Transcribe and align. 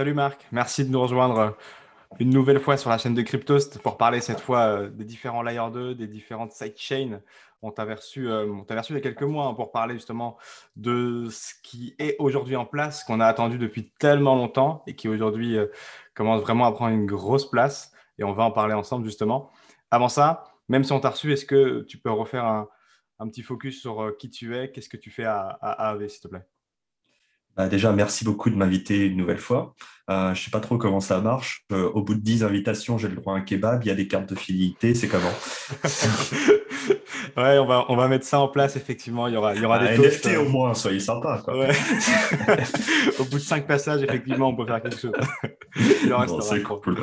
Salut 0.00 0.14
Marc, 0.14 0.46
merci 0.50 0.86
de 0.86 0.90
nous 0.90 1.02
rejoindre 1.02 1.58
une 2.20 2.30
nouvelle 2.30 2.58
fois 2.58 2.78
sur 2.78 2.88
la 2.88 2.96
chaîne 2.96 3.12
de 3.12 3.20
Cryptost 3.20 3.82
pour 3.82 3.98
parler 3.98 4.22
cette 4.22 4.40
fois 4.40 4.60
euh, 4.60 4.88
des 4.88 5.04
différents 5.04 5.42
Layer 5.42 5.70
2, 5.70 5.94
des 5.94 6.06
différentes 6.06 6.52
sidechains. 6.52 7.20
On 7.60 7.70
t'a 7.70 7.84
reçu, 7.84 8.26
euh, 8.26 8.46
reçu 8.70 8.94
il 8.94 8.96
y 8.96 8.98
a 8.98 9.02
quelques 9.02 9.24
mois 9.24 9.44
hein, 9.44 9.52
pour 9.52 9.72
parler 9.72 9.92
justement 9.92 10.38
de 10.74 11.28
ce 11.30 11.52
qui 11.62 11.96
est 11.98 12.16
aujourd'hui 12.18 12.56
en 12.56 12.64
place, 12.64 13.04
qu'on 13.04 13.20
a 13.20 13.26
attendu 13.26 13.58
depuis 13.58 13.90
tellement 13.98 14.36
longtemps 14.36 14.82
et 14.86 14.96
qui 14.96 15.06
aujourd'hui 15.06 15.58
euh, 15.58 15.66
commence 16.14 16.40
vraiment 16.40 16.64
à 16.64 16.72
prendre 16.72 16.94
une 16.94 17.04
grosse 17.04 17.50
place. 17.50 17.92
Et 18.16 18.24
on 18.24 18.32
va 18.32 18.44
en 18.44 18.52
parler 18.52 18.72
ensemble 18.72 19.04
justement. 19.04 19.50
Avant 19.90 20.08
ça, 20.08 20.44
même 20.70 20.82
si 20.82 20.92
on 20.92 21.00
t'a 21.00 21.10
reçu, 21.10 21.30
est-ce 21.30 21.44
que 21.44 21.82
tu 21.82 21.98
peux 21.98 22.10
refaire 22.10 22.46
un, 22.46 22.68
petit 23.28 23.42
focus 23.42 23.82
sur 23.82 24.16
qui 24.18 24.30
tu 24.30 24.56
es, 24.56 24.72
qu'est-ce 24.72 24.88
que 24.88 24.96
tu 24.96 25.10
fais 25.10 25.26
à, 25.26 25.58
AAV, 25.60 26.08
s'il 26.08 26.22
te 26.22 26.28
plaît? 26.28 26.46
Bah, 27.56 27.68
déjà, 27.68 27.92
merci 27.92 28.24
beaucoup 28.24 28.50
de 28.50 28.56
m'inviter 28.56 29.06
une 29.06 29.16
nouvelle 29.16 29.38
fois. 29.38 29.74
Euh, 30.10 30.34
je 30.34 30.40
ne 30.40 30.44
sais 30.44 30.50
pas 30.50 30.58
trop 30.60 30.76
comment 30.76 30.98
ça 31.00 31.20
marche. 31.20 31.64
Euh, 31.72 31.88
au 31.90 32.02
bout 32.02 32.14
de 32.14 32.20
10 32.20 32.42
invitations, 32.42 32.98
j'ai 32.98 33.08
le 33.08 33.14
droit 33.14 33.34
à 33.34 33.36
un 33.36 33.42
kebab. 33.42 33.82
Il 33.84 33.88
y 33.88 33.90
a 33.92 33.94
des 33.94 34.08
cartes 34.08 34.28
de 34.28 34.34
fidélité. 34.34 34.94
C'est 34.94 35.06
comment 35.06 35.30
Ouais, 37.36 37.58
on 37.58 37.66
va, 37.66 37.84
on 37.88 37.96
va 37.96 38.08
mettre 38.08 38.24
ça 38.24 38.40
en 38.40 38.48
place, 38.48 38.74
effectivement. 38.74 39.28
Il 39.28 39.34
y 39.34 39.36
aura, 39.36 39.54
il 39.54 39.62
y 39.62 39.64
aura 39.64 39.78
des 39.78 39.96
NFT 39.96 40.26
euh. 40.28 40.40
au 40.40 40.48
moins, 40.48 40.74
soyez 40.74 40.98
sympa. 40.98 41.40
au 43.18 43.24
bout 43.24 43.36
de 43.36 43.42
5 43.42 43.68
passages, 43.68 44.02
effectivement, 44.02 44.48
on 44.48 44.56
peut 44.56 44.66
faire 44.66 44.82
quelque 44.82 44.98
chose. 44.98 45.12
c'est 46.42 46.62
cool. 46.62 46.98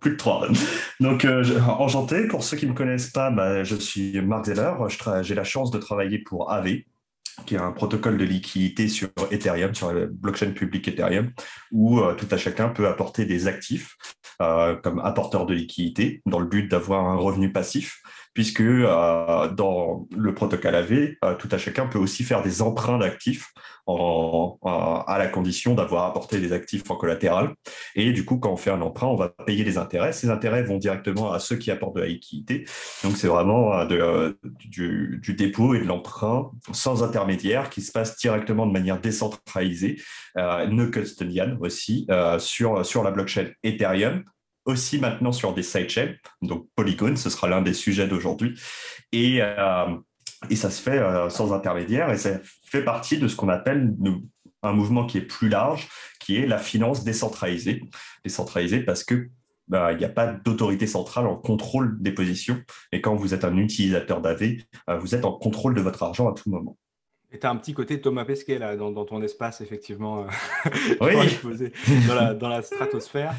Plus 0.00 0.10
de 0.10 0.16
3. 0.16 0.48
Donc, 0.98 1.24
enchanté. 1.78 2.26
Pour 2.26 2.42
ceux 2.42 2.56
qui 2.56 2.66
ne 2.66 2.72
me 2.72 2.76
connaissent 2.76 3.10
pas, 3.10 3.30
bah, 3.30 3.62
je 3.62 3.76
suis 3.76 4.20
Marc 4.22 4.46
Zeller. 4.46 4.72
J'ai 5.22 5.36
la 5.36 5.44
chance 5.44 5.70
de 5.70 5.78
travailler 5.78 6.18
pour 6.18 6.50
AV, 6.50 6.78
qui 7.46 7.54
est 7.54 7.58
un 7.58 7.72
protocole 7.72 8.16
de 8.18 8.24
liquidité 8.24 8.88
sur 8.88 9.10
Ethereum, 9.30 9.74
sur 9.74 9.92
la 9.92 10.06
blockchain 10.06 10.52
publique 10.52 10.88
Ethereum, 10.88 11.32
où 11.72 12.00
euh, 12.00 12.14
tout 12.14 12.28
à 12.30 12.36
chacun 12.36 12.68
peut 12.68 12.88
apporter 12.88 13.26
des 13.26 13.46
actifs 13.46 13.96
euh, 14.40 14.76
comme 14.76 15.00
apporteur 15.00 15.46
de 15.46 15.54
liquidité 15.54 16.22
dans 16.26 16.40
le 16.40 16.46
but 16.46 16.70
d'avoir 16.70 17.06
un 17.06 17.16
revenu 17.16 17.52
passif 17.52 18.02
puisque 18.34 18.60
euh, 18.60 19.48
dans 19.48 20.06
le 20.14 20.34
protocole 20.34 20.74
AV, 20.74 21.14
euh, 21.24 21.34
tout 21.36 21.48
à 21.52 21.56
chacun 21.56 21.86
peut 21.86 21.98
aussi 21.98 22.24
faire 22.24 22.42
des 22.42 22.62
emprunts 22.62 22.98
d'actifs 22.98 23.52
à 23.86 25.16
la 25.18 25.26
condition 25.26 25.74
d'avoir 25.74 26.06
apporté 26.06 26.40
des 26.40 26.54
actifs 26.54 26.90
en 26.90 26.96
collatéral. 26.96 27.54
Et 27.94 28.12
du 28.12 28.24
coup, 28.24 28.38
quand 28.38 28.50
on 28.50 28.56
fait 28.56 28.70
un 28.70 28.80
emprunt, 28.80 29.08
on 29.08 29.14
va 29.14 29.28
payer 29.28 29.62
les 29.62 29.76
intérêts. 29.76 30.14
Ces 30.14 30.30
intérêts 30.30 30.62
vont 30.62 30.78
directement 30.78 31.32
à 31.32 31.38
ceux 31.38 31.56
qui 31.56 31.70
apportent 31.70 31.96
de 31.96 32.00
la 32.00 32.06
liquidité. 32.06 32.64
Donc, 33.02 33.18
c'est 33.18 33.26
vraiment 33.26 33.74
euh, 33.74 34.32
du, 34.64 35.20
dépôt 35.36 35.74
et 35.74 35.80
de 35.80 35.84
l'emprunt 35.84 36.50
sans 36.72 37.02
intermédiaire 37.02 37.68
qui 37.68 37.82
se 37.82 37.92
passe 37.92 38.16
directement 38.16 38.66
de 38.66 38.72
manière 38.72 38.98
décentralisée, 38.98 40.00
no 40.34 40.88
custodian 40.88 41.58
aussi, 41.60 42.06
sur, 42.38 42.86
sur 42.86 43.04
la 43.04 43.10
blockchain 43.10 43.48
Ethereum 43.62 44.24
aussi 44.64 44.98
maintenant 44.98 45.32
sur 45.32 45.54
des 45.54 45.62
sidechains. 45.62 46.14
Donc 46.42 46.68
Polygon, 46.74 47.16
ce 47.16 47.30
sera 47.30 47.48
l'un 47.48 47.62
des 47.62 47.74
sujets 47.74 48.08
d'aujourd'hui. 48.08 48.58
Et, 49.12 49.38
euh, 49.40 49.96
et 50.50 50.56
ça 50.56 50.70
se 50.70 50.82
fait 50.82 50.98
euh, 50.98 51.30
sans 51.30 51.52
intermédiaire 51.52 52.10
et 52.10 52.16
ça 52.16 52.38
fait 52.66 52.84
partie 52.84 53.18
de 53.18 53.28
ce 53.28 53.36
qu'on 53.36 53.48
appelle 53.48 53.94
un 54.62 54.72
mouvement 54.72 55.06
qui 55.06 55.18
est 55.18 55.22
plus 55.22 55.48
large, 55.48 55.88
qui 56.20 56.36
est 56.36 56.46
la 56.46 56.58
finance 56.58 57.04
décentralisée. 57.04 57.82
Décentralisée 58.24 58.80
parce 58.80 59.04
que 59.04 59.28
bah, 59.68 59.92
il 59.92 59.98
n'y 59.98 60.04
a 60.04 60.10
pas 60.10 60.26
d'autorité 60.26 60.86
centrale 60.86 61.26
en 61.26 61.36
contrôle 61.36 61.96
des 62.00 62.12
positions. 62.12 62.60
Et 62.92 63.00
quand 63.00 63.14
vous 63.14 63.32
êtes 63.32 63.44
un 63.44 63.56
utilisateur 63.56 64.20
d'AV, 64.20 64.58
euh, 64.90 64.98
vous 64.98 65.14
êtes 65.14 65.24
en 65.24 65.32
contrôle 65.32 65.74
de 65.74 65.80
votre 65.80 66.02
argent 66.02 66.30
à 66.30 66.34
tout 66.34 66.50
moment. 66.50 66.76
Et 67.32 67.38
tu 67.38 67.46
as 67.46 67.50
un 67.50 67.56
petit 67.56 67.74
côté 67.74 68.00
Thomas 68.00 68.24
Pesquet 68.24 68.58
là, 68.58 68.76
dans, 68.76 68.92
dans 68.92 69.04
ton 69.04 69.20
espace, 69.20 69.60
effectivement, 69.60 70.26
oui. 71.00 71.14
dans, 72.06 72.14
la, 72.14 72.34
dans 72.34 72.48
la 72.48 72.62
stratosphère 72.62 73.34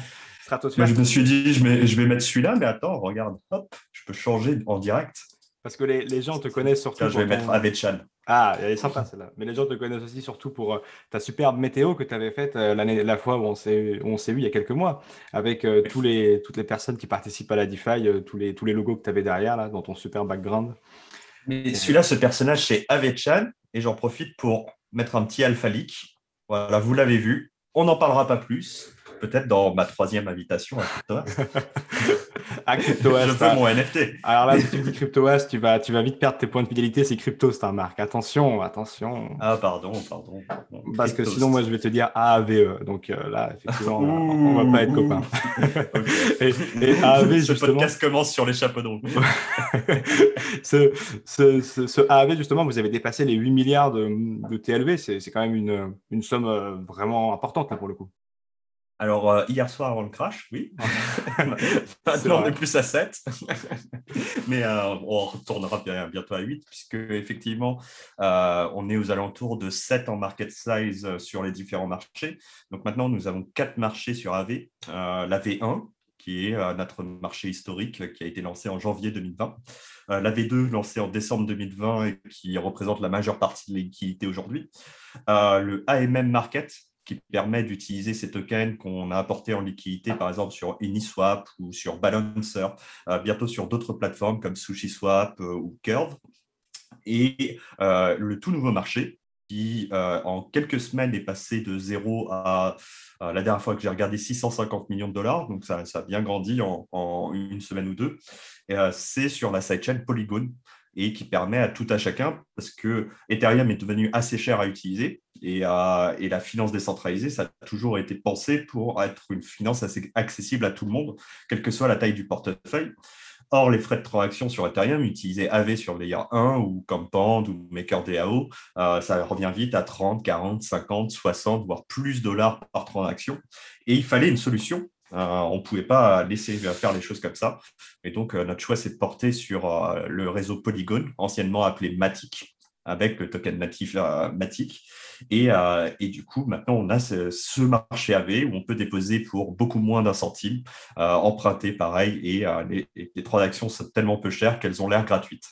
je 0.50 0.94
me 0.94 1.04
suis 1.04 1.24
dit, 1.24 1.52
je 1.52 1.64
vais, 1.64 1.86
je 1.86 1.96
vais 1.96 2.06
mettre 2.06 2.22
celui-là, 2.22 2.56
mais 2.56 2.66
attends, 2.66 3.00
regarde, 3.00 3.38
hop, 3.50 3.74
je 3.92 4.04
peux 4.06 4.12
changer 4.12 4.58
en 4.66 4.78
direct. 4.78 5.16
Parce 5.62 5.76
que 5.76 5.84
les, 5.84 6.04
les 6.04 6.22
gens 6.22 6.38
te 6.38 6.48
connaissent 6.48 6.82
surtout. 6.82 7.08
je 7.08 7.18
vais 7.18 7.26
mettre 7.26 7.50
Avechan. 7.50 7.98
Ah, 8.28 8.56
elle 8.60 8.72
est 8.72 8.76
sympa 8.76 9.04
celle-là. 9.04 9.32
Mais 9.36 9.44
les 9.44 9.54
gens 9.54 9.66
te 9.66 9.74
connaissent 9.74 10.02
aussi 10.02 10.22
surtout 10.22 10.50
pour 10.50 10.74
euh, 10.74 10.78
ta 11.10 11.20
superbe 11.20 11.58
météo 11.58 11.94
que 11.94 12.02
tu 12.02 12.12
avais 12.14 12.32
faite 12.32 12.56
euh, 12.56 12.74
l'année, 12.74 13.02
la 13.04 13.16
fois 13.16 13.36
où 13.36 13.44
on 13.44 13.54
s'est, 13.54 14.00
on 14.04 14.16
s'est 14.16 14.32
vu 14.32 14.40
il 14.40 14.44
y 14.44 14.46
a 14.46 14.50
quelques 14.50 14.72
mois, 14.72 15.02
avec 15.32 15.64
euh, 15.64 15.82
tous 15.82 16.00
les, 16.00 16.42
toutes 16.44 16.56
les 16.56 16.64
personnes 16.64 16.96
qui 16.96 17.06
participent 17.06 17.50
à 17.52 17.56
la 17.56 17.66
DeFi, 17.66 18.24
tous, 18.24 18.36
les, 18.36 18.54
tous 18.54 18.64
les 18.64 18.72
logos 18.72 18.96
que 18.96 19.02
tu 19.02 19.10
avais 19.10 19.22
derrière, 19.22 19.56
là, 19.56 19.68
dans 19.68 19.82
ton 19.82 19.94
super 19.94 20.24
background. 20.24 20.74
Mais 21.46 21.74
celui-là, 21.74 22.02
ce 22.02 22.16
personnage, 22.16 22.64
c'est 22.64 22.84
Avechan, 22.88 23.46
et 23.74 23.80
j'en 23.80 23.94
profite 23.94 24.36
pour 24.36 24.70
mettre 24.92 25.14
un 25.14 25.24
petit 25.24 25.44
alpha 25.44 25.68
leak. 25.68 26.16
Voilà, 26.48 26.80
vous 26.80 26.94
l'avez 26.94 27.18
vu. 27.18 27.52
On 27.74 27.84
n'en 27.84 27.96
parlera 27.96 28.26
pas 28.26 28.36
plus 28.36 28.95
peut-être 29.20 29.48
dans 29.48 29.74
ma 29.74 29.84
troisième 29.84 30.28
invitation 30.28 30.78
à 30.78 30.82
CryptoAs. 30.82 31.24
à 32.66 32.76
CryptoAs. 32.76 33.26
Je 33.26 33.32
veux 33.32 33.54
mon 33.54 33.66
NFT. 33.66 33.98
Alors 34.22 34.46
là, 34.46 34.60
si 34.60 34.68
tu 34.68 34.78
dis 34.78 34.92
CryptoAs, 34.92 35.46
tu 35.48 35.58
vas, 35.58 35.78
tu 35.78 35.92
vas 35.92 36.02
vite 36.02 36.18
perdre 36.18 36.38
tes 36.38 36.46
points 36.46 36.62
de 36.62 36.68
fidélité. 36.68 37.04
C'est 37.04 37.16
Crypto, 37.16 37.52
c'est 37.52 37.64
un 37.64 37.72
marque. 37.72 38.00
Attention, 38.00 38.62
attention. 38.62 39.30
Ah, 39.40 39.56
pardon, 39.60 39.92
pardon. 40.08 40.42
Parce 40.96 41.12
que 41.12 41.24
sinon, 41.24 41.48
moi, 41.48 41.62
je 41.62 41.70
vais 41.70 41.78
te 41.78 41.88
dire 41.88 42.10
AAVE. 42.14 42.84
Donc 42.84 43.10
euh, 43.10 43.28
là, 43.28 43.52
effectivement, 43.56 43.98
on 43.98 44.64
ne 44.64 44.64
va 44.64 44.72
pas 44.72 44.82
être 44.84 44.94
copains. 44.94 45.22
et, 46.40 46.52
et 46.82 47.02
AAV, 47.02 47.34
justement. 47.34 47.56
Ce 47.58 47.66
podcast 47.66 48.00
commence 48.00 48.32
sur 48.32 48.46
les 48.46 48.52
chapeaux 48.54 48.82
d'eau. 48.82 49.00
ce, 50.62 50.92
ce, 51.24 51.60
ce, 51.60 52.00
AAV, 52.08 52.36
justement, 52.36 52.64
vous 52.64 52.78
avez 52.78 52.88
dépassé 52.88 53.24
les 53.24 53.34
8 53.34 53.50
milliards 53.50 53.92
de, 53.92 54.08
de 54.48 54.56
TLV. 54.56 54.96
C'est 54.96 55.30
quand 55.30 55.40
même 55.40 55.54
une, 55.54 55.94
une 56.10 56.22
somme 56.22 56.46
euh, 56.46 56.76
vraiment 56.86 57.32
importante 57.32 57.70
là, 57.70 57.76
pour 57.76 57.88
le 57.88 57.94
coup. 57.94 58.10
Alors, 58.98 59.30
euh, 59.30 59.44
hier 59.48 59.68
soir 59.68 59.90
avant 59.90 60.02
le 60.02 60.08
crash, 60.08 60.48
oui. 60.52 60.72
Maintenant, 62.06 62.42
on 62.42 62.46
est 62.46 62.52
plus 62.52 62.74
à 62.76 62.82
7. 62.82 63.22
Mais 64.48 64.62
euh, 64.62 64.94
on 65.06 65.26
retournera 65.26 65.84
bientôt 66.10 66.34
à 66.34 66.40
8, 66.40 66.64
puisque 66.66 66.94
effectivement, 66.94 67.80
euh, 68.20 68.70
on 68.74 68.88
est 68.88 68.96
aux 68.96 69.10
alentours 69.10 69.58
de 69.58 69.68
7 69.68 70.08
en 70.08 70.16
market 70.16 70.50
size 70.50 71.18
sur 71.18 71.42
les 71.42 71.52
différents 71.52 71.86
marchés. 71.86 72.38
Donc 72.70 72.84
maintenant, 72.84 73.10
nous 73.10 73.28
avons 73.28 73.42
4 73.42 73.76
marchés 73.76 74.14
sur 74.14 74.34
AV. 74.34 74.68
la 74.88 75.38
V1, 75.40 75.88
qui 76.16 76.48
est 76.48 76.74
notre 76.74 77.02
marché 77.02 77.50
historique, 77.50 78.14
qui 78.14 78.24
a 78.24 78.26
été 78.26 78.40
lancé 78.40 78.70
en 78.70 78.78
janvier 78.78 79.10
2020. 79.10 79.56
la 80.08 80.32
V2, 80.32 80.70
lancée 80.70 81.00
en 81.00 81.08
décembre 81.08 81.46
2020 81.46 82.06
et 82.06 82.20
qui 82.30 82.56
représente 82.56 83.00
la 83.00 83.10
majeure 83.10 83.38
partie 83.38 83.72
de 83.72 83.76
liquidité 83.76 84.26
aujourd'hui. 84.26 84.70
le 85.28 85.84
AMM 85.86 86.30
Market, 86.30 86.72
qui 87.06 87.20
permet 87.32 87.62
d'utiliser 87.62 88.12
ces 88.12 88.30
tokens 88.30 88.76
qu'on 88.76 89.10
a 89.10 89.16
apportés 89.16 89.54
en 89.54 89.62
liquidité, 89.62 90.12
par 90.12 90.28
exemple 90.28 90.52
sur 90.52 90.76
Uniswap 90.80 91.48
ou 91.58 91.72
sur 91.72 91.98
Balancer, 91.98 92.66
euh, 93.08 93.18
bientôt 93.20 93.46
sur 93.46 93.68
d'autres 93.68 93.94
plateformes 93.94 94.40
comme 94.40 94.56
SushiSwap 94.56 95.40
euh, 95.40 95.54
ou 95.54 95.78
Curve. 95.82 96.16
Et 97.06 97.58
euh, 97.80 98.16
le 98.18 98.40
tout 98.40 98.50
nouveau 98.50 98.72
marché 98.72 99.20
qui, 99.48 99.88
en 99.92 100.42
quelques 100.42 100.80
semaines, 100.80 101.14
est 101.14 101.20
passé 101.20 101.60
de 101.60 101.78
zéro 101.78 102.28
à, 102.32 102.76
la 103.20 103.42
dernière 103.44 103.62
fois 103.62 103.76
que 103.76 103.80
j'ai 103.80 103.88
regardé, 103.88 104.18
650 104.18 104.90
millions 104.90 105.06
de 105.06 105.12
dollars. 105.12 105.46
Donc, 105.46 105.64
ça, 105.64 105.84
ça 105.84 106.00
a 106.00 106.02
bien 106.02 106.20
grandi 106.20 106.60
en, 106.60 106.88
en, 106.90 107.32
une 107.32 107.60
semaine 107.60 107.86
ou 107.86 107.94
deux. 107.94 108.18
C'est 108.90 109.28
sur 109.28 109.52
la 109.52 109.60
sidechain 109.60 110.00
Polygon 110.04 110.48
et 110.96 111.12
qui 111.12 111.24
permet 111.24 111.58
à 111.58 111.68
tout 111.68 111.86
à 111.90 111.98
chacun, 111.98 112.42
parce 112.56 112.70
que 112.70 113.08
Ethereum 113.28 113.70
est 113.70 113.76
devenu 113.76 114.10
assez 114.12 114.38
cher 114.38 114.60
à 114.60 114.66
utiliser 114.66 115.22
et, 115.42 115.60
la 115.60 116.40
finance 116.40 116.72
décentralisée, 116.72 117.30
ça 117.30 117.42
a 117.42 117.66
toujours 117.66 117.98
été 117.98 118.14
pensé 118.14 118.58
pour 118.58 119.02
être 119.02 119.24
une 119.30 119.42
finance 119.42 119.82
assez 119.82 120.10
accessible 120.14 120.64
à 120.64 120.70
tout 120.70 120.86
le 120.86 120.92
monde, 120.92 121.16
quelle 121.48 121.62
que 121.62 121.70
soit 121.70 121.88
la 121.88 121.96
taille 121.96 122.14
du 122.14 122.26
portefeuille. 122.26 122.92
Or, 123.52 123.70
les 123.70 123.78
frais 123.78 123.98
de 123.98 124.02
transaction 124.02 124.48
sur 124.48 124.66
Ethereum, 124.66 125.04
utiliser 125.04 125.48
AV 125.48 125.76
sur 125.76 125.96
Layer 125.96 126.18
1 126.32 126.56
ou 126.56 126.84
Compound 126.88 127.48
ou 127.48 127.68
MakerDAO, 127.70 128.48
euh, 128.76 129.00
ça 129.00 129.24
revient 129.24 129.52
vite 129.54 129.76
à 129.76 129.84
30, 129.84 130.24
40, 130.24 130.64
50, 130.64 131.12
60, 131.12 131.64
voire 131.64 131.84
plus 131.86 132.22
de 132.22 132.24
dollars 132.24 132.58
par 132.72 132.84
transaction. 132.84 133.38
Et 133.86 133.94
il 133.94 134.02
fallait 134.02 134.28
une 134.28 134.36
solution 134.36 134.88
on 135.12 135.56
ne 135.56 135.62
pouvait 135.62 135.82
pas 135.82 136.24
laisser 136.24 136.56
faire 136.56 136.92
les 136.92 137.00
choses 137.00 137.20
comme 137.20 137.34
ça. 137.34 137.58
Et 138.04 138.10
donc, 138.10 138.34
euh, 138.34 138.44
notre 138.44 138.60
choix 138.60 138.76
s'est 138.76 138.90
de 138.90 138.98
porter 138.98 139.32
sur 139.32 139.66
euh, 139.66 140.06
le 140.08 140.30
réseau 140.30 140.60
Polygon, 140.60 141.06
anciennement 141.18 141.64
appelé 141.64 141.96
Matic, 141.96 142.56
avec 142.84 143.18
le 143.18 143.30
token 143.30 143.58
natif 143.58 143.96
Matic. 144.34 144.82
Et, 145.30 145.48
du 146.08 146.24
coup, 146.24 146.44
maintenant, 146.46 146.74
on 146.74 146.90
a 146.90 146.98
ce, 146.98 147.60
marché 147.60 148.14
AV 148.14 148.44
où 148.44 148.54
on 148.54 148.62
peut 148.62 148.74
déposer 148.74 149.20
pour 149.20 149.52
beaucoup 149.52 149.80
moins 149.80 150.02
d'un 150.02 150.12
centime, 150.12 150.62
emprunter 150.96 151.72
pareil, 151.72 152.20
et 152.22 152.46
les 152.94 153.22
transactions 153.24 153.68
sont 153.68 153.88
tellement 153.90 154.18
peu 154.18 154.30
chères 154.30 154.60
qu'elles 154.60 154.82
ont 154.82 154.88
l'air 154.88 155.04
gratuites. 155.04 155.48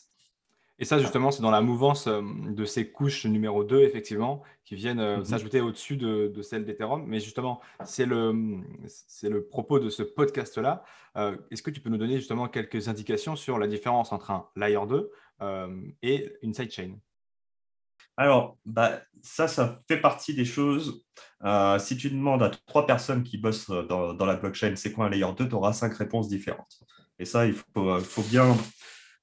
Et 0.78 0.84
ça, 0.84 0.98
justement, 0.98 1.30
c'est 1.30 1.42
dans 1.42 1.52
la 1.52 1.60
mouvance 1.60 2.08
euh, 2.08 2.20
de 2.48 2.64
ces 2.64 2.90
couches 2.90 3.26
numéro 3.26 3.62
2, 3.62 3.82
effectivement, 3.82 4.42
qui 4.64 4.74
viennent 4.74 4.98
euh, 4.98 5.18
mhm. 5.18 5.24
s'ajouter 5.24 5.60
au-dessus 5.60 5.96
de, 5.96 6.26
de 6.26 6.42
celles 6.42 6.64
d'Ethereum. 6.64 7.04
Mais 7.06 7.20
justement, 7.20 7.60
c'est 7.84 8.06
le, 8.06 8.60
le 9.22 9.46
propos 9.46 9.78
de 9.78 9.88
ce 9.88 10.02
podcast-là. 10.02 10.84
Euh, 11.16 11.36
est-ce 11.52 11.62
que 11.62 11.70
tu 11.70 11.80
peux 11.80 11.90
nous 11.90 11.98
donner 11.98 12.16
justement 12.16 12.48
quelques 12.48 12.88
indications 12.88 13.36
sur 13.36 13.58
la 13.58 13.68
différence 13.68 14.12
entre 14.12 14.32
un 14.32 14.48
Layer 14.56 14.80
2 14.88 15.10
et 16.02 16.32
une 16.42 16.54
sidechain? 16.54 16.96
Alors, 18.16 18.56
bah, 18.64 19.00
ça, 19.22 19.46
ça 19.46 19.76
fait 19.86 20.00
partie 20.00 20.34
des 20.34 20.44
choses. 20.44 21.04
Si 21.78 21.96
tu 21.96 22.10
demandes 22.10 22.42
à 22.42 22.50
trois 22.66 22.86
personnes 22.86 23.22
qui 23.22 23.38
bossent 23.38 23.70
dans, 23.70 24.26
la 24.26 24.36
blockchain, 24.36 24.74
c'est 24.76 24.92
quoi 24.92 25.06
un 25.06 25.10
layer 25.10 25.26
2, 25.36 25.48
tu 25.48 25.54
auras 25.54 25.72
cinq 25.72 25.94
réponses 25.94 26.28
différentes. 26.28 26.80
Et 27.18 27.24
ça, 27.24 27.46
il 27.46 27.54
faut, 27.54 28.00
faut 28.00 28.22
bien 28.22 28.56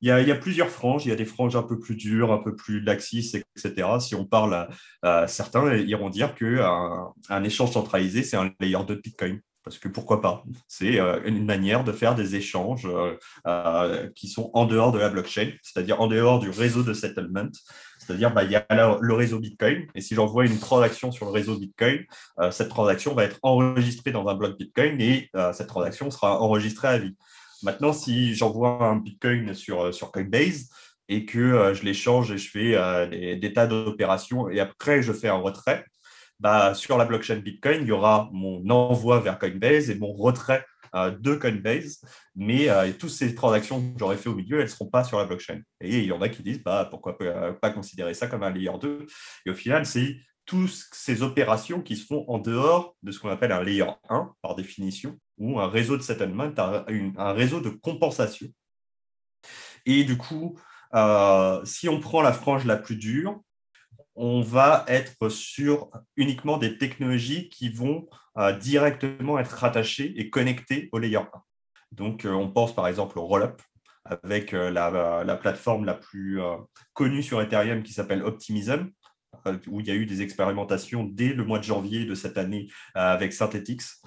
il 0.02 0.08
y, 0.08 0.12
a, 0.12 0.36
plusieurs 0.36 0.70
franges. 0.70 1.06
Il 1.06 1.10
y 1.10 1.12
a 1.12 1.16
des 1.16 1.26
franges 1.26 1.56
un 1.56 1.64
peu 1.64 1.80
plus 1.80 1.96
dures, 1.96 2.32
un 2.32 2.40
peu 2.40 2.56
plus 2.56 2.82
laxistes, 2.82 3.36
etc. 3.36 3.88
Si 4.00 4.16
on 4.16 4.26
parle 4.26 4.68
à, 5.04 5.28
certains, 5.28 5.76
ils 5.76 5.90
iront 5.90 6.10
dire 6.10 6.34
qu'un 6.36 7.12
un 7.30 7.44
échange 7.44 7.72
centralisé, 7.72 8.24
c'est 8.24 8.38
un 8.38 8.52
layer 8.60 8.84
de 8.88 8.96
Bitcoin. 8.96 9.42
Parce 9.64 9.78
que 9.78 9.88
pourquoi 9.88 10.22
pas? 10.22 10.44
C'est 10.68 11.00
euh, 11.00 11.22
une 11.26 11.46
manière 11.46 11.84
de 11.84 11.92
faire 11.92 12.16
des 12.16 12.36
échanges 12.36 12.88
euh, 12.88 13.16
euh, 13.46 14.10
qui 14.16 14.28
sont 14.28 14.50
en 14.54 14.66
dehors 14.66 14.92
de 14.92 14.98
la 14.98 15.10
blockchain, 15.10 15.52
c'est-à-dire 15.62 16.02
en 16.02 16.08
dehors 16.08 16.40
du 16.40 16.50
réseau 16.50 16.82
de 16.82 16.94
settlement. 16.94 17.50
C'est-à-dire, 18.00 18.34
bah, 18.34 18.44
il 18.44 18.52
y 18.52 18.56
a 18.56 18.66
le 19.00 19.14
réseau 19.14 19.40
Bitcoin, 19.40 19.86
et 19.94 20.02
si 20.02 20.16
j'envoie 20.16 20.46
une 20.46 20.58
transaction 20.58 21.12
sur 21.12 21.28
le 21.28 21.32
réseau 21.32 21.60
Bitcoin, 21.60 22.04
cette 22.50 22.70
transaction 22.70 23.14
va 23.14 23.26
être 23.26 23.38
enregistrée 23.44 24.12
dans 24.12 24.28
un 24.28 24.34
bloc 24.34 24.58
Bitcoin 24.58 25.00
et 25.00 25.30
cette 25.54 25.68
transaction 25.68 26.10
sera 26.10 26.42
enregistrée 26.42 26.88
à 26.88 26.98
vie. 26.98 27.16
Maintenant, 27.64 27.94
si 27.94 28.36
j'envoie 28.36 28.84
un 28.84 28.98
Bitcoin 28.98 29.54
sur, 29.54 29.82
euh, 29.82 29.92
sur 29.92 30.12
Coinbase 30.12 30.70
et 31.10 31.26
que 31.26 31.40
euh, 31.40 31.74
je 31.74 31.84
l'échange 31.84 32.32
et 32.32 32.38
je 32.38 32.50
fais 32.50 32.76
euh, 32.76 33.36
des, 33.36 33.54
tas 33.54 33.68
d'opérations 33.68 34.50
et 34.50 34.60
après 34.60 35.02
je 35.02 35.14
fais 35.14 35.28
un 35.28 35.36
retrait, 35.36 35.86
bah, 36.40 36.74
sur 36.74 36.98
la 36.98 37.06
blockchain 37.06 37.38
Bitcoin, 37.38 37.82
il 37.82 37.88
y 37.88 37.92
aura 37.92 38.30
mon 38.34 38.68
envoi 38.70 39.20
vers 39.20 39.38
Coinbase 39.38 39.90
et 39.90 39.96
mon 39.96 40.12
retrait 40.12 40.66
de 40.94 41.36
Coinbase, 41.36 42.02
mais 42.36 42.68
toutes 43.00 43.12
ces 43.12 43.34
transactions 43.34 43.80
que 43.80 43.98
j'aurais 43.98 44.18
fait 44.18 44.28
au 44.28 44.36
milieu, 44.36 44.58
elles 44.58 44.66
ne 44.66 44.70
seront 44.70 44.90
pas 44.90 45.06
sur 45.06 45.20
la 45.20 45.24
blockchain. 45.24 45.62
Et 45.80 46.00
il 46.00 46.06
y 46.06 46.12
en 46.12 46.22
a 46.22 46.28
qui 46.28 46.44
disent, 46.44 46.62
bah, 46.64 46.86
pourquoi 46.90 47.18
pas 47.62 47.70
considérer 47.70 48.14
ça 48.14 48.28
comme 48.28 48.44
un 48.44 48.50
layer 48.50 48.74
2 48.82 49.06
Et 49.46 49.52
au 49.52 49.54
final, 49.54 49.86
c'est 49.86 50.18
toutes 50.46 50.86
ces 50.92 51.22
opérations 51.22 51.82
qui 51.82 51.96
se 51.96 52.06
font 52.06 52.26
en 52.28 52.40
dehors 52.40 52.98
de 53.04 53.12
ce 53.12 53.20
qu'on 53.20 53.30
appelle 53.30 53.54
un 53.54 53.64
layer 53.64 53.86
1 54.10 54.34
par 54.42 54.56
définition, 54.56 55.18
ou 55.42 55.60
un 55.60 55.68
réseau 55.68 55.98
de 55.98 56.04
settlement, 56.04 56.52
un, 56.56 57.34
réseau 57.34 57.62
de 57.62 57.70
compensation. 57.70 58.48
Et 59.88 60.04
du 60.04 60.16
coup, 60.16 60.60
euh, 60.94 61.66
si 61.66 61.90
on 61.90 62.00
prend 62.00 62.22
la 62.22 62.32
frange 62.32 62.64
la 62.66 62.78
plus 62.78 62.96
dure, 62.96 63.42
on 64.16 64.42
va 64.42 64.86
être 64.88 65.30
sur 65.30 65.90
uniquement 66.16 66.58
des 66.60 66.78
technologies 66.78 67.50
qui 67.50 67.70
vont 67.70 68.08
euh, 68.38 68.56
directement 68.56 69.40
être 69.40 69.56
rattachées 69.56 70.14
et 70.16 70.30
connectées 70.30 70.90
au 70.92 71.00
layer 71.00 71.18
1. 71.18 71.30
Donc, 71.92 72.26
euh, 72.26 72.32
on 72.32 72.52
pense 72.52 72.76
par 72.76 72.88
exemple 72.88 73.18
au 73.18 73.26
Rollup, 73.26 73.64
avec 74.06 74.52
la, 74.52 75.24
la, 75.24 75.36
plateforme 75.36 75.86
la 75.86 75.94
plus 75.94 76.40
connue 76.94 77.22
sur 77.22 77.40
Ethereum 77.40 77.84
qui 77.84 77.94
s'appelle 77.94 78.24
Optimism, 78.24 78.90
où 79.68 79.80
il 79.80 79.88
y 79.88 79.92
a 79.92 79.96
eu 79.96 80.08
des 80.08 80.24
expérimentations 80.24 81.04
dès 81.04 81.34
le 81.34 81.46
mois 81.46 81.60
de 81.60 81.64
janvier 81.64 82.06
de 82.06 82.16
cette 82.16 82.38
année 82.38 82.68
avec 82.96 83.32
Synthetix. 83.32 84.02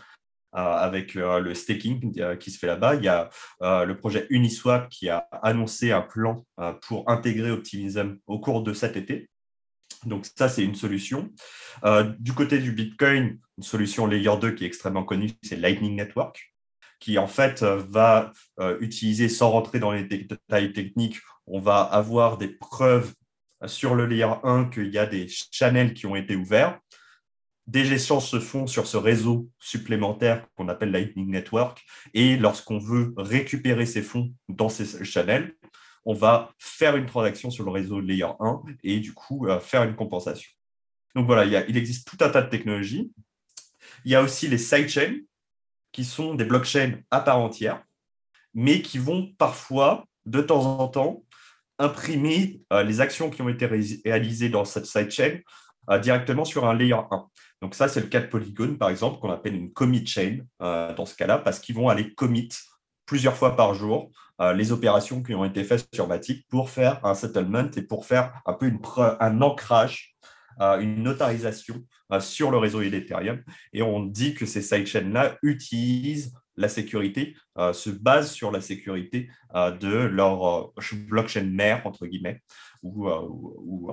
Euh, 0.56 0.60
avec 0.60 1.16
euh, 1.16 1.40
le 1.40 1.52
staking 1.52 2.20
euh, 2.20 2.36
qui 2.36 2.52
se 2.52 2.60
fait 2.60 2.68
là-bas. 2.68 2.94
Il 2.94 3.02
y 3.02 3.08
a 3.08 3.28
le 3.60 3.96
projet 3.96 4.28
Uniswap 4.30 4.88
qui 4.88 5.08
a 5.08 5.26
annoncé 5.42 5.90
un 5.90 6.00
plan 6.00 6.46
pour 6.82 7.10
intégrer 7.10 7.50
Optimism 7.50 8.18
au 8.28 8.38
cours 8.38 8.62
de 8.62 8.72
cet 8.72 8.96
été. 8.96 9.28
Donc 10.06 10.26
ça, 10.36 10.48
c'est 10.48 10.62
une 10.62 10.74
solution. 10.74 11.30
du 12.18 12.32
côté 12.34 12.58
du 12.58 12.72
Bitcoin, 12.72 13.38
une 13.58 13.64
solution 13.64 14.06
layer 14.06 14.36
2 14.40 14.52
qui 14.52 14.64
est 14.64 14.66
extrêmement 14.66 15.02
connue, 15.02 15.30
c'est 15.42 15.56
Lightning 15.56 15.96
Network, 15.96 16.54
qui 17.00 17.18
en 17.18 17.26
fait 17.26 17.62
va 17.62 18.32
utiliser, 18.80 19.28
sans 19.28 19.50
rentrer 19.50 19.80
dans 19.80 19.92
les 19.92 20.04
détails 20.04 20.72
techniques, 20.72 21.18
on 21.46 21.58
va 21.58 21.80
avoir 21.80 22.38
des 22.38 22.48
preuves 22.48 23.12
sur 23.66 23.94
le 23.94 24.06
layer 24.06 24.34
1 24.44 24.66
qu'il 24.66 24.92
y 24.92 24.98
a 24.98 25.06
des 25.06 25.26
channels 25.28 25.94
qui 25.94 26.06
ont 26.06 26.16
été 26.16 26.36
ouverts 26.36 26.78
des 27.66 27.92
échanges 27.92 28.28
se 28.28 28.40
font 28.40 28.66
sur 28.66 28.86
ce 28.86 28.96
réseau 28.96 29.48
supplémentaire 29.58 30.46
qu'on 30.54 30.68
appelle 30.68 30.90
Lightning 30.90 31.30
Network. 31.30 31.84
Et 32.12 32.36
lorsqu'on 32.36 32.78
veut 32.78 33.14
récupérer 33.16 33.86
ces 33.86 34.02
fonds 34.02 34.32
dans 34.48 34.68
ces 34.68 35.04
channels, 35.04 35.54
on 36.04 36.14
va 36.14 36.52
faire 36.58 36.96
une 36.96 37.06
transaction 37.06 37.50
sur 37.50 37.64
le 37.64 37.70
réseau 37.70 38.00
Layer 38.00 38.28
1 38.38 38.62
et 38.82 39.00
du 39.00 39.14
coup 39.14 39.46
euh, 39.46 39.58
faire 39.60 39.84
une 39.84 39.96
compensation. 39.96 40.50
Donc 41.14 41.26
voilà, 41.26 41.44
il, 41.44 41.76
existe 41.76 42.06
tout 42.06 42.22
un 42.22 42.28
tas 42.28 42.42
de 42.42 42.50
technologies. 42.50 43.12
Il 44.04 44.10
y 44.10 44.14
a 44.14 44.22
aussi 44.22 44.48
les 44.48 44.58
sidechains 44.58 45.16
qui 45.92 46.04
sont 46.04 46.34
des 46.34 46.44
blockchains 46.44 46.98
à 47.10 47.20
part 47.20 47.38
entière, 47.38 47.82
mais 48.52 48.82
qui 48.82 48.98
vont 48.98 49.32
parfois, 49.38 50.04
de 50.26 50.42
temps 50.42 50.80
en 50.80 50.88
temps, 50.88 51.24
imprimer 51.78 52.60
euh, 52.72 52.82
les 52.82 53.00
actions 53.00 53.30
qui 53.30 53.42
ont 53.42 53.48
été 53.48 53.66
réalisées 53.66 54.48
dans 54.48 54.64
cette 54.64 54.86
sidechain 54.86 55.38
euh, 55.90 55.98
directement 55.98 56.44
sur 56.44 56.66
un 56.66 56.74
layer 56.74 56.94
1. 56.94 57.28
Donc 57.64 57.74
ça, 57.74 57.88
c'est 57.88 58.02
le 58.02 58.08
cas 58.08 58.20
de 58.20 58.26
Polygon, 58.26 58.76
par 58.76 58.90
exemple, 58.90 59.20
qu'on 59.20 59.30
appelle 59.30 59.54
une 59.54 59.72
commit 59.72 60.06
chain 60.06 60.40
euh, 60.60 60.94
dans 60.94 61.06
ce 61.06 61.14
cas-là, 61.14 61.38
parce 61.38 61.58
qu'ils 61.60 61.74
vont 61.74 61.88
aller 61.88 62.12
commit 62.12 62.50
plusieurs 63.06 63.34
fois 63.38 63.56
par 63.56 63.72
jour 63.72 64.10
euh, 64.42 64.52
les 64.52 64.70
opérations 64.70 65.22
qui 65.22 65.34
ont 65.34 65.46
été 65.46 65.64
faites 65.64 65.88
sur 65.94 66.06
Matic 66.06 66.46
pour 66.50 66.68
faire 66.68 67.02
un 67.06 67.14
settlement 67.14 67.70
et 67.74 67.80
pour 67.80 68.04
faire 68.04 68.34
un 68.44 68.52
peu 68.52 68.70
un 69.18 69.40
ancrage, 69.40 70.14
euh, 70.60 70.78
une 70.78 71.02
notarisation 71.02 71.82
sur 72.20 72.50
le 72.50 72.58
réseau 72.58 72.82
Ethereum. 72.82 73.42
Et 73.72 73.80
on 73.80 74.04
dit 74.04 74.34
que 74.34 74.44
ces 74.44 74.60
sidechains-là 74.60 75.38
utilisent 75.42 76.34
la 76.58 76.68
sécurité, 76.68 77.34
se 77.72 77.88
basent 77.90 78.30
sur 78.30 78.52
la 78.52 78.60
sécurité 78.60 79.28
de 79.54 79.88
leur 79.88 80.72
blockchain 81.08 81.50
mère, 81.50 81.84
entre 81.84 82.06
guillemets, 82.06 82.42
ou, 82.84 83.90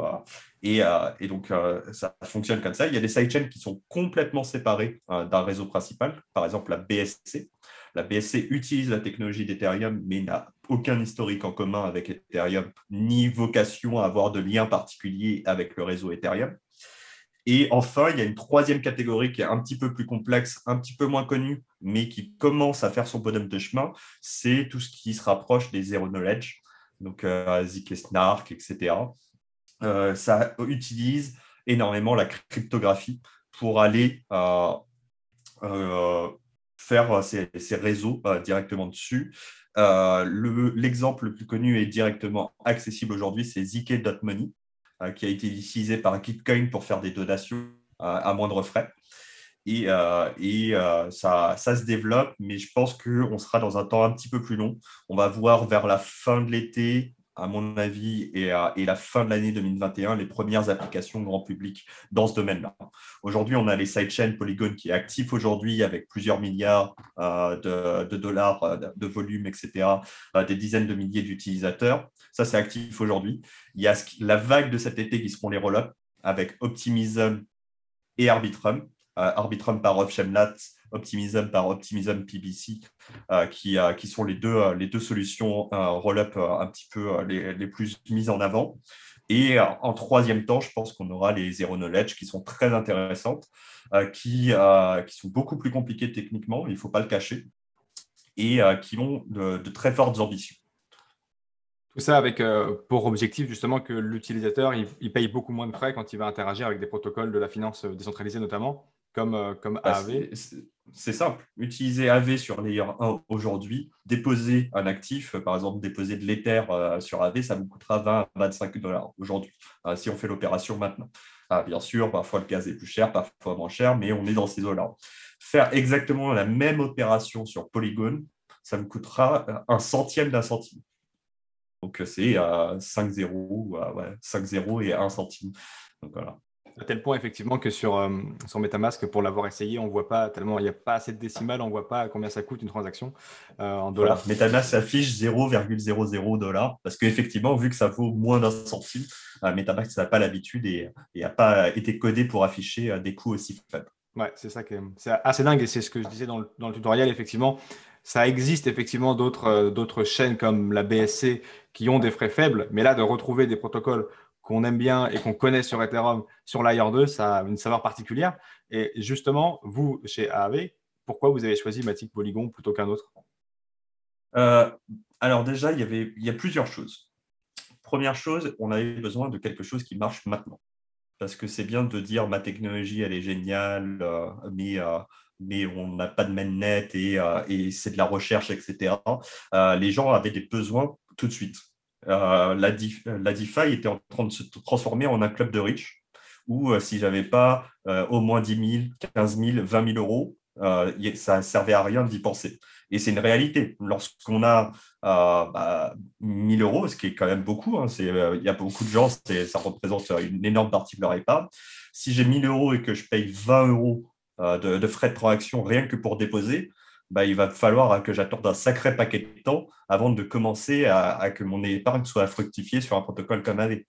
et, 0.62 0.82
et, 1.20 1.28
donc 1.28 1.48
ça 1.94 2.16
fonctionne 2.24 2.62
comme 2.62 2.74
ça. 2.74 2.88
Il 2.88 2.94
y 2.94 2.98
a 2.98 3.02
des 3.02 3.08
sidechains 3.08 3.48
qui 3.48 3.60
sont 3.60 3.82
complètement 3.88 4.44
séparés 4.44 5.02
d'un 5.10 5.44
réseau 5.44 5.66
principal, 5.66 6.22
par 6.34 6.46
exemple 6.46 6.72
la 6.72 6.78
BSC. 6.78 7.50
La 7.96 8.04
BSC 8.04 8.48
utilise 8.50 8.90
la 8.90 9.00
technologie 9.00 9.46
d'Ethereum, 9.46 10.02
mais 10.06 10.22
n'a 10.22 10.54
aucun 10.70 11.02
historique 11.02 11.44
en 11.44 11.52
commun 11.52 11.84
avec 11.84 12.10
Ethereum, 12.10 12.72
ni 12.90 13.28
vocation 13.28 14.00
à 14.00 14.06
avoir 14.06 14.32
de 14.32 14.40
lien 14.40 14.66
particulier 14.66 15.42
avec 15.46 15.76
le 15.76 15.84
réseau 15.84 16.12
Ethereum. 16.12 16.56
Et 17.46 17.68
enfin, 17.72 18.10
il 18.12 18.20
y 18.20 18.22
a 18.22 18.26
une 18.26 18.36
troisième 18.36 18.82
catégorie 18.82 19.32
qui 19.32 19.42
est 19.42 19.46
un 19.46 19.60
petit 19.60 19.78
peu 19.78 19.94
plus 19.94 20.06
complexe, 20.06 20.62
un 20.68 20.78
petit 20.78 20.96
peu 20.96 21.08
moins 21.08 21.26
connue, 21.26 21.64
mais 21.82 22.08
qui 22.08 22.36
commence 22.38 22.84
à 22.84 22.92
faire 22.92 23.08
son 23.08 23.20
bonhomme 23.20 23.48
de 23.48 23.58
chemin, 23.58 23.92
c'est 24.22 24.68
tout 24.70 24.80
ce 24.80 24.90
qui 24.90 25.14
se 25.14 25.24
rapproche 25.24 25.72
des 25.72 25.82
zero 25.82 26.08
knowledge, 26.08 26.62
donc 27.02 27.24
euh, 27.24 27.66
Zik 27.66 27.92
et 27.92 27.96
Snark, 27.96 28.52
etc. 28.52 28.96
Euh, 29.84 30.16
ça 30.16 30.56
utilise 30.60 31.38
énormément 31.68 32.16
la 32.16 32.26
cryptographie 32.26 33.20
pour 33.58 33.82
aller 33.82 34.24
euh, 34.32 34.78
faire 36.78 37.24
ces, 37.24 37.50
réseaux 37.76 38.22
directement 38.44 38.88
dessus. 38.88 39.36
L'exemple 39.76 41.26
le, 41.26 41.36
plus 41.36 41.46
connu 41.46 41.80
et 41.80 41.86
directement 41.86 42.54
accessible 42.66 43.14
aujourd'hui, 43.14 43.46
c'est 43.46 43.64
zk.money, 43.64 44.52
qui 45.16 45.26
a 45.26 45.30
été 45.30 45.48
utilisé 45.48 45.98
par 45.98 46.24
Gitcoin 46.24 46.70
pour 46.70 46.84
faire 46.84 47.02
des 47.02 47.12
donations 47.12 47.68
à 48.00 48.34
moindre 48.34 48.64
frais. 48.64 48.92
Et, 49.66 49.88
et 50.40 50.74
ça, 51.10 51.56
ça, 51.58 51.76
se 51.76 51.86
développe, 51.86 52.34
mais 52.40 52.58
je 52.58 52.70
pense 52.74 52.94
qu'on 52.96 53.38
sera 53.38 53.60
dans 53.60 53.78
un 53.78 53.86
temps 53.86 54.04
un 54.04 54.12
petit 54.12 54.30
peu 54.30 54.42
plus 54.42 54.56
long. 54.56 54.78
On 55.10 55.16
va 55.16 55.28
voir 55.28 55.68
vers 55.68 55.86
la 55.86 55.98
fin 55.98 56.42
de 56.42 56.52
l'été, 56.52 57.14
à 57.36 57.48
mon 57.48 57.78
avis, 57.78 58.32
et, 58.34 58.52
et 58.76 58.86
la 58.86 58.96
fin 58.96 59.24
de 59.24 59.30
l'année 59.30 59.52
2021, 59.52 60.16
les 60.16 60.26
premières 60.26 60.70
applications 60.70 61.22
grand 61.22 61.42
public 61.42 61.86
dans 62.12 62.28
ce 62.28 62.36
domaine-là. 62.36 62.76
Aujourd'hui, 63.24 63.56
on 63.56 63.68
a 63.68 63.76
les 63.76 63.86
sidechains 63.86 64.34
Polygon 64.38 64.74
qui 64.76 64.90
est 64.90 64.94
actif 64.94 65.34
aujourd'hui 65.34 65.84
avec 65.84 66.08
plusieurs 66.08 66.40
milliards 66.40 66.96
euh, 67.20 68.06
de, 68.06 68.18
dollars 68.18 68.64
euh, 68.64 68.78
de 68.96 69.08
volume, 69.08 69.46
etc., 69.46 69.88
euh, 70.36 70.44
des 70.44 70.56
dizaines 70.56 70.88
de 70.88 70.96
milliers 70.96 71.22
d'utilisateurs. 71.22 72.10
Ça, 72.32 72.46
c'est 72.46 72.58
actif 72.58 73.00
aujourd'hui. 73.00 73.42
Il 73.76 73.82
y 73.82 73.88
a 73.88 73.96
la 74.20 74.38
vague 74.38 74.72
de 74.72 74.78
cet 74.78 75.00
été 75.00 75.22
qui 75.22 75.30
seront 75.30 75.50
les 75.50 75.58
roll-ups 75.58 75.92
avec 76.24 76.56
Optimism 76.62 77.44
et 78.18 78.30
Arbitrum. 78.30 78.88
Arbitrum 79.16 79.82
par 79.82 79.98
Ofshemlat 79.98 80.56
Optimism 80.92 81.50
par 81.52 81.68
Optimism 81.68 82.26
PBC, 82.26 82.80
euh, 83.32 83.48
qui, 83.48 83.78
euh, 83.78 83.94
qui, 83.94 84.08
sont 84.08 84.24
les 84.24 84.36
deux, 84.36 84.56
euh, 84.56 84.76
les 84.76 84.88
deux 84.88 85.00
solutions 85.00 85.70
roll-up 85.72 86.38
un 86.38 86.68
petit 86.68 86.88
peu 86.92 87.24
les, 87.24 87.54
les, 87.54 87.68
plus 87.68 87.98
mises 88.10 88.30
en 88.30 88.40
avant. 88.40 88.78
Et 89.30 89.58
en 89.60 89.94
troisième 89.94 90.46
temps, 90.46 90.60
je 90.60 90.70
pense 90.74 90.92
qu'on 90.92 91.10
aura 91.10 91.32
les 91.32 91.50
Zero 91.54 91.78
Knowledge 91.78 92.16
qui 92.18 92.26
sont 92.26 92.42
très 92.42 92.74
intéressantes, 92.74 93.48
qui, 94.12 94.52
qui 95.08 95.16
sont 95.16 95.28
beaucoup 95.30 95.58
plus 95.58 95.72
compliquées 95.72 96.12
techniquement, 96.12 96.68
il 96.68 96.74
ne 96.74 96.78
faut 96.78 96.90
pas 96.90 97.00
le 97.00 97.06
cacher, 97.06 97.48
et 98.36 98.60
qui 98.82 98.98
ont 98.98 99.24
de, 99.28 99.58
très 99.70 99.94
fortes 99.94 100.20
ambitions. 100.20 100.58
Tout 101.94 102.02
ça 102.02 102.18
avec 102.18 102.44
pour 102.90 103.06
objectif 103.06 103.48
justement 103.48 103.80
que 103.80 103.94
l'utilisateur 103.94 104.74
il, 104.74 105.14
paye 105.14 105.30
beaucoup 105.30 105.54
moins 105.54 105.68
de 105.68 105.72
frais 105.72 105.94
quand 105.94 106.12
il 106.12 106.18
va 106.18 106.26
interagir 106.26 106.68
avec 106.68 106.82
des 106.82 106.88
protocoles 106.88 107.32
de 107.32 107.40
la 107.40 107.48
finance 107.48 107.86
décentralisée 107.86 108.40
notamment, 108.40 108.86
comme, 109.14 109.56
comme 109.62 109.80
bah, 109.84 109.98
AAV 109.98 110.30
c'est 110.94 111.14
simple. 111.14 111.46
Utiliser 111.58 112.10
AV 112.10 112.38
sur 112.38 112.62
Layer 112.62 112.86
1 113.00 113.24
aujourd'hui, 113.30 113.92
déposer 114.06 114.70
un 114.74 114.88
actif, 114.88 115.38
par 115.38 115.56
exemple 115.56 115.80
déposer 115.80 116.18
de 116.18 116.26
l'Ether 116.26 116.64
sur 117.00 117.22
AV, 117.24 117.42
ça 117.42 117.56
vous 117.56 117.66
coûtera 117.66 118.00
20 118.00 118.20
à 118.20 118.30
25 118.36 118.78
dollars 118.80 119.12
aujourd'hui, 119.18 119.54
si 119.96 120.10
on 120.10 120.18
fait 120.18 120.28
l'opération 120.28 120.78
maintenant. 120.78 121.10
Ah, 121.50 121.64
bien 121.64 121.80
sûr, 121.80 122.12
parfois 122.12 122.40
le 122.40 122.46
gaz 122.46 122.68
est 122.68 122.76
plus 122.76 122.88
cher, 122.88 123.12
parfois 123.12 123.56
moins 123.56 123.70
cher, 123.70 123.98
mais 123.98 124.12
on 124.12 124.26
est 124.26 124.34
dans 124.34 124.48
ces 124.48 124.64
eaux-là. 124.64 124.92
Faire 125.40 125.74
exactement 125.74 126.34
la 126.34 126.46
même 126.46 126.80
opération 126.80 127.46
sur 127.46 127.70
Polygon, 127.70 128.24
ça 128.64 128.78
vous 128.78 128.88
coûtera 128.88 129.46
un 129.68 129.80
centième 129.80 130.30
d'un 130.30 130.42
centime. 130.42 130.82
Donc 131.82 132.02
c'est 132.06 132.36
5 132.80 133.10
0, 133.10 133.80
5 134.22 134.44
0 134.46 134.82
et 134.82 134.94
1 134.94 135.10
centime. 135.10 135.52
Donc 136.02 136.14
voilà. 136.14 136.38
À 136.80 136.86
tel 136.86 137.02
point, 137.02 137.16
effectivement, 137.16 137.58
que 137.58 137.70
sur, 137.70 137.98
euh, 137.98 138.10
Metamask, 138.56 139.06
pour 139.08 139.22
l'avoir 139.22 139.48
essayé, 139.48 139.80
on 139.80 139.86
ne 139.86 139.90
voit 139.90 140.08
pas 140.08 140.30
tellement, 140.30 140.60
il 140.60 140.64
n'y 140.64 140.70
a 140.70 140.74
pas 140.74 140.94
assez 140.94 141.12
de 141.12 141.18
décimales, 141.18 141.62
on 141.62 141.68
ne 141.68 141.72
voit 141.72 141.88
pas 141.88 142.10
combien 142.10 142.30
ça 142.30 142.42
coûte 142.42 142.62
une 142.62 142.68
transaction 142.68 143.14
euh, 143.60 143.78
en 143.78 143.92
dollars. 143.92 144.22
Metamask 144.28 144.74
affiche 144.74 145.14
0,00 145.14 146.40
dollars 146.40 146.78
parce 146.84 146.98
qu'effectivement, 146.98 147.56
vu 147.56 147.70
que 147.70 147.76
ça 147.76 147.88
vaut 147.88 148.12
moins 148.12 148.40
d'un 148.40 148.52
centime, 148.52 149.04
euh, 149.44 149.54
Metamask 149.54 149.96
n'a 149.98 150.06
pas 150.06 150.20
l'habitude 150.20 150.66
et 150.66 150.90
n'a 151.16 151.30
pas 151.30 151.70
été 151.70 151.98
codé 152.00 152.26
pour 152.26 152.44
afficher 152.44 153.00
des 153.00 153.16
coûts 153.16 153.34
aussi 153.34 153.62
faibles. 153.70 153.90
Ouais, 154.16 154.32
c'est 154.36 154.50
ça 154.50 154.64
qui 154.64 154.74
est, 154.74 154.82
c'est 154.98 155.12
assez 155.24 155.44
dingue 155.44 155.62
et 155.62 155.68
c'est 155.68 155.82
ce 155.82 155.90
que 155.90 156.04
je 156.04 156.08
disais 156.08 156.26
dans 156.26 156.40
le, 156.40 156.50
dans 156.60 156.68
le 156.68 156.74
tutoriel, 156.74 157.10
effectivement. 157.10 157.60
Ça 158.04 158.28
existe 158.28 158.66
effectivement 158.68 159.14
d'autres, 159.14 159.70
d'autres 159.70 160.04
chaînes 160.04 160.36
comme 160.36 160.74
la 160.74 160.84
BSC 160.84 161.44
qui 161.72 161.88
ont 161.88 162.00
des 162.00 162.12
frais 162.12 162.30
faibles, 162.30 162.68
mais 162.72 162.84
là, 162.84 162.96
de 162.96 163.02
retrouver 163.02 163.46
des 163.46 163.56
protocoles 163.56 164.08
qu'on 164.52 164.66
aime 164.66 164.78
bien 164.78 165.08
et 165.08 165.18
qu'on 165.18 165.34
connaît 165.34 165.64
sur 165.64 165.82
Ethereum, 165.82 166.26
sur 166.44 166.62
Layer 166.62 166.92
2, 166.92 167.08
ça 167.08 167.38
a 167.38 167.44
une 167.44 167.56
saveur 167.56 167.82
particulière. 167.82 168.38
Et 168.70 168.92
justement, 168.98 169.62
vous, 169.64 170.02
chez 170.06 170.30
AAV, 170.30 170.72
pourquoi 171.06 171.30
vous 171.30 171.46
avez 171.46 171.56
choisi 171.56 171.84
Matic 171.84 172.12
Polygon 172.12 172.50
plutôt 172.50 172.74
qu'un 172.74 172.90
autre? 172.90 173.14
Euh, 174.36 174.70
Alors 175.22 175.46
déjà, 175.46 175.72
il 175.72 175.80
y, 175.80 175.84
avait, 175.84 176.14
il 176.18 176.26
y 176.26 176.30
a 176.30 176.34
plusieurs 176.34 176.68
choses. 176.68 177.10
Première 177.82 178.16
chose, 178.16 178.56
on 178.60 178.72
avait 178.72 179.00
besoin 179.00 179.30
de 179.30 179.38
quelque 179.38 179.64
chose 179.64 179.84
qui 179.84 179.96
marche 179.96 180.26
maintenant. 180.26 180.60
Parce 181.18 181.38
que 181.38 181.48
c'est 181.48 181.64
bien 181.64 181.86
de 181.86 182.00
dire 182.02 182.28
ma 182.28 182.42
technologie, 182.42 183.02
elle 183.04 183.14
est 183.14 183.22
géniale, 183.22 184.00
euh, 184.02 184.32
mais, 184.52 184.80
euh, 184.80 185.00
mais 185.40 185.66
on 185.66 185.96
n'a 185.96 186.08
pas 186.08 186.26
de 186.26 186.34
mainnet 186.34 186.90
et, 186.94 187.20
et 187.48 187.72
c'est 187.72 187.92
de 187.92 187.98
la 187.98 188.06
recherche, 188.06 188.52
etc. 188.52 188.98
les 189.80 189.92
gens 189.92 190.12
avaient 190.12 190.32
des 190.32 190.48
besoins 190.52 190.98
tout 191.16 191.28
de 191.28 191.32
suite. 191.32 191.71
Euh, 192.08 192.56
la, 192.56 192.70
la, 193.06 193.34
DeFi 193.34 193.74
était 193.74 193.88
en 193.88 194.00
train 194.10 194.26
de 194.26 194.32
se 194.32 194.44
transformer 194.66 195.06
en 195.06 195.22
un 195.22 195.30
club 195.30 195.52
de 195.52 195.60
riches 195.60 196.02
où 196.48 196.72
euh, 196.72 196.80
si 196.80 196.98
je 196.98 197.06
n'avais 197.06 197.24
pas 197.24 197.68
euh, 197.88 198.08
au 198.08 198.22
moins 198.22 198.42
10 198.42 198.72
000, 198.72 198.84
15 199.14 199.38
000, 199.38 199.66
20 199.66 199.94
000 199.94 199.98
euros, 199.98 200.36
ça 201.16 201.38
ne 201.38 201.42
servait 201.42 201.74
à 201.74 201.84
rien 201.84 202.04
d'y 202.04 202.20
penser. 202.20 202.60
Et 202.90 203.00
c'est 203.00 203.12
une 203.12 203.20
réalité. 203.20 203.78
Lorsqu'on 203.80 204.44
a 204.44 204.74
bah, 205.02 205.96
1000 206.20 206.62
euros, 206.62 206.88
ce 206.88 206.96
qui 206.96 207.08
est 207.08 207.16
quand 207.16 207.26
même 207.26 207.44
beaucoup, 207.44 207.78
hein, 207.80 207.86
il 207.98 208.42
y 208.44 208.50
a 208.50 208.54
beaucoup 208.54 208.84
de 208.84 208.90
gens, 208.90 209.08
ça 209.10 209.60
représente 209.60 210.10
une 210.10 210.44
énorme 210.44 210.70
partie 210.70 210.98
de 210.98 211.02
leur 211.02 211.14
épargne. 211.14 211.48
Si 211.94 212.12
j'ai 212.12 212.26
1000 212.26 212.46
euros 212.46 212.74
et 212.74 212.82
que 212.82 212.94
je 212.94 213.08
paye 213.08 213.32
20 213.32 213.68
euros 213.68 214.04
de, 214.40 214.78
de, 214.78 214.88
frais 214.88 215.10
de 215.10 215.16
transaction 215.16 215.64
rien 215.64 215.88
que 215.88 215.96
pour 215.96 216.18
déposer, 216.18 216.70
bah, 217.12 217.26
il 217.26 217.36
va 217.36 217.50
falloir 217.50 218.02
que 218.02 218.14
j'attende 218.14 218.48
un 218.48 218.54
sacré 218.54 218.96
paquet 218.96 219.20
de 219.20 219.42
temps 219.44 219.68
avant 219.90 220.10
de 220.10 220.24
commencer 220.24 220.86
à, 220.86 221.30
que 221.32 221.44
mon 221.44 221.64
épargne 221.64 222.06
soit 222.06 222.26
fructifiée 222.26 222.80
sur 222.80 222.96
un 222.96 223.02
protocole 223.02 223.44
comme 223.44 223.60
AV. 223.60 223.82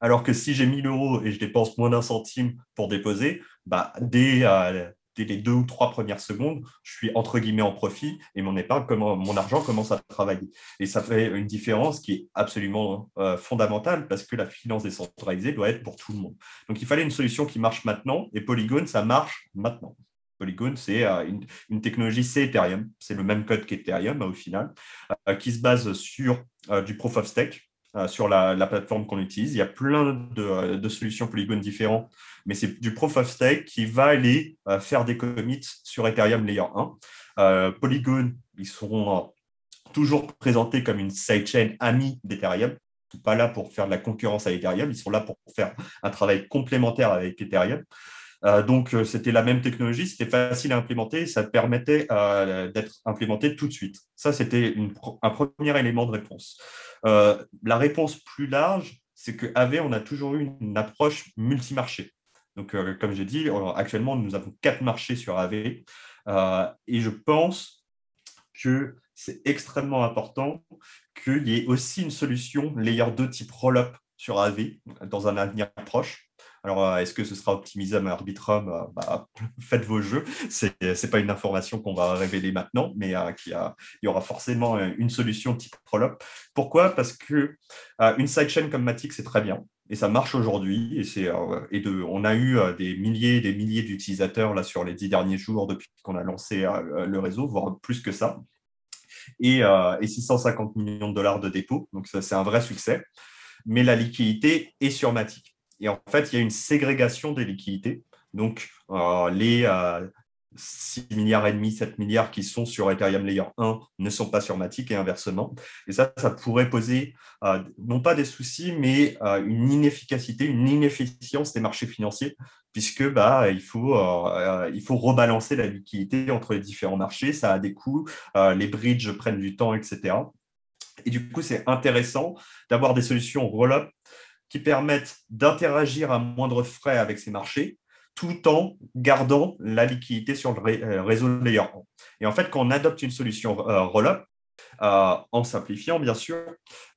Alors 0.00 0.22
que 0.22 0.32
si 0.32 0.54
j'ai 0.54 0.66
1000 0.66 0.86
euros 0.86 1.22
et 1.22 1.30
je 1.30 1.38
dépense 1.38 1.76
moins 1.78 1.90
d'un 1.90 2.02
centime 2.02 2.54
pour 2.74 2.88
déposer, 2.88 3.42
bah, 3.66 3.92
dès, 4.00 4.40
euh, 4.44 4.90
dès, 5.16 5.24
les 5.24 5.36
deux 5.36 5.52
ou 5.52 5.64
trois 5.64 5.90
premières 5.90 6.18
secondes, 6.18 6.64
je 6.82 6.96
suis 6.96 7.10
entre 7.14 7.38
guillemets 7.38 7.62
en 7.62 7.72
profit 7.72 8.18
et 8.34 8.40
mon 8.40 8.56
épargne, 8.56 8.86
mon 8.96 9.36
argent 9.36 9.60
commence 9.60 9.92
à 9.92 10.00
travailler. 10.08 10.50
Et 10.80 10.86
ça 10.86 11.02
fait 11.02 11.26
une 11.28 11.46
différence 11.46 12.00
qui 12.00 12.12
est 12.14 12.28
absolument 12.32 13.10
euh, 13.18 13.36
fondamentale 13.36 14.08
parce 14.08 14.24
que 14.24 14.34
la 14.34 14.46
finance 14.46 14.82
décentralisée 14.82 15.52
doit 15.52 15.68
être 15.68 15.82
pour 15.82 15.96
tout 15.96 16.12
le 16.12 16.18
monde. 16.18 16.34
Donc 16.68 16.80
il 16.80 16.86
fallait 16.86 17.02
une 17.02 17.10
solution 17.10 17.44
qui 17.44 17.58
marche 17.58 17.84
maintenant 17.84 18.28
et 18.32 18.40
Polygon, 18.40 18.86
ça 18.86 19.04
marche 19.04 19.50
maintenant. 19.54 19.94
Polygon, 20.42 20.74
c'est 20.74 21.04
euh, 21.04 21.24
une, 21.70 21.80
technologie, 21.80 22.24
c'est 22.24 22.46
Ethereum, 22.46 22.90
c'est 22.98 23.14
le 23.14 23.22
même 23.22 23.44
code 23.44 23.64
qu'Ethereum 23.64 24.22
au 24.22 24.32
final, 24.32 24.74
euh, 25.28 25.36
qui 25.36 25.52
se 25.52 25.60
base 25.60 25.92
sur 25.92 26.42
euh, 26.68 26.82
du 26.82 26.96
proof 26.96 27.16
of 27.16 27.28
stake, 27.28 27.62
sur 28.08 28.26
la, 28.26 28.66
plateforme 28.66 29.06
qu'on 29.06 29.20
utilise. 29.20 29.54
Il 29.54 29.58
y 29.58 29.60
a 29.60 29.66
plein 29.66 30.14
de, 30.34 30.88
solutions 30.88 31.28
Polygon 31.28 31.58
différentes, 31.58 32.10
mais 32.46 32.54
c'est 32.54 32.80
du 32.80 32.94
proof 32.94 33.18
of 33.18 33.28
stake 33.28 33.66
qui 33.66 33.84
va 33.84 34.06
aller 34.06 34.56
faire 34.80 35.04
des 35.04 35.18
commits 35.18 35.60
sur 35.84 36.08
Ethereum 36.08 36.46
Layer 36.46 36.64
1. 37.36 37.72
Polygon, 37.82 38.32
ils 38.56 38.66
seront 38.66 39.34
toujours 39.92 40.26
présentés 40.38 40.82
comme 40.82 41.00
une 41.00 41.10
sidechain 41.10 41.74
amie 41.80 42.18
d'Ethereum 42.24 42.76
pas 43.18 43.34
là 43.34 43.48
pour 43.48 43.72
faire 43.72 43.86
de 43.86 43.90
la 43.90 43.98
concurrence 43.98 44.46
à 44.46 44.52
Ethereum, 44.52 44.90
ils 44.90 44.96
sont 44.96 45.10
là 45.10 45.20
pour 45.20 45.36
faire 45.54 45.74
un 46.02 46.08
travail 46.08 46.48
complémentaire 46.48 47.12
avec 47.12 47.40
Ethereum. 47.40 47.82
Euh, 48.44 48.62
donc, 48.62 48.94
euh, 48.94 49.04
c'était 49.04 49.32
la 49.32 49.42
même 49.42 49.60
technologie, 49.60 50.06
c'était 50.06 50.26
facile 50.30 50.72
à 50.72 50.76
implémenter, 50.76 51.26
ça 51.26 51.44
permettait 51.44 52.06
euh, 52.10 52.70
d'être 52.72 52.96
implémenté 53.04 53.54
tout 53.54 53.68
de 53.68 53.72
suite. 53.72 54.00
Ça, 54.16 54.32
c'était 54.32 54.74
un 55.22 55.30
premier 55.30 55.78
élément 55.78 56.06
de 56.06 56.12
réponse. 56.12 56.60
la 57.04 57.76
réponse 57.78 58.18
plus 58.20 58.46
large, 58.46 59.00
c'est 59.14 59.36
qu'AV, 59.36 59.80
on 59.82 59.92
a 59.92 60.00
toujours 60.00 60.34
eu 60.34 60.50
une 60.60 60.76
approche 60.76 61.30
multimarché. 61.36 62.12
Donc, 62.56 62.76
comme 62.98 63.14
j'ai 63.14 63.24
dit, 63.24 63.48
actuellement, 63.76 64.16
nous 64.16 64.34
avons 64.34 64.54
quatre 64.60 64.82
marchés 64.82 65.16
sur 65.16 65.38
AV. 65.38 65.54
et 65.54 67.00
je 67.00 67.10
pense 67.10 67.84
que 68.62 68.96
c'est 69.14 69.40
extrêmement 69.44 70.04
important 70.04 70.64
qu'il 71.22 71.48
y 71.48 71.58
ait 71.58 71.66
aussi 71.66 72.02
une 72.02 72.10
solution 72.10 72.74
layer 72.76 73.10
2 73.16 73.30
type 73.30 73.50
roll-up 73.52 73.96
sur 74.16 74.40
AV 74.40 74.72
dans 75.06 75.28
un 75.28 75.36
avenir 75.36 75.72
proche. 75.86 76.31
Alors, 76.64 76.86
euh, 76.86 76.98
est-ce 76.98 77.12
que 77.12 77.24
ce 77.24 77.34
sera 77.34 77.54
Optimism 77.54 78.06
Arbitrum 78.06 78.68
euh, 78.68 78.82
bah, 78.94 79.28
Faites 79.60 79.84
vos 79.84 80.00
jeux. 80.00 80.24
Ce 80.48 80.66
n'est 80.82 81.10
pas 81.10 81.18
une 81.18 81.30
information 81.30 81.80
qu'on 81.80 81.94
va 81.94 82.14
révéler 82.14 82.52
maintenant, 82.52 82.92
mais 82.96 83.16
euh, 83.16 83.32
il 83.46 83.56
y 84.04 84.08
aura 84.08 84.20
forcément 84.20 84.78
une 84.78 85.10
solution 85.10 85.56
type 85.56 85.74
roll-up. 85.86 86.22
Pourquoi? 86.54 86.90
Parce 86.90 87.12
que 87.14 87.56
une 88.18 88.26
sidechain 88.26 88.68
comme 88.68 88.84
Matic, 88.84 89.12
c'est 89.12 89.24
très 89.24 89.40
bien. 89.40 89.64
Et 89.90 89.96
ça 89.96 90.08
marche 90.08 90.34
aujourd'hui. 90.34 91.00
Et, 91.16 91.30
on 91.30 92.24
a 92.24 92.34
eu 92.34 92.58
des 92.78 92.96
milliers 92.96 93.36
et 93.36 93.40
des 93.40 93.54
milliers 93.54 93.82
d'utilisateurs 93.82 94.54
là 94.54 94.62
sur 94.62 94.84
les 94.84 94.94
dix 94.94 95.08
derniers 95.08 95.38
jours 95.38 95.66
depuis 95.66 95.88
qu'on 96.02 96.16
a 96.16 96.22
lancé 96.22 96.60
le 96.60 97.18
réseau, 97.18 97.46
voire 97.46 97.78
plus 97.80 98.00
que 98.00 98.12
ça. 98.12 98.40
Et, 99.40 99.58
et 99.58 100.06
650 100.06 100.76
millions 100.76 101.10
de 101.10 101.14
dollars 101.14 101.40
de 101.40 101.48
dépôt. 101.48 101.88
Donc, 101.92 102.06
c'est 102.06 102.34
un 102.34 102.42
vrai 102.42 102.60
succès. 102.60 103.04
Mais 103.66 103.82
la 103.82 103.96
liquidité 103.96 104.74
est 104.80 104.90
sur 104.90 105.12
Matic. 105.12 105.52
Et 105.82 105.88
en 105.88 106.00
fait, 106.08 106.32
il 106.32 106.36
y 106.36 106.38
a 106.38 106.42
une 106.42 106.50
ségrégation 106.50 107.32
des 107.32 107.44
liquidités. 107.44 108.04
Donc, 108.32 108.70
euh, 108.90 109.30
les 109.30 109.68
6 110.54 111.08
euh, 111.10 111.16
milliards 111.16 111.46
et 111.48 111.52
demi, 111.52 111.72
7 111.72 111.98
milliards 111.98 112.30
qui 112.30 112.44
sont 112.44 112.64
sur 112.64 112.90
Ethereum 112.90 113.26
Layer 113.26 113.42
1 113.58 113.80
ne 113.98 114.10
sont 114.10 114.30
pas 114.30 114.40
sur 114.40 114.56
Matic 114.56 114.92
et 114.92 114.94
inversement. 114.94 115.54
Et 115.88 115.92
ça, 115.92 116.12
ça 116.16 116.30
pourrait 116.30 116.70
poser 116.70 117.14
euh, 117.42 117.60
non 117.84 118.00
pas 118.00 118.14
des 118.14 118.24
soucis, 118.24 118.72
mais 118.78 119.18
une 119.20 119.72
inefficacité, 119.72 120.46
une 120.46 120.68
inefficience 120.68 121.52
des 121.52 121.60
marchés 121.60 121.88
financiers, 121.88 122.36
puisque 122.72 123.06
bah, 123.12 123.50
il, 123.50 123.60
faut, 123.60 123.98
il 124.72 124.80
faut 124.82 124.96
rebalancer 124.96 125.56
la 125.56 125.66
liquidité 125.66 126.30
entre 126.30 126.54
les 126.54 126.60
différents 126.60 126.96
marchés. 126.96 127.32
Ça 127.32 127.52
a 127.52 127.58
des 127.58 127.74
coûts, 127.74 128.08
les 128.36 128.68
bridges 128.68 129.12
prennent 129.12 129.40
du 129.40 129.56
temps, 129.56 129.74
etc. 129.74 130.14
Et 131.04 131.10
du 131.10 131.28
coup, 131.28 131.42
c'est 131.42 131.64
intéressant 131.66 132.34
d'avoir 132.70 132.94
des 132.94 133.02
solutions 133.02 133.48
roll-up 133.48 133.90
qui 134.52 134.60
permettent 134.60 135.16
d'interagir 135.30 136.12
à 136.12 136.18
moindre 136.18 136.62
frais 136.62 136.98
avec 136.98 137.18
ces 137.18 137.30
marchés, 137.30 137.78
tout 138.14 138.46
en 138.46 138.76
gardant 138.94 139.56
la 139.58 139.86
liquidité 139.86 140.34
sur 140.34 140.52
le 140.52 140.84
euh, 140.84 141.02
réseau 141.02 141.40
layer 141.40 141.60
1. 141.60 141.70
Et 142.20 142.26
en 142.26 142.32
fait, 142.32 142.50
quand 142.50 142.60
on 142.60 142.70
adopte 142.70 143.00
une 143.00 143.10
solution 143.10 143.66
euh, 143.66 143.80
roll-up, 143.84 144.26
euh, 144.82 145.14
en 145.32 145.42
simplifiant 145.42 145.98
bien 145.98 146.12
sûr, 146.12 146.44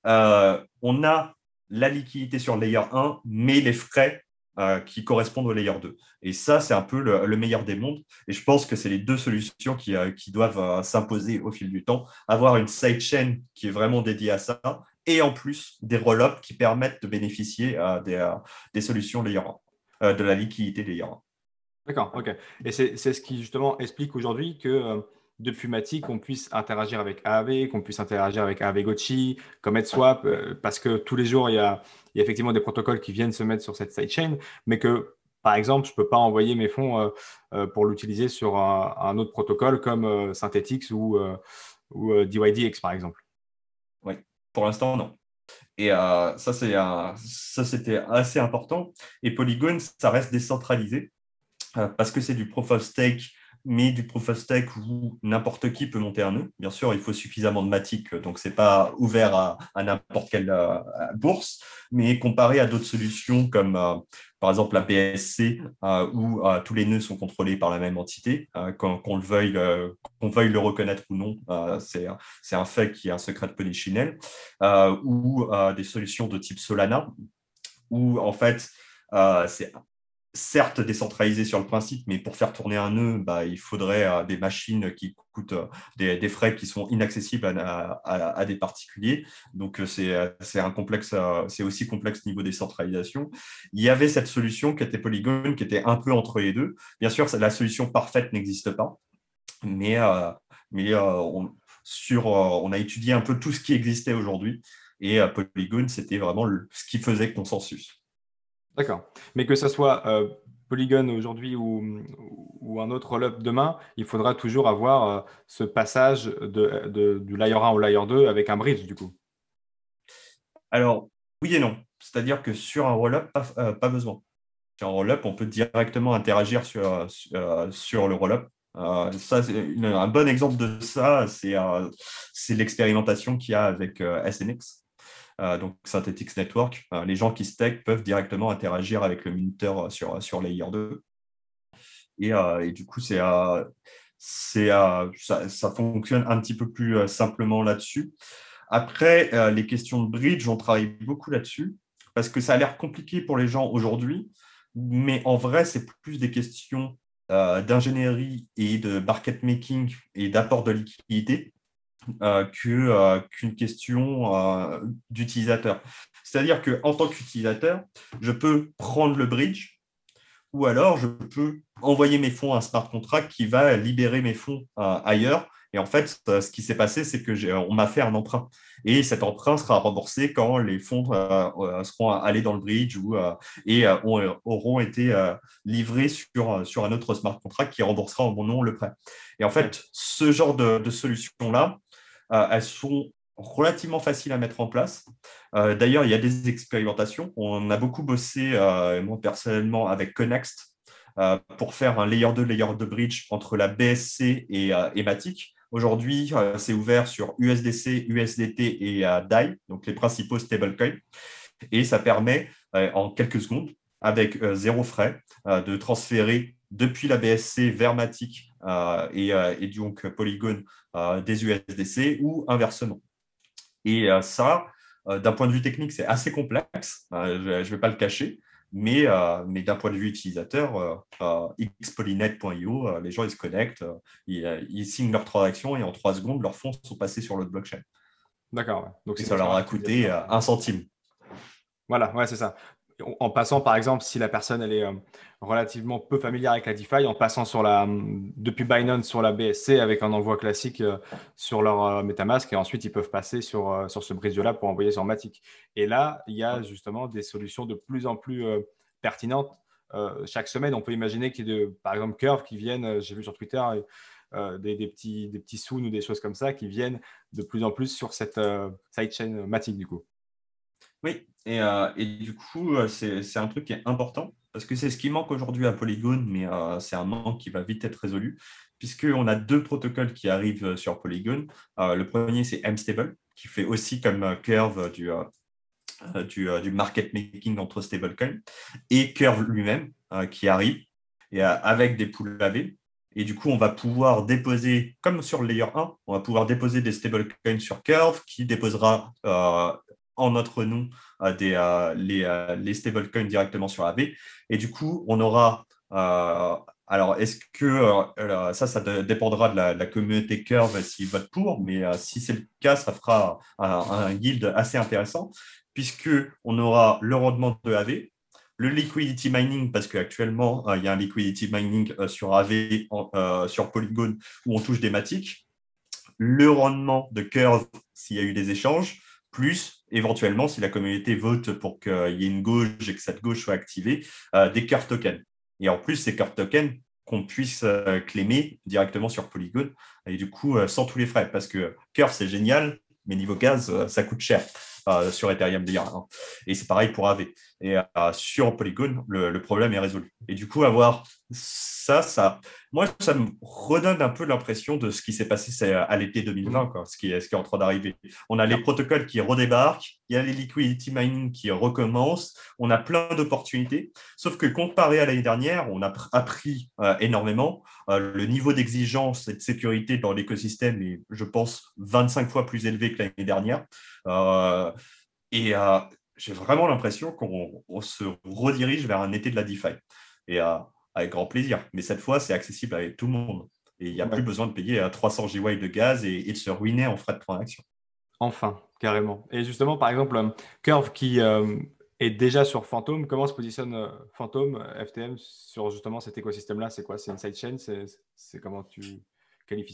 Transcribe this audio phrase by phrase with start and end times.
[0.03, 1.33] on a
[1.69, 4.21] la liquidité sur layer 1, mais les frais
[4.85, 5.97] qui correspondent au layer 2.
[6.23, 8.01] Et ça, c'est un peu le, meilleur des mondes.
[8.27, 12.05] Et je pense que c'est les deux solutions qui doivent s'imposer au fil du temps.
[12.27, 14.61] Avoir une sidechain qui est vraiment dédiée à ça
[15.05, 18.33] et en plus des roll qui permettent de bénéficier euh, des,
[18.73, 19.55] des, solutions layer 1,
[20.03, 21.21] euh, de la liquidité layer 1.
[21.87, 22.35] D'accord, ok.
[22.63, 25.01] Et c'est ce qui justement explique aujourd'hui que euh,
[25.37, 29.79] depuis Matic, on puisse interagir avec AAV, qu'on puisse interagir avec AAV Gochi, comme
[30.63, 31.83] parce que tous les jours, il y, a,
[32.13, 35.13] il y, a, effectivement des protocoles qui viennent se mettre sur cette sidechain, mais que
[35.43, 37.11] Par exemple, je ne peux pas envoyer mes fonds
[37.73, 41.19] pour l'utiliser sur un, autre protocole comme Synthetix ou,
[41.91, 43.21] ou DYDX, par exemple.
[44.03, 44.15] Oui,
[44.55, 45.15] pour l'instant, non.
[45.77, 48.93] Et ça, ça, c'était assez important.
[49.21, 51.11] Et Polygon, ça reste décentralisé
[51.73, 53.31] parce que c'est du proof of stake
[53.65, 56.51] mais du proof of stake où n'importe qui peut monter un nœud.
[56.59, 60.49] Bien sûr, il faut suffisamment de matic, donc ce n'est pas ouvert à, n'importe quelle
[60.49, 60.77] euh,
[61.15, 63.95] bourse, mais comparé à d'autres solutions comme euh,
[64.39, 68.47] par exemple la BSC, euh, où tous les nœuds sont contrôlés par la même entité,
[68.77, 69.57] qu'on veuille,
[70.21, 71.39] veuille, le reconnaître ou non,
[71.79, 74.19] c'est un fait qui est un secret de Polichinelle,
[75.03, 77.07] ou des solutions de type Solana,
[77.89, 78.69] où en fait,
[79.47, 79.73] c'est
[80.35, 84.23] certes décentralisé sur le principe, mais pour faire tourner un nœud, bah, il faudrait euh,
[84.23, 89.25] des machines qui coûtent euh, des, frais qui sont inaccessibles à, des particuliers.
[89.53, 91.15] Donc euh, c'est un complexe,
[91.47, 93.31] c'est aussi complexe niveau décentralisation.
[93.73, 96.75] Il y avait cette solution qui était Polygon, qui était un peu entre les deux.
[96.99, 98.97] Bien sûr, la solution parfaite n'existe pas,
[99.63, 99.97] mais,
[100.71, 104.61] mais on, sur, on a étudié un peu tout ce qui existait aujourd'hui.
[104.99, 108.04] Et Polygon, c'était vraiment ce qui faisait consensus.
[108.77, 109.05] D'accord.
[109.35, 110.29] Mais que ce soit euh,
[110.69, 117.19] Polygon aujourd'hui ou, un autre rollup demain, il faudra toujours avoir euh, ce passage de,
[117.19, 119.15] du layer 1 au layer 2 avec un bridge, du coup.
[120.71, 121.07] Alors,
[121.41, 121.77] oui et non.
[121.99, 124.21] C'est-à-dire que sur un rollup, pas, euh, besoin.
[124.77, 128.49] Sur un rollup, on peut directement interagir sur, sur, le rollup.
[128.73, 134.84] un bon exemple de ça, c'est l'expérimentation qu'il y a avec SNX.
[135.41, 139.91] Euh, donc Synthetix Network, euh, les gens qui stake peuvent directement interagir avec le minuteur
[139.91, 141.03] sur, sur Layer 2.
[142.19, 143.19] Et, euh, et du coup, c'est,
[144.17, 145.11] ça,
[145.49, 148.13] ça, fonctionne un petit peu plus simplement là-dessus.
[148.69, 151.75] Après, les questions de bridge, on travaille beaucoup là-dessus
[152.13, 154.31] parce que ça a l'air compliqué pour les gens aujourd'hui,
[154.73, 156.97] mais en vrai, c'est plus des questions
[157.29, 161.53] d'ingénierie et de market making et d'apport de liquidité
[162.21, 165.81] euh, euh, qu'une question euh, d'utilisateur.
[166.23, 167.81] C'est-à-dire qu'en tant qu'utilisateur,
[168.21, 169.79] je peux prendre le bridge
[170.53, 174.33] ou alors je peux envoyer mes fonds à un smart contract qui va libérer mes
[174.33, 175.47] fonds ailleurs.
[175.73, 178.49] Et en fait, ce qui s'est passé, c'est qu'on m'a fait un emprunt.
[178.85, 181.11] Et cet emprunt sera remboursé quand les fonds
[181.83, 183.17] seront allés dans le bridge ou,
[183.65, 183.85] et
[184.45, 185.13] auront été
[185.65, 188.91] livrés sur, sur un autre smart contract qui remboursera en mon nom le prêt.
[189.39, 191.79] Et en fait, ce genre de, de solution-là,
[192.29, 195.05] elles sont relativement faciles à mettre en place.
[195.55, 197.33] Euh, d'ailleurs, il y a des expérimentations.
[197.35, 200.71] On a beaucoup bossé, euh, moi personnellement, avec Connext
[201.57, 205.55] pour faire un layer 2, layer 2 bridge entre la BSC et, et Matic.
[205.71, 210.97] Aujourd'hui, c'est ouvert sur USDC, USDT et DAI, donc les principaux stablecoins.
[211.71, 213.69] Et ça permet en quelques secondes,
[214.01, 218.51] avec zéro frais, de transférer depuis la BSC vers Matic
[219.13, 220.63] et, et, donc Polygon
[220.95, 223.01] euh, des USDC ou inversement.
[223.83, 224.67] Et euh, ça,
[225.09, 228.39] euh, d'un point de vue technique, c'est assez complexe, je ne vais pas le cacher,
[228.71, 229.05] mais,
[229.45, 231.05] mais d'un point de vue utilisateur,
[231.81, 233.85] xpolynet.io, les gens ils se connectent,
[234.27, 237.81] ils, signent leur transaction et en trois secondes, leurs fonds sont passés sur l'autre blockchain.
[238.53, 238.93] D'accord.
[239.05, 240.83] Donc, ça leur a coûté un centime.
[241.87, 242.55] Voilà, ouais, c'est ça
[243.19, 244.93] en passant, par exemple, si la personne est euh,
[245.41, 249.79] relativement peu familière avec la DeFi, en passant sur la, depuis Binance sur la BSC
[249.79, 250.97] avec un envoi classique euh,
[251.35, 254.91] sur leur euh, MetaMask, et ensuite ils peuvent passer sur, sur ce bridge-là pour envoyer
[254.91, 255.41] sur Matic.
[255.75, 258.45] Et là, il y a justement des solutions de plus en plus
[259.01, 259.51] pertinentes.
[260.25, 263.23] chaque semaine, on peut imaginer qu'il y ait, par exemple, Curve qui viennent, j'ai vu
[263.23, 263.61] sur Twitter,
[264.33, 266.99] des, petits, des petits ou des choses comme ça qui viennent
[267.33, 268.39] de plus en plus sur cette
[268.91, 270.03] sidechain Matic du coup.
[271.03, 274.89] Oui, euh, et, du coup, euh, c'est un truc qui est important parce que c'est
[274.89, 277.97] ce qui manque aujourd'hui à Polygon, mais euh, c'est un manque qui va vite être
[277.97, 278.39] résolu,
[278.79, 281.45] puisqu'on a deux protocoles qui arrivent sur Polygon.
[281.77, 285.09] le premier, c'est MStable, qui fait aussi comme Curve du,
[286.29, 288.39] du, market making entre stablecoins,
[288.89, 289.91] et Curve lui-même,
[290.31, 290.85] qui arrive
[291.33, 292.71] et, avec des poules AV.
[293.17, 296.81] Et du coup, on va pouvoir déposer, comme sur layer 1, on va pouvoir déposer
[296.81, 299.13] des stablecoins sur Curve qui déposera
[300.15, 300.89] en notre nom
[301.37, 301.55] des,
[301.95, 304.01] les, les stablecoins directement sur AB.
[304.49, 305.65] Et du coup, on aura.
[305.91, 306.55] Euh,
[306.87, 311.83] alors, est-ce que euh, ça, ça dépendra de la, communauté Curve s'ils votent pour, mais
[311.83, 315.31] euh, si c'est le cas, ça fera un, guild assez intéressant,
[315.73, 318.09] puisqu'on aura le rendement de AV,
[318.57, 322.85] le liquidity mining, parce qu'actuellement, il y a un liquidity mining sur AV,
[323.47, 325.47] sur Polygon, où on touche des matiques,
[326.17, 329.01] le rendement de Curve s'il y a eu des échanges,
[329.31, 333.21] plus éventuellement, si la communauté vote pour qu'il y ait une gauche et que cette
[333.21, 334.05] gauche soit activée,
[334.35, 335.21] euh, des curve tokens.
[335.59, 336.73] Et en plus, ces curve tokens
[337.05, 339.69] qu'on puisse euh, clémer directement sur Polygon
[340.07, 343.85] et du coup sans tous les frais parce que Curve c'est génial mais niveau gaz
[343.87, 344.43] ça coûte cher
[345.11, 346.07] sur Ethereum d'ailleurs hein.
[346.47, 347.27] et c'est pareil pour AV
[347.61, 347.77] et
[348.11, 352.41] sur Polygon le, problème est résolu et du coup avoir ça ça
[352.75, 356.65] moi, ça me redonne un peu l'impression de ce qui s'est passé à l'été 2020,
[356.65, 357.95] quoi, ce, qui est, ce qui est en train d'arriver.
[358.27, 362.69] On a les protocoles qui redébarquent, il y a les liquidity mining qui recommencent, on
[362.69, 363.93] a plein d'opportunités.
[364.17, 367.63] Sauf que comparé à l'année dernière, on a appris euh, énormément.
[367.89, 372.65] Euh, le niveau d'exigence et de sécurité dans l'écosystème est, je pense, 25 fois plus
[372.65, 373.63] élevé que l'année dernière.
[374.07, 374.69] Euh,
[375.31, 375.53] et
[376.15, 379.73] j'ai vraiment l'impression qu'on se redirige vers un été de la DeFi.
[380.27, 380.39] Et
[380.95, 381.59] avec grand plaisir.
[381.73, 383.47] Mais cette fois, c'est accessible avec tout le monde.
[383.79, 386.37] Et il n'y a plus besoin de payer à 300 GWh de gaz et, de
[386.37, 387.63] se ruiner en frais de transaction.
[388.21, 389.27] Enfin, carrément.
[389.31, 390.29] Et justement, par exemple, euh,
[390.63, 391.57] Curve qui euh,
[391.99, 396.69] est déjà sur Phantom, comment se positionne euh, Phantom, FTM, sur justement cet écosystème-là?
[396.69, 396.97] C'est quoi?
[396.97, 397.57] C'est une sidechain?
[398.15, 399.01] C'est comment tu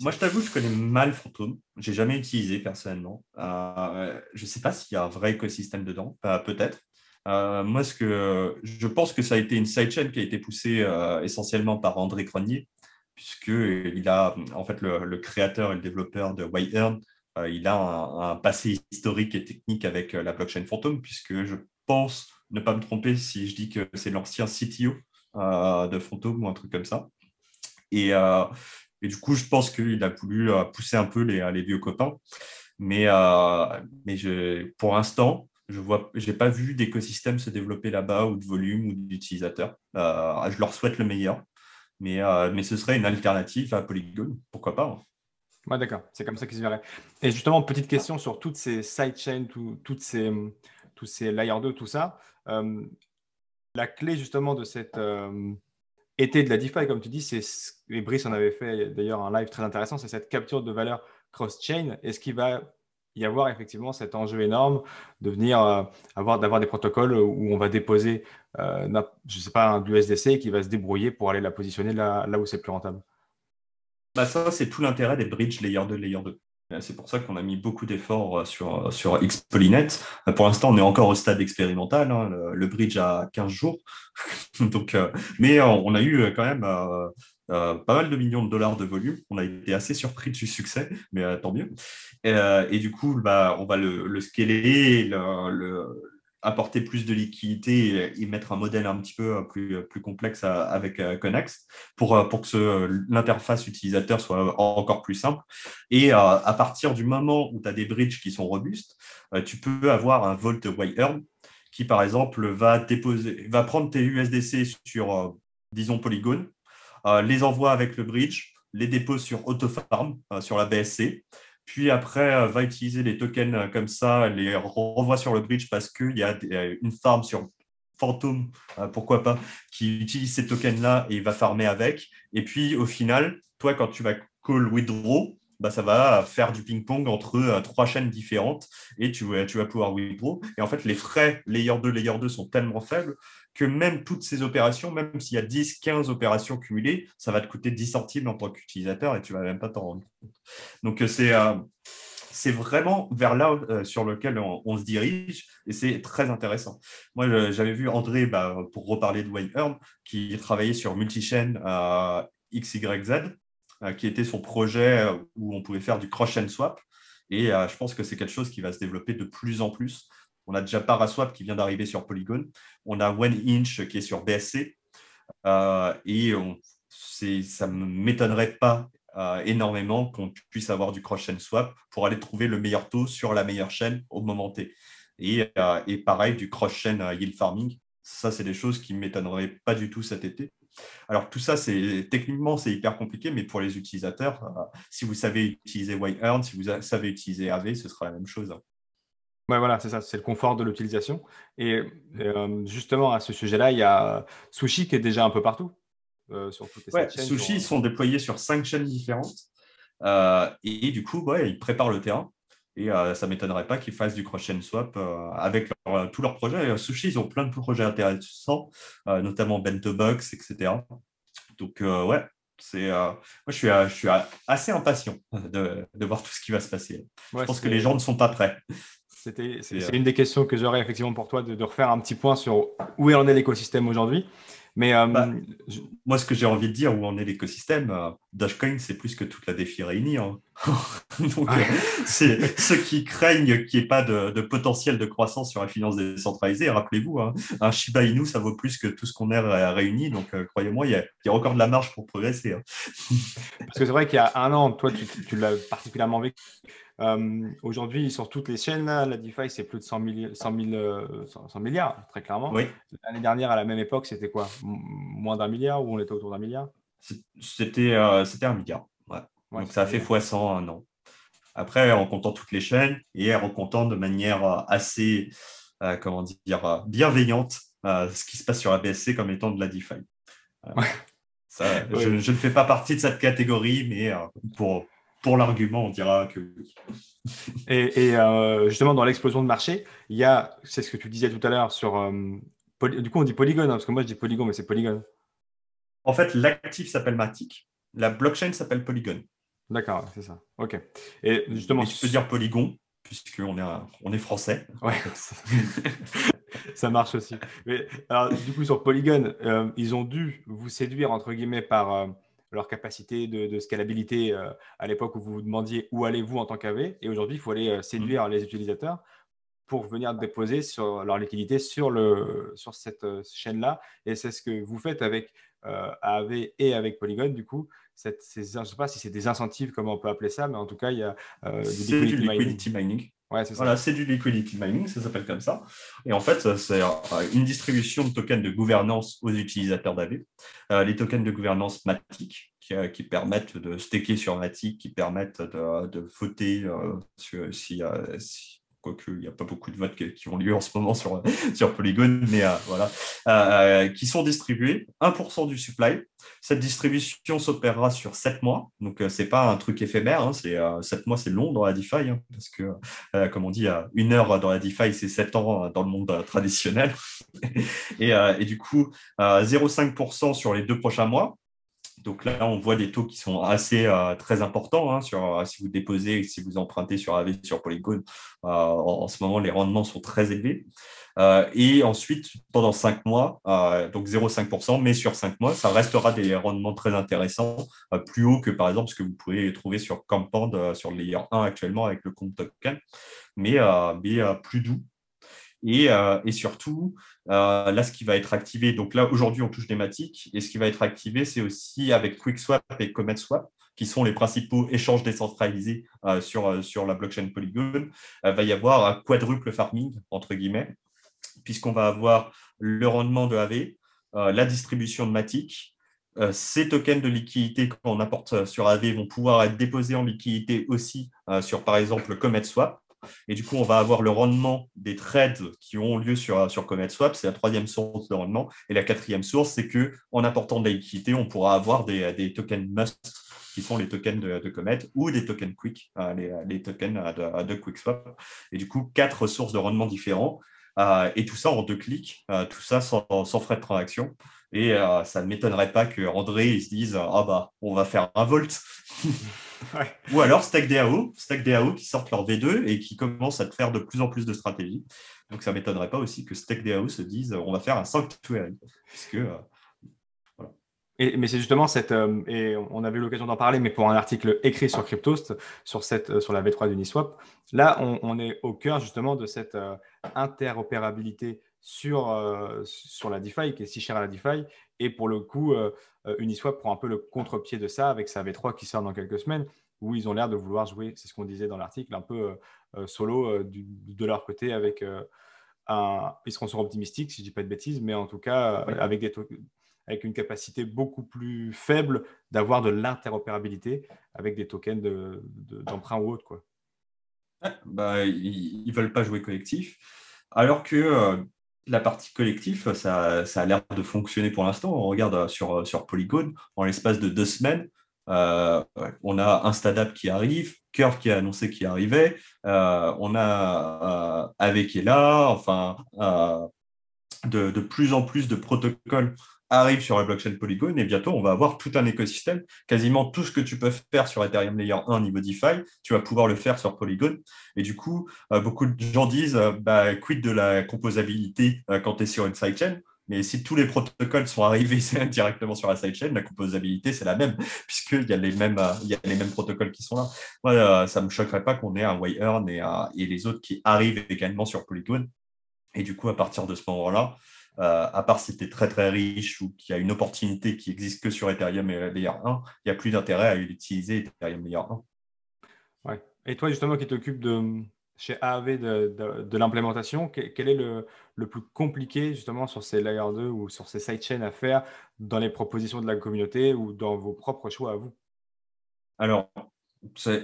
[0.01, 1.57] Moi, je t'avoue, je connais mal Phantom.
[1.77, 3.23] Je n'ai jamais utilisé personnellement.
[3.38, 6.17] je ne sais pas s'il y a un vrai écosystème dedans.
[6.45, 6.79] Peut-être.
[7.27, 10.39] Euh, moi, ce que je pense que ça a été une sidechain qui a été
[10.39, 12.67] poussée euh, essentiellement par André Cronier,
[13.15, 16.99] puisqu'il a, en fait, le, créateur et le développeur de YEarn,
[17.38, 21.55] euh, il a un, passé historique et technique avec la blockchain Phantom, puisque je
[21.86, 24.93] pense ne pas me tromper si je dis que c'est l'ancien CTO
[25.36, 27.07] de Phantom ou un truc comme ça.
[27.91, 28.13] Et,
[29.02, 32.14] et du coup, je pense qu'il a voulu pousser un peu les, les vieux copains.
[32.80, 33.06] Mais,
[34.06, 38.90] mais je, pour l'instant, je n'ai pas vu d'écosystème se développer là-bas ou de volume
[38.90, 39.76] ou d'utilisateurs.
[39.96, 41.44] Euh, je leur souhaite le meilleur,
[42.00, 45.04] mais, euh, mais ce serait une alternative à Polygon, pourquoi pas.
[45.68, 45.78] Hein.
[45.78, 46.82] D'accord, c'est comme ça qu'ils se verraient.
[47.22, 49.46] Et justement, petite question sur toutes ces sidechains,
[49.84, 50.32] toutes ces,
[50.96, 52.20] tous ces layer 2, tout ça.
[52.48, 52.84] Euh,
[53.76, 54.98] la clé justement de cet
[56.23, 57.41] été de la DeFi, comme tu dis, c'est
[57.89, 61.03] et Brice en avait fait d'ailleurs un live très intéressant, c'est cette capture de valeur
[61.31, 61.97] cross-chain.
[62.03, 62.62] Est-ce qu'il va
[63.15, 64.81] y avoir effectivement cet enjeu énorme
[65.19, 65.84] de venir euh,
[66.15, 68.23] avoir d'avoir des protocoles où on va déposer,
[68.60, 72.25] euh, je sais pas, un USDC qui va se débrouiller pour aller la positionner là,
[72.27, 73.01] là où c'est plus rentable?
[74.15, 76.39] Bah ça, c'est tout l'intérêt des bridges layer 2, layer 2.
[76.79, 79.88] C'est pour ça qu'on a mis beaucoup d'efforts euh, sur, sur Xpolynet.
[80.36, 82.12] Pour l'instant, on est encore au stade expérimental.
[82.12, 83.77] Hein, le, bridge a 15 jours.
[85.39, 86.63] Mais on a eu quand même
[87.51, 89.17] euh, pas mal de millions de dollars de volume.
[89.29, 91.73] On a été assez surpris du succès, mais euh, tant mieux.
[92.25, 95.86] Euh, et, du coup, bah, on va le, le scaler, le,
[96.41, 101.01] apporter plus de liquidité et, mettre un modèle un petit peu plus, plus complexe avec
[101.19, 105.41] Connex pour, pour que l'interface utilisateur soit encore plus simple.
[105.89, 108.97] Et à partir du moment où tu as des bridges qui sont robustes,
[109.45, 111.19] tu peux avoir un Vault Wire
[111.71, 115.36] qui, par exemple, va, déposer, va prendre tes USDC sur,
[115.71, 116.47] disons, Polygon,
[117.06, 121.23] euh, les envoie avec le bridge, les dépose sur Autofarm, euh, sur la BSC,
[121.65, 125.89] puis après euh, va utiliser les tokens comme ça, les renvoie sur le bridge parce
[125.89, 126.38] qu'il y a
[126.82, 127.50] une farm sur
[127.97, 128.50] Phantom,
[128.93, 129.39] pourquoi pas,
[129.71, 132.10] qui utilise ces tokens-là et va farmer avec.
[132.34, 136.63] Et puis au final, toi, quand tu vas call withdraw, bah, ça va faire du
[136.63, 140.41] ping-pong entre trois chaînes différentes et tu, tu vas pouvoir withdraw.
[140.58, 143.15] Et en fait, les frais layer 2, layer 2 sont tellement faibles
[143.54, 147.41] que même toutes ces opérations, même s'il y a 10, 15 opérations cumulées, ça va
[147.41, 150.36] te coûter 10 centimes en tant qu'utilisateur et tu vas même pas t'en rendre compte.
[150.84, 151.56] Donc, euh, c'est euh,
[152.34, 156.80] c'est vraiment vers là euh, sur lequel on, se dirige et c'est très intéressant.
[157.13, 159.52] Moi, j'avais vu André, bah, pour reparler de Wayne
[160.06, 161.54] qui travaillait sur multichain
[162.54, 163.36] XYZ,
[163.98, 166.80] qui était son projet où on pouvait faire du cross-chain swap.
[167.30, 170.08] Et je pense que c'est quelque chose qui va se développer de plus en plus.
[170.48, 172.46] On a déjà Paraswap qui vient d'arriver sur Polygon.
[172.86, 174.78] On a OneInch qui est sur BSC.
[175.46, 176.34] Euh, et
[177.44, 182.48] ça ne m'étonnerait pas euh, énormément qu'on puisse avoir du cross-chain swap pour aller trouver
[182.48, 184.74] le meilleur taux sur la meilleure chaîne au moment T.
[185.20, 187.78] Et, euh, et pareil, du cross-chain yield farming.
[188.04, 190.52] Ça, c'est des choses qui ne m'étonneraient pas du tout cet été.
[191.07, 195.60] Alors tout ça, c'est techniquement, c'est hyper compliqué, mais pour les utilisateurs, si vous savez
[195.65, 198.53] utiliser YEarn, si vous savez utiliser AV, ce sera la même chose
[199.60, 201.23] voilà, c'est ça, c'est le confort de l'utilisation.
[201.57, 201.81] Et
[202.19, 205.71] euh, justement, à ce sujet-là, il y a Sushi qui est déjà un peu partout.
[206.31, 209.36] Euh, sur toutes les chaînes, Sushi, ils sont déployés sur cinq chaînes différentes.
[210.03, 212.31] Euh, et, du coup, ils préparent le terrain.
[212.77, 214.97] Et ça ne m'étonnerait pas qu'ils fassent du cross-chain swap
[215.36, 215.69] avec
[216.13, 216.77] tous leurs projets.
[216.77, 218.69] Sushi, ils ont plein de projets intéressants,
[219.05, 220.71] notamment Bento Box, etc.
[221.57, 222.23] Donc, ouais,
[222.60, 224.07] c'est, moi, je suis, je suis
[224.47, 227.05] assez impatient de, de, voir tout ce qui va se passer.
[227.34, 228.57] je pense que les gens ne sont pas prêts.
[229.23, 232.36] C'était, c'est, une des questions que j'aurais effectivement pour toi, de, refaire un petit point
[232.36, 234.25] sur où en est l'écosystème aujourd'hui.
[234.75, 235.29] Mais bah,
[236.05, 237.93] moi, ce que j'ai envie de dire, où en est l'écosystème,
[238.31, 240.17] Dogecoin, c'est plus que toute la défi réunie.
[240.17, 240.39] Hein.
[241.19, 241.49] Donc,
[242.05, 245.97] c'est ceux qui craignent qu'il n'y ait pas de, potentiel de croissance sur la finance
[245.97, 246.69] décentralisée.
[246.69, 250.10] Rappelez-vous, hein, un Shiba Inu, ça vaut plus que tout ce qu'on a réuni.
[250.10, 252.53] Donc, croyez-moi, il y, a, encore de la marge pour progresser.
[252.53, 252.62] Hein.
[253.60, 256.41] Parce que c'est vrai qu'il y a un an, toi, tu, tu l'as particulièrement vécu.
[257.02, 260.02] Euh, aujourd'hui, sur toutes les chaînes, la DeFi, c'est plus de 100,
[260.34, 262.54] 100, 100, milliards, très clairement.
[263.04, 264.48] L'année dernière, à la même époque, c'était quoi?
[264.62, 266.70] Moins d'un milliard ou on était autour d'un milliard?
[267.40, 268.86] C'était euh, un milliard.
[269.52, 270.86] Donc ça a fait x100 un an.
[271.56, 275.30] Après, en comptant toutes les chaînes et en comptant de manière euh, assez,
[276.02, 279.96] comment dire, bienveillante ce qui se passe sur la BSC comme étant de la DeFi.
[281.60, 284.14] je, je, ne fais pas partie de cette catégorie, mais
[284.56, 284.86] pour,
[285.21, 286.73] pour l'argument, on dira que oui.
[287.67, 291.29] et, euh, justement, dans l'explosion de marché, il y a, c'est ce que tu disais
[291.29, 291.97] tout à l'heure sur.
[291.97, 292.12] Euh,
[292.99, 295.03] du coup, on dit Polygon, hein, parce que moi je dis Polygon, mais c'est Polygon.
[296.03, 299.21] En fait, l'actif s'appelle Matic, la blockchain s'appelle Polygon.
[299.69, 300.41] D'accord, c'est ça.
[300.57, 300.79] Ok.
[301.23, 301.86] Et justement.
[301.86, 304.65] tu peux dire Polygon, puisqu'on est, on est français.
[304.81, 304.95] Ouais.
[306.75, 307.36] ça marche aussi.
[307.67, 312.10] Mais alors, du coup, sur Polygon, euh, ils ont dû vous séduire, entre guillemets, par
[312.52, 316.58] leur capacité de, scalabilité euh, à l'époque où vous vous demandiez où allez-vous en tant
[316.58, 316.96] qu'AV.
[317.02, 318.32] Et aujourd'hui, il faut aller euh, séduire mm.
[318.32, 319.04] les utilisateurs
[319.68, 323.80] pour venir déposer sur leur liquidité sur, le, sur cette euh, chaîne-là.
[324.06, 325.34] Et c'est ce que vous faites avec
[325.64, 327.30] AV et avec Polygon.
[327.30, 330.32] Du coup, cette, je ne sais pas si c'est des incentives, comment on peut appeler
[330.32, 333.12] ça, mais en tout cas, il y a du liquidity, mining.
[333.46, 335.63] C'est voilà, c'est du liquidity mining, ça s'appelle comme ça.
[336.06, 336.82] Et en fait, c'est
[337.34, 340.24] une distribution de tokens de gouvernance aux utilisateurs d'AV.
[340.70, 342.52] les tokens de gouvernance Matic,
[342.94, 347.00] qui, permettent de staker sur Matic, qui permettent de, de voter euh,
[347.52, 347.82] si,
[348.82, 351.22] quoique il n'y a pas beaucoup de votes qui, ont lieu en ce moment sur,
[351.56, 352.91] sur Polygon, mais euh, voilà,
[353.28, 356.00] euh, qui sont distribués, 1% du supply.
[356.39, 360.58] Cette distribution s'opérera sur 7 mois, donc ce n'est pas un truc éphémère, hein, c'est
[360.82, 362.74] 7 mois, c'est long dans la DeFi, hein, parce que,
[363.30, 366.94] comme on dit, une heure dans la DeFi, c'est 7 ans dans le monde traditionnel.
[368.00, 371.38] et, et, du coup, 0,5% sur les deux prochains mois,
[372.04, 374.92] donc là, on voit des taux qui sont assez euh, très importants.
[374.92, 378.02] Hein, sur, euh, si vous déposez, si vous empruntez sur AV, sur Polygon,
[378.46, 380.66] euh, en, ce moment, les rendements sont très élevés.
[381.54, 383.42] et ensuite, pendant 5 mois,
[383.94, 387.58] donc 0,5%, mais sur 5 mois, ça restera des rendements très intéressants,
[388.08, 391.20] plus haut que par exemple ce que vous pouvez trouver sur Compound, sur le layer
[391.32, 392.80] 1 actuellement avec le compte token,
[393.36, 393.58] mais,
[394.04, 394.82] mais plus doux.
[395.67, 396.95] Euh, et, surtout,
[397.30, 400.41] euh, là, ce qui va être activé, donc là, aujourd'hui, on touche des matiques, et
[400.41, 404.67] ce qui va être activé, c'est aussi avec QuickSwap et CommetSwap, qui sont les principaux
[404.69, 407.89] échanges décentralisés euh, sur, sur la blockchain Polygon,
[408.24, 410.76] va y avoir un quadruple farming, entre guillemets,
[411.43, 413.71] puisqu'on va avoir le rendement de AV,
[414.13, 415.76] la distribution de Matic,
[416.32, 421.10] ces tokens de liquidité qu'on apporte sur AV vont pouvoir être déposés en liquidité aussi
[421.41, 422.82] sur, par exemple, CommetSwap.
[423.28, 426.66] Et du coup, on va avoir le rendement des trades qui ont lieu sur, sur
[426.66, 427.16] CommetSwap.
[427.16, 428.50] C'est la troisième source de rendement.
[428.70, 432.68] Et la quatrième source, c'est qu'en apportant de la liquidité, on pourra avoir des, tokens
[432.70, 433.14] must
[433.54, 438.20] qui sont les tokens de, Comet ou des tokens quick, euh, les, tokens de, QuickSwap.
[438.52, 440.40] Et du coup, quatre sources de rendement différents.
[440.80, 444.16] Euh, et tout ça en deux clics, euh, tout ça sans, frais de transaction.
[444.54, 444.74] Et
[445.06, 448.62] ça ne m'étonnerait pas que André se dise Ah bah, on va faire un volt.
[450.13, 453.80] Ou alors StackDAO, StackDAO qui sortent leur V2 et qui commencent à te faire de
[453.80, 454.84] plus en plus de stratégies.
[455.30, 458.58] Donc ça ne m'étonnerait pas aussi que StackDAO se dise on va faire un sanctuary.
[458.86, 459.38] Puisque, euh,
[461.00, 463.95] et, mais c'est justement cette, euh, et on avait l'occasion d'en parler, mais pour un
[463.95, 467.19] article écrit sur Cryptost, sur, cette, euh, sur la V3 d'Uniswap,
[467.54, 469.58] là on, est au cœur justement de cette
[470.15, 474.43] interopérabilité sur, sur la DeFi, qui est si chère à la DeFi.
[474.80, 475.54] Et pour le coup,
[476.17, 479.19] Uniswap prend un peu le contre-pied de ça avec sa V3 qui sort dans quelques
[479.19, 479.45] semaines,
[479.80, 482.36] où ils ont l'air de vouloir jouer, c'est ce qu'on disait dans l'article, un peu
[482.88, 484.84] solo de leur côté avec
[485.67, 486.15] un.
[486.26, 488.56] Ils seront sur optimistiques, si je ne dis pas de bêtises, mais en tout cas,
[488.80, 489.13] avec, des
[489.88, 496.12] avec une capacité beaucoup plus faible d'avoir de l'interopérabilité avec des tokens d'emprunt de, ou
[496.12, 496.26] autre.
[496.26, 496.43] Quoi.
[497.65, 499.78] bah, ils ne veulent pas jouer collectif.
[500.32, 501.26] Alors que
[501.67, 504.74] la partie collectif, ça, a l'air de fonctionner pour l'instant.
[504.74, 507.67] On regarde euh, sur, euh, sur Polygon, en l'espace de deux semaines,
[508.10, 508.63] euh,
[509.04, 514.67] on a un startup qui arrive, Curve qui a annoncé qu'il arrivait, on a avec
[514.67, 515.78] qui est là, enfin,
[517.26, 519.15] de, plus en plus de protocoles
[519.52, 522.42] arrive sur la blockchain Polygon et bientôt on va avoir tout un écosystème.
[522.68, 526.00] Quasiment tout ce que tu peux faire sur Ethereum Layer 1 niveau DeFi, tu vas
[526.00, 527.18] pouvoir le faire sur Polygon.
[527.56, 531.96] Et du coup, euh, beaucoup de gens disent euh, bah, de la composabilité euh, quand
[531.96, 532.80] tu es sur une sidechain?
[533.08, 537.16] Mais si tous les protocoles sont arrivés directement sur la sidechain, la composabilité, c'est la
[537.16, 537.36] même,
[537.68, 539.98] puisqu'il y, a les mêmes, il y a les mêmes protocoles qui sont
[540.46, 540.88] là.
[540.88, 542.62] Ça ne me choquerait pas qu'on ait un Wayern et,
[542.96, 545.06] et les autres qui arrivent également sur Polygon.
[545.74, 547.18] Et du coup, à partir de ce moment-là,
[547.60, 550.58] euh, à part si tu es très très riche ou qu'il y a une opportunité
[550.58, 553.98] qui existe que sur Ethereum et Layer 1, il n'y a plus d'intérêt à utiliser
[553.98, 554.84] Ethereum Layer 1.
[555.86, 556.04] Ouais.
[556.26, 557.64] Et toi, justement, qui t'occupe de,
[558.02, 560.88] chez AAV de, l'implémentation, quel, est le,
[561.28, 564.64] plus compliqué justement sur ces Layer 2 ou sur ces sidechains à faire
[565.00, 567.96] dans les propositions de la communauté ou dans vos propres choix à vous?
[568.98, 569.30] Alors,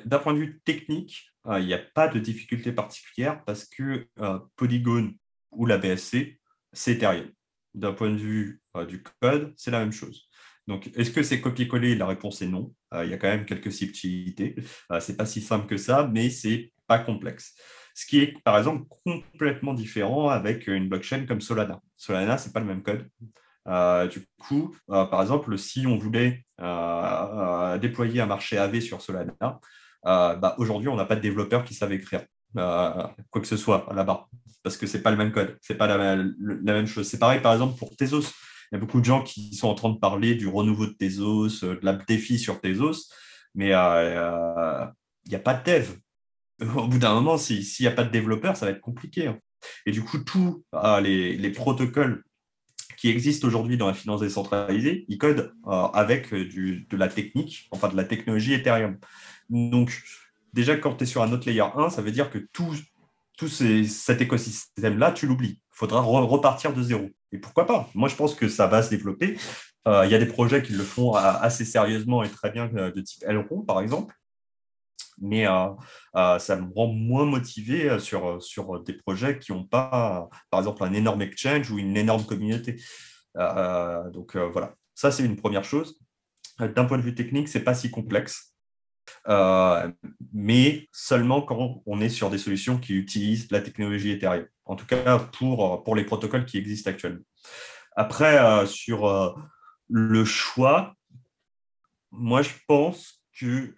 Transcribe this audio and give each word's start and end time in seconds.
d'un 0.06 0.20
point 0.20 0.34
de 0.34 0.40
vue 0.40 0.60
technique, 0.66 1.32
euh, 1.46 1.60
il 1.60 1.68
n'y 1.68 1.74
a 1.76 1.78
pas 1.78 2.08
de 2.08 2.20
difficulté 2.20 2.72
particulière 2.72 3.44
parce 3.46 3.66
que 3.66 4.08
euh, 4.20 4.40
Polygon 4.56 5.14
ou 5.52 5.68
la 5.68 5.78
BSC 5.78 6.37
c'est 6.74 6.94
Ethereum. 6.94 7.30
D'un 7.74 7.94
point 7.94 8.10
de 8.10 8.18
vue 8.18 8.62
euh, 8.76 8.86
du 8.86 9.04
code, 9.22 9.54
c'est 9.56 9.72
la 9.72 9.80
même 9.80 9.92
chose. 9.92 10.30
Donc, 10.68 10.90
est-ce 10.96 11.12
que 11.12 11.24
c'est 11.24 11.40
copier-coller? 11.40 11.96
La 11.96 12.08
réponse 12.08 12.42
est 12.42 12.48
non. 12.48 12.74
Euh, 12.94 13.06
il 13.06 13.12
y 13.12 13.14
a 13.14 13.18
quand 13.18 13.28
même 13.28 13.46
quelques 13.46 13.72
subtilités. 13.72 14.56
Euh, 14.92 15.00
ce 15.00 15.12
n'est 15.12 15.18
pas 15.18 15.26
si 15.26 15.42
simple 15.42 15.68
que 15.68 15.78
ça, 15.78 16.10
mais 16.12 16.30
ce 16.30 16.48
n'est 16.48 16.74
pas 16.88 17.00
complexe. 17.00 17.56
Ce 17.94 18.06
qui 18.06 18.20
est, 18.20 18.42
par 18.44 18.58
exemple, 18.58 18.86
complètement 19.06 19.74
différent 19.74 20.30
avec 20.30 20.68
une 20.68 20.90
blockchain 20.90 21.26
comme 21.26 21.42
Solana. 21.42 21.82
Solana, 21.96 22.38
ce 22.38 22.48
n'est 22.48 22.54
pas 22.54 22.60
le 22.60 22.66
même 22.66 22.84
code. 22.84 23.10
du 24.12 24.26
coup, 24.38 24.76
par 24.88 25.20
exemple, 25.22 25.58
si 25.58 25.88
on 25.88 25.98
voulait 25.98 26.46
déployer 27.80 28.22
un 28.22 28.28
marché 28.28 28.58
AV 28.60 28.82
sur 28.82 29.02
Solana, 29.02 29.60
bah, 30.04 30.56
aujourd'hui, 30.60 30.90
on 30.90 30.96
n'a 30.96 31.06
pas 31.06 31.16
de 31.16 31.22
développeurs 31.22 31.64
qui 31.64 31.74
savent 31.74 31.92
écrire 31.92 32.24
quoi 32.54 33.42
que 33.42 33.48
ce 33.48 33.58
soit 33.58 33.88
là-bas 33.94 34.28
parce 34.68 34.76
que 34.76 34.86
c'est 34.86 35.02
pas 35.02 35.12
le 35.12 35.18
même 35.18 35.32
code, 35.32 35.58
c'est 35.62 35.76
pas 35.76 35.88
la, 35.88 36.18
même 36.18 36.88
chose. 36.88 37.08
C'est 37.08 37.20
pareil 37.20 37.40
par 37.40 37.54
exemple 37.54 37.78
pour 37.80 37.96
Tezos. 37.96 38.34
Il 38.70 38.76
y 38.76 38.76
a 38.76 38.80
beaucoup 38.80 39.00
de 39.00 39.06
gens 39.06 39.24
qui 39.24 39.56
sont 39.56 39.70
en 39.70 39.76
train 39.76 39.90
de 39.90 39.98
parler 39.98 40.36
du 40.36 40.46
renouveau 40.46 40.88
de 40.88 40.92
Tezos, 40.92 41.64
euh, 41.64 41.80
de 41.80 41.86
la 41.86 41.94
défi 41.94 42.38
sur 42.38 42.60
Tezos, 42.60 43.10
mais 43.56 43.72
euh, 43.72 43.78
euh, 43.78 44.86
il 45.26 45.30
n'y 45.30 45.36
a 45.36 45.40
pas 45.40 45.54
de 45.54 45.64
dev. 45.64 45.92
Au 46.76 46.86
bout 46.86 46.98
d'un 46.98 47.14
moment, 47.14 47.38
s'il 47.38 47.64
n'y 47.80 47.88
a 47.88 47.92
pas 47.92 48.04
de 48.04 48.12
développeur, 48.12 48.58
ça 48.58 48.66
va 48.66 48.74
être 48.74 48.82
compliqué. 48.82 49.28
Hein. 49.28 49.40
Et 49.86 49.92
du 49.92 50.04
coup, 50.04 50.18
tous 50.18 50.66
les, 51.02 51.52
protocoles 51.56 52.26
qui 52.98 53.08
existent 53.10 53.48
aujourd'hui 53.48 53.78
dans 53.78 53.88
la 53.88 53.94
finance 53.94 54.20
décentralisée, 54.20 55.06
ils 55.08 55.18
codent 55.18 55.54
avec 55.94 56.34
de 56.34 56.98
la 56.98 57.08
technique, 57.08 57.70
enfin 57.72 57.88
de 57.88 57.96
la 57.96 58.04
technologie 58.04 58.54
Ethereum. 58.54 58.98
Donc, 59.50 60.04
déjà, 60.58 60.76
quand 60.76 60.96
tu 60.96 61.04
es 61.04 61.08
sur 61.08 61.22
un 61.22 61.32
autre 61.32 61.48
layer 61.48 61.62
1, 61.76 61.92
ça 61.92 62.02
veut 62.02 62.12
dire 62.12 62.32
que 62.32 62.40
tout, 62.52 62.76
cet 63.48 64.22
écosystème-là, 64.22 65.12
tu 65.12 65.28
l'oublies. 65.28 65.62
Il 65.62 65.78
faudra 65.78 66.02
repartir 66.02 66.74
de 66.74 66.82
zéro. 66.82 67.08
Et 67.32 67.38
pourquoi 67.38 67.68
pas? 67.68 67.88
Moi, 67.94 68.10
je 68.10 68.16
pense 68.16 68.34
que 68.34 68.50
ça 68.50 68.66
va 68.66 68.82
se 68.82 68.90
développer. 68.90 69.38
Euh, 69.88 70.06
il 70.06 70.12
y 70.12 70.16
a 70.16 70.18
des 70.18 70.26
projets 70.26 70.64
qui 70.64 70.74
le 70.74 70.84
font 70.84 71.14
assez 71.14 71.64
sérieusement 71.64 72.24
et 72.24 72.30
très 72.30 72.50
bien, 72.50 72.72
euh, 72.76 72.92
de 72.92 73.02
type 73.02 73.24
Elrond, 73.28 73.62
par 73.62 73.82
exemple. 73.82 74.16
Mais 75.20 75.48
euh, 75.48 76.40
ça 76.40 76.56
me 76.56 76.74
rend 76.74 76.88
moins 76.88 77.26
motivé 77.26 78.00
sur, 78.00 78.42
sur 78.42 78.84
des 78.84 78.94
projets 78.94 79.38
qui 79.38 79.52
n'ont 79.52 79.66
pas, 79.66 80.28
par 80.50 80.60
exemple, 80.60 80.84
un 80.84 80.94
énorme 80.94 81.22
exchange 81.22 81.70
ou 81.70 81.78
une 81.78 81.98
énorme 81.98 82.26
communauté. 82.26 82.82
donc 83.36 84.36
voilà, 84.36 84.74
ça, 84.96 85.12
c'est 85.12 85.24
une 85.24 85.36
première 85.36 85.64
chose. 85.64 86.00
D'un 86.60 86.86
point 86.86 86.98
de 86.98 87.04
vue 87.04 87.16
technique, 87.16 87.48
ce 87.48 87.60
n'est 87.60 87.64
pas 87.64 87.76
si 87.76 87.92
complexe. 87.92 88.57
Euh, 89.28 89.92
mais 90.34 90.88
seulement 90.92 91.42
quand 91.42 91.82
on 91.86 92.02
est 92.02 92.10
sur 92.10 92.30
des 92.30 92.38
solutions 92.38 92.78
qui 92.78 92.94
utilisent 92.94 93.52
la 93.52 93.62
technologie 93.62 94.12
Ethereum, 94.12 94.46
en 94.66 94.76
tout 94.76 94.86
cas 94.86 95.20
pour, 95.20 95.84
pour 95.84 95.96
les 95.96 96.04
protocoles 96.04 96.46
qui 96.46 96.58
existent 96.58 96.90
actuellement. 96.90 97.24
Après, 97.96 98.38
euh, 98.38 98.66
sur 98.68 99.08
euh, 99.08 99.34
le 99.90 100.24
choix, 100.24 100.94
moi 102.12 102.42
je 102.42 102.52
pense 102.68 103.24
qu'il 103.38 103.74